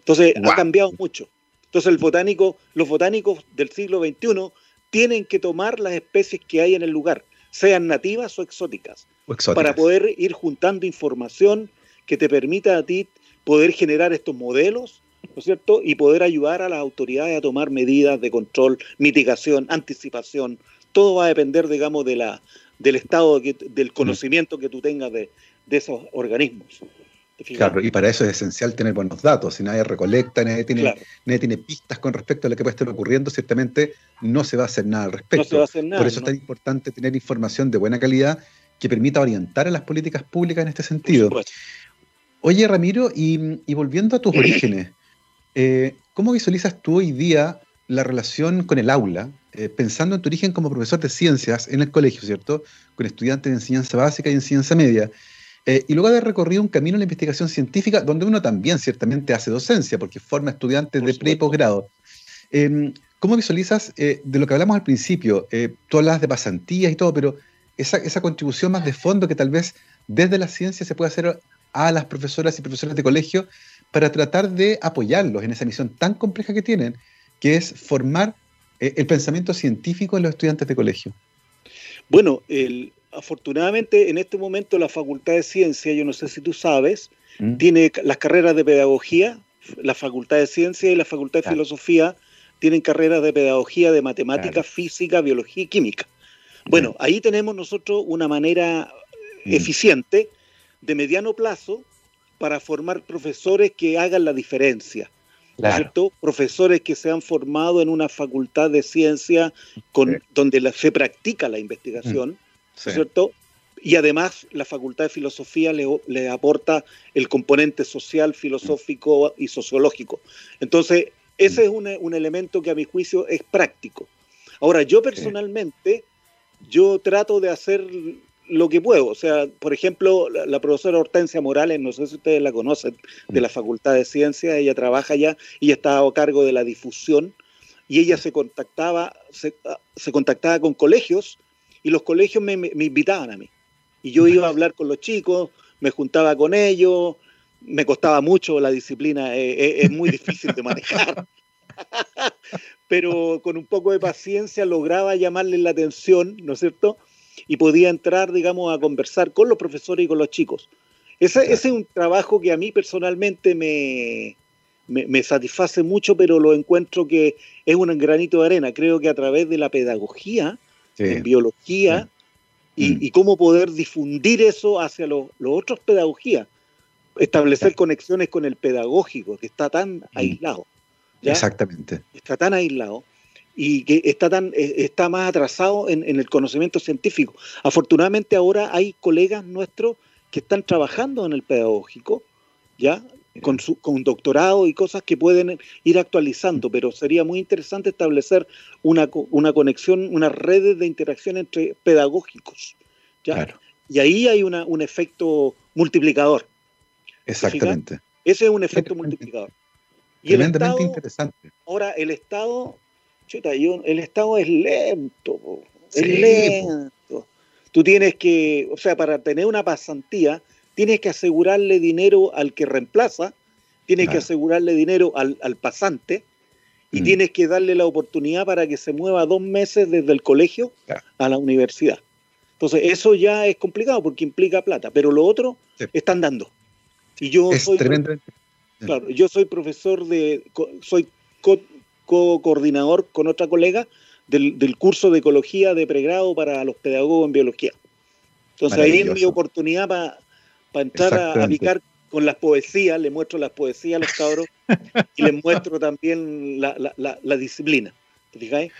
Entonces, 0.00 0.34
ha 0.42 0.56
cambiado 0.56 0.92
mucho. 0.98 1.28
Entonces, 1.66 1.92
el 1.92 1.98
botánico, 1.98 2.56
los 2.74 2.88
botánicos 2.88 3.44
del 3.54 3.70
siglo 3.70 4.00
XXI 4.00 4.50
tienen 4.90 5.24
que 5.24 5.38
tomar 5.38 5.78
las 5.78 5.92
especies 5.92 6.42
que 6.48 6.62
hay 6.62 6.74
en 6.74 6.82
el 6.82 6.90
lugar, 6.90 7.24
sean 7.50 7.86
nativas 7.86 8.36
o 8.38 8.42
exóticas, 8.42 9.06
para 9.54 9.74
poder 9.74 10.14
ir 10.18 10.32
juntando 10.32 10.86
información 10.86 11.70
que 12.06 12.16
te 12.16 12.28
permita 12.28 12.76
a 12.76 12.82
ti 12.84 13.06
poder 13.44 13.72
generar 13.72 14.12
estos 14.12 14.34
modelos 14.34 15.02
¿no 15.34 15.40
es 15.40 15.44
cierto? 15.44 15.80
Y 15.82 15.94
poder 15.94 16.22
ayudar 16.22 16.62
a 16.62 16.68
las 16.68 16.78
autoridades 16.78 17.36
a 17.36 17.40
tomar 17.40 17.70
medidas 17.70 18.20
de 18.20 18.30
control, 18.30 18.78
mitigación, 18.98 19.66
anticipación. 19.68 20.58
Todo 20.92 21.16
va 21.16 21.26
a 21.26 21.28
depender, 21.28 21.68
digamos, 21.68 22.04
de 22.04 22.16
la, 22.16 22.42
del 22.78 22.96
estado, 22.96 23.40
del 23.40 23.92
conocimiento 23.92 24.58
que 24.58 24.68
tú 24.68 24.80
tengas 24.80 25.12
de, 25.12 25.30
esos 25.70 26.02
organismos. 26.12 26.80
Claro, 27.56 27.82
y 27.82 27.90
para 27.90 28.08
eso 28.08 28.24
es 28.24 28.30
esencial 28.30 28.74
tener 28.74 28.94
buenos 28.94 29.20
datos. 29.20 29.54
Si 29.54 29.62
nadie 29.62 29.84
recolecta, 29.84 30.42
nadie 30.42 30.64
tiene, 30.64 30.94
nadie 31.26 31.38
tiene 31.38 31.58
pistas 31.58 31.98
con 31.98 32.14
respecto 32.14 32.46
a 32.46 32.50
lo 32.50 32.56
que 32.56 32.62
puede 32.62 32.72
estar 32.72 32.88
ocurriendo, 32.88 33.30
ciertamente 33.30 33.92
no 34.22 34.42
se 34.42 34.56
va 34.56 34.62
a 34.62 34.66
hacer 34.66 34.86
nada 34.86 35.04
al 35.04 35.12
respecto. 35.12 35.44
No 35.44 35.44
se 35.44 35.56
va 35.56 35.62
a 35.62 35.64
hacer 35.64 35.84
nada, 35.84 36.00
Por 36.00 36.06
eso 36.06 36.20
es 36.20 36.24
tan 36.24 36.34
importante 36.34 36.92
tener 36.92 37.14
información 37.14 37.70
de 37.70 37.76
buena 37.76 37.98
calidad 37.98 38.38
que 38.78 38.88
permita 38.88 39.20
orientar 39.20 39.68
a 39.68 39.70
las 39.70 39.82
políticas 39.82 40.22
públicas 40.22 40.62
en 40.62 40.68
este 40.68 40.82
sentido. 40.82 41.28
Oye, 42.40 42.66
Ramiro, 42.68 43.10
y 43.14 43.74
volviendo 43.74 44.16
a 44.16 44.20
tus 44.20 44.34
orígenes, 44.36 44.92
eh, 45.58 45.96
¿Cómo 46.12 46.32
visualizas 46.32 46.80
tú 46.80 46.96
hoy 46.96 47.12
día 47.12 47.60
la 47.88 48.02
relación 48.02 48.64
con 48.64 48.78
el 48.78 48.90
aula, 48.90 49.30
eh, 49.52 49.68
pensando 49.68 50.16
en 50.16 50.22
tu 50.22 50.28
origen 50.28 50.52
como 50.52 50.70
profesor 50.70 50.98
de 50.98 51.08
ciencias 51.08 51.68
en 51.68 51.82
el 51.82 51.90
colegio, 51.90 52.22
¿cierto? 52.22 52.64
Con 52.94 53.06
estudiantes 53.06 53.50
de 53.50 53.56
enseñanza 53.56 53.96
básica 53.96 54.30
y 54.30 54.34
enseñanza 54.34 54.74
media. 54.74 55.10
Eh, 55.66 55.84
y 55.88 55.94
luego 55.94 56.10
de 56.10 56.20
recorrido 56.20 56.62
un 56.62 56.68
camino 56.68 56.96
en 56.96 57.00
la 57.00 57.04
investigación 57.04 57.48
científica, 57.48 58.00
donde 58.00 58.26
uno 58.26 58.42
también 58.42 58.78
ciertamente 58.78 59.34
hace 59.34 59.50
docencia, 59.50 59.98
porque 59.98 60.20
forma 60.20 60.50
estudiantes 60.50 61.02
de 61.02 61.14
pre 61.14 61.32
y 61.32 61.36
posgrado. 61.36 61.88
Em, 62.50 62.92
¿Cómo 63.18 63.34
visualizas 63.34 63.92
de 63.96 64.38
lo 64.38 64.46
que 64.46 64.54
hablamos 64.54 64.76
al 64.76 64.82
principio? 64.82 65.48
tú 65.88 65.98
hablas 65.98 66.20
de 66.20 66.28
pasantías 66.28 66.92
y 66.92 66.96
todo, 66.96 67.14
pero 67.14 67.36
esa, 67.76 67.96
esa 67.96 68.20
contribución 68.20 68.72
más 68.72 68.84
de 68.84 68.92
fondo 68.92 69.26
que 69.26 69.34
tal 69.34 69.48
vez 69.48 69.74
desde 70.06 70.36
la 70.36 70.46
ciencia 70.46 70.84
se 70.84 70.94
puede 70.94 71.08
hacer 71.08 71.40
a 71.72 71.92
las 71.92 72.04
profesoras 72.04 72.58
y 72.58 72.62
profesores 72.62 72.94
de 72.94 73.02
colegio 73.02 73.48
para 73.90 74.12
tratar 74.12 74.50
de 74.50 74.78
apoyarlos 74.82 75.42
en 75.42 75.50
esa 75.50 75.64
misión 75.64 75.88
tan 75.88 76.14
compleja 76.14 76.52
que 76.52 76.62
tienen, 76.62 76.96
que 77.40 77.56
es 77.56 77.72
formar 77.72 78.34
eh, 78.80 78.94
el 78.96 79.06
pensamiento 79.06 79.54
científico 79.54 80.16
en 80.16 80.24
los 80.24 80.30
estudiantes 80.30 80.68
de 80.68 80.76
colegio? 80.76 81.12
Bueno, 82.08 82.42
afortunadamente 83.12 84.10
en 84.10 84.18
este 84.18 84.38
momento 84.38 84.78
la 84.78 84.88
Facultad 84.88 85.34
de 85.34 85.42
Ciencia, 85.42 85.92
yo 85.92 86.04
no 86.04 86.12
sé 86.12 86.28
si 86.28 86.40
tú 86.40 86.52
sabes, 86.52 87.10
mm. 87.38 87.56
tiene 87.56 87.92
las 88.02 88.18
carreras 88.18 88.54
de 88.54 88.64
pedagogía, 88.64 89.38
la 89.82 89.94
Facultad 89.94 90.36
de 90.36 90.46
Ciencia 90.46 90.90
y 90.90 90.94
la 90.94 91.04
Facultad 91.04 91.42
de 91.42 91.50
Filosofía 91.50 92.16
tienen 92.58 92.80
carreras 92.80 93.22
de 93.22 93.32
pedagogía, 93.32 93.92
de 93.92 94.02
matemática, 94.02 94.62
física, 94.62 95.20
biología 95.20 95.64
y 95.64 95.66
química. 95.66 96.06
Bueno, 96.66 96.90
mm. 96.90 96.94
ahí 96.98 97.20
tenemos 97.20 97.54
nosotros 97.54 98.04
una 98.06 98.28
manera 98.28 98.92
mm. 99.44 99.52
eficiente 99.52 100.30
de 100.80 100.94
mediano 100.94 101.34
plazo 101.34 101.82
para 102.38 102.60
formar 102.60 103.02
profesores 103.02 103.72
que 103.76 103.98
hagan 103.98 104.24
la 104.24 104.32
diferencia. 104.32 105.10
¿Cierto? 105.58 106.12
Profesores 106.20 106.80
que 106.80 106.94
se 106.94 107.10
han 107.10 107.22
formado 107.22 107.80
en 107.80 107.88
una 107.88 108.08
facultad 108.08 108.70
de 108.70 108.82
ciencia 108.82 109.52
con, 109.92 110.22
donde 110.34 110.72
se 110.72 110.92
practica 110.92 111.48
la 111.48 111.58
investigación, 111.58 112.30
mm. 112.30 112.90
¿cierto? 112.90 113.30
Y 113.80 113.96
además 113.96 114.46
la 114.50 114.64
facultad 114.64 115.04
de 115.04 115.10
filosofía 115.10 115.72
le, 115.72 116.28
aporta 116.28 116.84
el 117.14 117.28
componente 117.28 117.84
social, 117.84 118.34
filosófico 118.34 119.34
y 119.36 119.48
sociológico. 119.48 120.20
Entonces, 120.60 121.06
ese 121.38 121.64
es 121.64 121.68
un, 121.68 121.86
un, 122.00 122.14
elemento 122.14 122.62
que 122.62 122.70
a 122.70 122.74
mi 122.74 122.84
juicio 122.84 123.28
es 123.28 123.42
práctico. 123.42 124.08
Ahora, 124.60 124.82
yo 124.82 125.02
personalmente, 125.02 126.04
yo 126.68 126.98
trato 126.98 127.40
de 127.40 127.50
hacer 127.50 127.86
lo 128.48 128.68
que 128.68 128.80
puedo. 128.80 129.06
O 129.06 129.14
sea, 129.14 129.46
por 129.58 129.72
ejemplo, 129.72 130.28
la, 130.28 130.60
profesora 130.60 130.98
Hortensia 130.98 131.40
Morales, 131.40 131.80
no 131.80 131.92
sé 131.92 132.06
si 132.06 132.16
ustedes 132.16 132.42
la 132.42 132.52
conocen, 132.52 132.96
de 133.28 133.40
la 133.40 133.48
Facultad 133.48 133.94
de 133.94 134.04
Ciencias, 134.04 134.56
ella 134.56 134.74
trabaja 134.74 135.14
allá 135.14 135.36
y 135.60 135.72
estaba 135.72 136.06
a 136.06 136.12
cargo 136.12 136.44
de 136.44 136.52
la 136.52 136.64
difusión 136.64 137.34
y 137.88 138.00
ella 138.00 138.16
se 138.16 138.32
contactaba, 138.32 139.14
se, 139.30 139.54
ah, 139.64 139.78
contactaba 140.12 140.58
con 140.60 140.74
colegios 140.74 141.38
y 141.82 141.90
los 141.90 142.02
colegios 142.02 142.42
me, 142.42 142.52
invitaban 142.52 143.30
a 143.30 143.36
mí. 143.36 143.50
Y 144.02 144.12
yo 144.12 144.26
iba 144.28 144.46
a 144.46 144.50
hablar 144.50 144.74
con 144.74 144.88
los 144.88 145.00
chicos, 145.00 145.50
me 145.80 145.90
juntaba 145.90 146.36
con 146.36 146.54
ellos, 146.54 147.16
me 147.60 147.84
costaba 147.84 148.20
mucho 148.20 148.60
la 148.60 148.70
disciplina, 148.70 149.36
eh, 149.36 149.52
eh, 149.52 149.76
es 149.82 149.90
muy 149.90 150.10
difícil 150.10 150.52
de 150.52 150.62
manejar. 150.62 151.26
Pero 152.88 153.40
con 153.42 153.56
un 153.56 153.66
poco 153.66 153.92
de 153.92 153.98
paciencia 153.98 154.64
lograba 154.64 155.16
llamarles 155.16 155.60
la 155.60 155.70
atención, 155.70 156.36
¿no 156.42 156.52
es 156.52 156.60
cierto? 156.60 156.98
Y 157.46 157.56
podía 157.56 157.88
entrar, 157.88 158.32
digamos, 158.32 158.74
a 158.74 158.80
conversar 158.80 159.32
con 159.32 159.48
los 159.48 159.58
profesores 159.58 160.04
y 160.04 160.08
con 160.08 160.18
los 160.18 160.30
chicos. 160.30 160.68
Ese, 161.20 161.52
es 161.52 161.64
un 161.64 161.86
trabajo 161.92 162.40
que 162.40 162.52
a 162.52 162.56
mí 162.56 162.72
personalmente 162.72 163.54
me, 163.54 164.36
me, 164.86 165.22
satisface 165.22 165.82
mucho, 165.82 166.16
pero 166.16 166.38
lo 166.38 166.52
encuentro 166.52 167.06
que 167.08 167.36
es 167.64 167.74
un 167.74 167.96
granito 167.98 168.40
de 168.40 168.46
arena. 168.46 168.72
Creo 168.72 169.00
que 169.00 169.08
a 169.08 169.14
través 169.14 169.48
de 169.48 169.58
la 169.58 169.70
pedagogía, 169.70 170.58
en 170.98 171.22
biología, 171.22 172.08
mm. 172.76 172.98
y, 173.00 173.10
cómo 173.10 173.36
poder 173.36 173.70
difundir 173.70 174.42
eso 174.42 174.80
hacia 174.80 175.06
los, 175.06 175.28
otros 175.42 175.80
pedagogías, 175.80 176.46
establecer 177.18 177.74
conexiones 177.74 178.28
con 178.28 178.44
el 178.44 178.56
pedagógico, 178.56 179.38
que 179.38 179.46
está 179.46 179.70
tan 179.70 179.96
mm. 179.98 180.04
aislado. 180.14 180.66
Exactamente. 181.22 182.02
Está 182.12 182.36
tan 182.36 182.52
aislado 182.52 183.04
y 183.56 183.84
que 183.84 184.02
está, 184.04 184.28
tan, 184.28 184.52
eh, 184.54 184.74
está 184.76 185.08
más 185.08 185.28
atrasado 185.28 185.88
en, 185.88 186.04
el 186.04 186.28
conocimiento 186.28 186.78
científico. 186.78 187.34
Afortunadamente 187.64 188.36
ahora 188.36 188.70
hay 188.72 188.94
colegas 189.00 189.44
nuestros 189.44 189.96
que 190.30 190.40
están 190.40 190.62
trabajando 190.62 191.24
en 191.24 191.32
el 191.32 191.42
pedagógico, 191.42 192.22
¿ya? 192.78 193.02
Con, 193.42 193.58
su, 193.60 193.78
con 193.78 194.02
doctorado 194.02 194.66
y 194.66 194.72
cosas 194.72 195.02
que 195.02 195.16
pueden 195.16 195.58
ir 195.84 195.98
actualizando, 195.98 196.70
pero 196.70 196.90
sería 196.92 197.22
muy 197.22 197.38
interesante 197.38 197.90
establecer 197.90 198.46
una, 198.82 199.10
una 199.30 199.52
conexión, 199.52 200.08
unas 200.14 200.32
redes 200.32 200.78
de 200.78 200.86
interacción 200.86 201.36
entre 201.36 201.76
pedagógicos. 201.82 202.76
¿ya? 203.24 203.46
Y 203.88 203.98
ahí 203.98 204.28
hay 204.28 204.42
una, 204.42 204.64
un 204.64 204.80
efecto 204.80 205.54
multiplicador. 205.74 206.46
Exactamente. 207.26 208.00
Ese 208.24 208.46
es 208.46 208.50
un 208.50 208.64
efecto 208.64 208.94
multiplicador. 208.94 209.50
Y 210.22 210.32
el 210.32 210.42
Estado, 210.42 210.80
interesante. 210.80 211.50
Ahora, 211.66 211.90
el 211.90 212.10
Estado 212.10 212.76
chuta, 213.26 213.52
el 213.52 213.98
Estado 213.98 214.38
es 214.38 214.48
lento, 214.48 215.62
es 215.94 216.06
lento. 216.06 217.26
Tú 217.72 217.84
tienes 217.84 218.14
que, 218.14 218.68
o 218.70 218.76
sea, 218.76 218.96
para 218.96 219.18
tener 219.18 219.46
una 219.46 219.62
pasantía, 219.62 220.42
tienes 220.74 221.00
que 221.00 221.10
asegurarle 221.10 221.80
dinero 221.80 222.34
al 222.34 222.52
que 222.52 222.66
reemplaza, 222.66 223.34
tienes 223.86 224.08
que 224.08 224.18
asegurarle 224.18 224.74
dinero 224.74 225.12
al, 225.16 225.56
pasante 225.56 226.24
y 226.90 227.00
mm. 227.00 227.04
tienes 227.04 227.30
que 227.30 227.46
darle 227.46 227.74
la 227.74 227.86
oportunidad 227.86 228.46
para 228.46 228.66
que 228.66 228.76
se 228.76 228.92
mueva 228.92 229.26
dos 229.26 229.40
meses 229.40 229.90
desde 229.90 230.12
el 230.12 230.22
colegio 230.22 230.72
a 231.18 231.28
la 231.28 231.38
universidad. 231.38 231.98
Entonces, 232.52 232.80
eso 232.84 233.14
ya 233.14 233.46
es 233.46 233.56
complicado 233.56 234.02
porque 234.02 234.24
implica 234.24 234.62
plata, 234.62 234.90
pero 234.90 235.12
lo 235.12 235.24
otro 235.24 235.56
están 235.92 236.20
dando. 236.20 236.50
Y 237.20 237.30
yo 237.30 237.52
soy 237.52 237.78
Claro, 238.78 239.08
yo 239.08 239.28
soy 239.28 239.46
profesor 239.46 240.06
de 240.06 240.42
soy 240.82 241.08
co-coordinador 242.06 243.06
con 243.12 243.26
otra 243.26 243.46
colega 243.46 243.86
del, 244.26 244.76
curso 244.78 245.10
de 245.10 245.18
ecología 245.18 245.74
de 245.74 245.86
pregrado 245.86 246.34
para 246.34 246.64
los 246.64 246.76
pedagogos 246.76 247.26
en 247.26 247.32
biología. 247.32 247.72
Entonces 248.52 248.78
ahí 248.78 249.00
es 249.00 249.12
mi 249.12 249.24
oportunidad 249.24 249.88
para 249.88 250.82
entrar 250.82 251.14
a, 251.14 251.46
picar 251.46 251.82
con 252.10 252.24
las 252.24 252.36
poesías, 252.36 252.98
le 252.98 253.10
muestro 253.10 253.38
las 253.38 253.50
poesías 253.50 253.96
a 253.96 254.04
los 254.04 254.12
cabros 254.12 254.46
y 255.16 255.22
les 255.22 255.44
muestro 255.44 255.78
también 255.78 256.60
la, 256.60 257.36
disciplina. 257.36 257.92
¿Te 258.32 258.38
fijáis? 258.38 258.72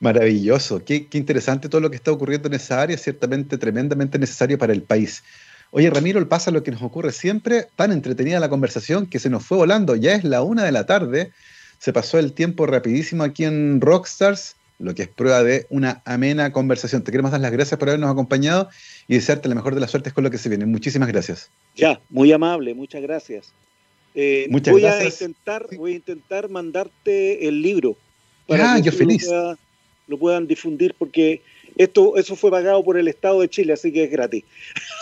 Maravilloso, 0.00 0.84
qué, 0.84 1.06
qué, 1.06 1.16
interesante 1.16 1.68
todo 1.68 1.80
lo 1.80 1.90
que 1.90 1.96
está 1.96 2.12
ocurriendo 2.12 2.48
en 2.48 2.54
esa 2.54 2.82
área, 2.82 2.98
ciertamente 2.98 3.56
tremendamente 3.56 4.18
necesario 4.18 4.58
para 4.58 4.72
el 4.72 4.82
país. 4.82 5.22
Oye, 5.70 5.90
Ramiro, 5.90 6.26
pasa 6.28 6.50
lo 6.50 6.62
que 6.62 6.70
nos 6.70 6.82
ocurre 6.82 7.12
siempre, 7.12 7.66
tan 7.76 7.92
entretenida 7.92 8.40
la 8.40 8.48
conversación 8.48 9.06
que 9.06 9.18
se 9.18 9.30
nos 9.30 9.44
fue 9.44 9.58
volando, 9.58 9.96
ya 9.96 10.14
es 10.14 10.24
la 10.24 10.42
una 10.42 10.64
de 10.64 10.72
la 10.72 10.86
tarde, 10.86 11.32
se 11.78 11.92
pasó 11.92 12.18
el 12.18 12.32
tiempo 12.32 12.66
rapidísimo 12.66 13.24
aquí 13.24 13.44
en 13.44 13.80
Rockstars 13.80 14.56
lo 14.78 14.94
que 14.94 15.02
es 15.02 15.08
prueba 15.08 15.42
de 15.42 15.66
una 15.70 16.02
amena 16.04 16.52
conversación. 16.52 17.02
Te 17.02 17.10
queremos 17.10 17.32
dar 17.32 17.40
las 17.40 17.52
gracias 17.52 17.78
por 17.78 17.88
habernos 17.88 18.10
acompañado 18.10 18.68
y 19.08 19.14
desearte 19.14 19.48
la 19.48 19.54
mejor 19.54 19.74
de 19.74 19.80
las 19.80 19.90
suertes 19.90 20.12
con 20.12 20.24
lo 20.24 20.30
que 20.30 20.38
se 20.38 20.48
viene. 20.48 20.66
Muchísimas 20.66 21.08
gracias. 21.08 21.50
Ya, 21.74 22.00
muy 22.10 22.32
amable, 22.32 22.74
muchas 22.74 23.02
gracias. 23.02 23.52
Eh, 24.14 24.46
muchas 24.50 24.72
voy 24.72 24.84
A 24.84 25.04
intentar, 25.04 25.66
Voy 25.76 25.92
a 25.92 25.96
intentar 25.96 26.48
mandarte 26.48 27.48
el 27.48 27.62
libro. 27.62 27.96
Para 28.46 28.74
ah, 28.74 28.78
yo 28.78 28.92
feliz. 28.92 29.28
Lo, 30.08 30.18
puedan 30.18 30.46
difundir 30.46 30.94
porque 30.96 31.42
esto, 31.76 32.16
eso 32.16 32.36
fue 32.36 32.50
pagado 32.50 32.82
por 32.84 32.96
el 32.96 33.08
Estado 33.08 33.40
de 33.40 33.48
Chile, 33.48 33.72
así 33.72 33.92
que 33.92 34.04
es 34.04 34.10
gratis. 34.10 34.44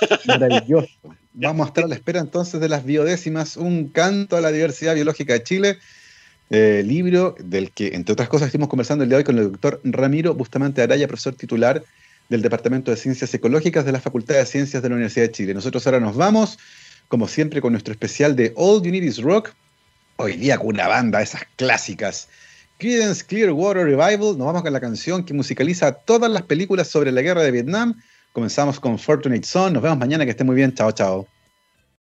Maravilloso. 0.26 0.88
Vamos 1.34 1.66
a 1.66 1.68
estar 1.68 1.84
a 1.84 1.88
la 1.88 1.94
espera 1.94 2.20
entonces 2.20 2.60
de 2.60 2.68
las 2.68 2.84
biodécimas, 2.84 3.56
un 3.56 3.88
canto 3.88 4.36
a 4.36 4.40
la 4.40 4.50
diversidad 4.50 4.94
biológica 4.94 5.34
de 5.34 5.42
Chile. 5.42 5.78
Eh, 6.50 6.82
libro 6.84 7.34
del 7.38 7.70
que, 7.70 7.94
entre 7.94 8.12
otras 8.12 8.28
cosas, 8.28 8.46
estuvimos 8.46 8.68
conversando 8.68 9.02
el 9.02 9.10
día 9.10 9.16
de 9.16 9.20
hoy 9.20 9.24
con 9.24 9.38
el 9.38 9.50
doctor 9.52 9.80
Ramiro 9.82 10.34
Bustamante 10.34 10.82
Araya, 10.82 11.08
profesor 11.08 11.34
titular 11.34 11.82
del 12.28 12.42
Departamento 12.42 12.90
de 12.90 12.96
Ciencias 12.96 13.32
Ecológicas 13.34 13.84
de 13.84 13.92
la 13.92 14.00
Facultad 14.00 14.36
de 14.36 14.46
Ciencias 14.46 14.82
de 14.82 14.88
la 14.88 14.94
Universidad 14.94 15.26
de 15.26 15.32
Chile. 15.32 15.54
Nosotros 15.54 15.86
ahora 15.86 16.00
nos 16.00 16.16
vamos, 16.16 16.58
como 17.08 17.28
siempre, 17.28 17.60
con 17.60 17.72
nuestro 17.72 17.92
especial 17.92 18.36
de 18.36 18.52
All 18.56 18.82
You 18.82 18.90
Need 18.90 19.02
Is 19.02 19.22
Rock, 19.22 19.52
hoy 20.16 20.36
día 20.36 20.58
con 20.58 20.68
una 20.68 20.86
banda 20.86 21.22
esas 21.22 21.42
clásicas. 21.56 22.28
Creedence 22.78 23.24
Clearwater 23.24 23.84
Revival, 23.84 24.36
nos 24.36 24.46
vamos 24.46 24.62
con 24.62 24.72
la 24.72 24.80
canción 24.80 25.24
que 25.24 25.32
musicaliza 25.32 25.92
todas 25.92 26.30
las 26.30 26.42
películas 26.42 26.88
sobre 26.88 27.12
la 27.12 27.22
guerra 27.22 27.42
de 27.42 27.50
Vietnam. 27.50 28.00
Comenzamos 28.32 28.80
con 28.80 28.98
Fortunate 28.98 29.46
Son, 29.46 29.72
nos 29.72 29.82
vemos 29.82 29.98
mañana, 29.98 30.24
que 30.24 30.32
esté 30.32 30.44
muy 30.44 30.56
bien, 30.56 30.74
chao, 30.74 30.92
chao. 30.92 31.33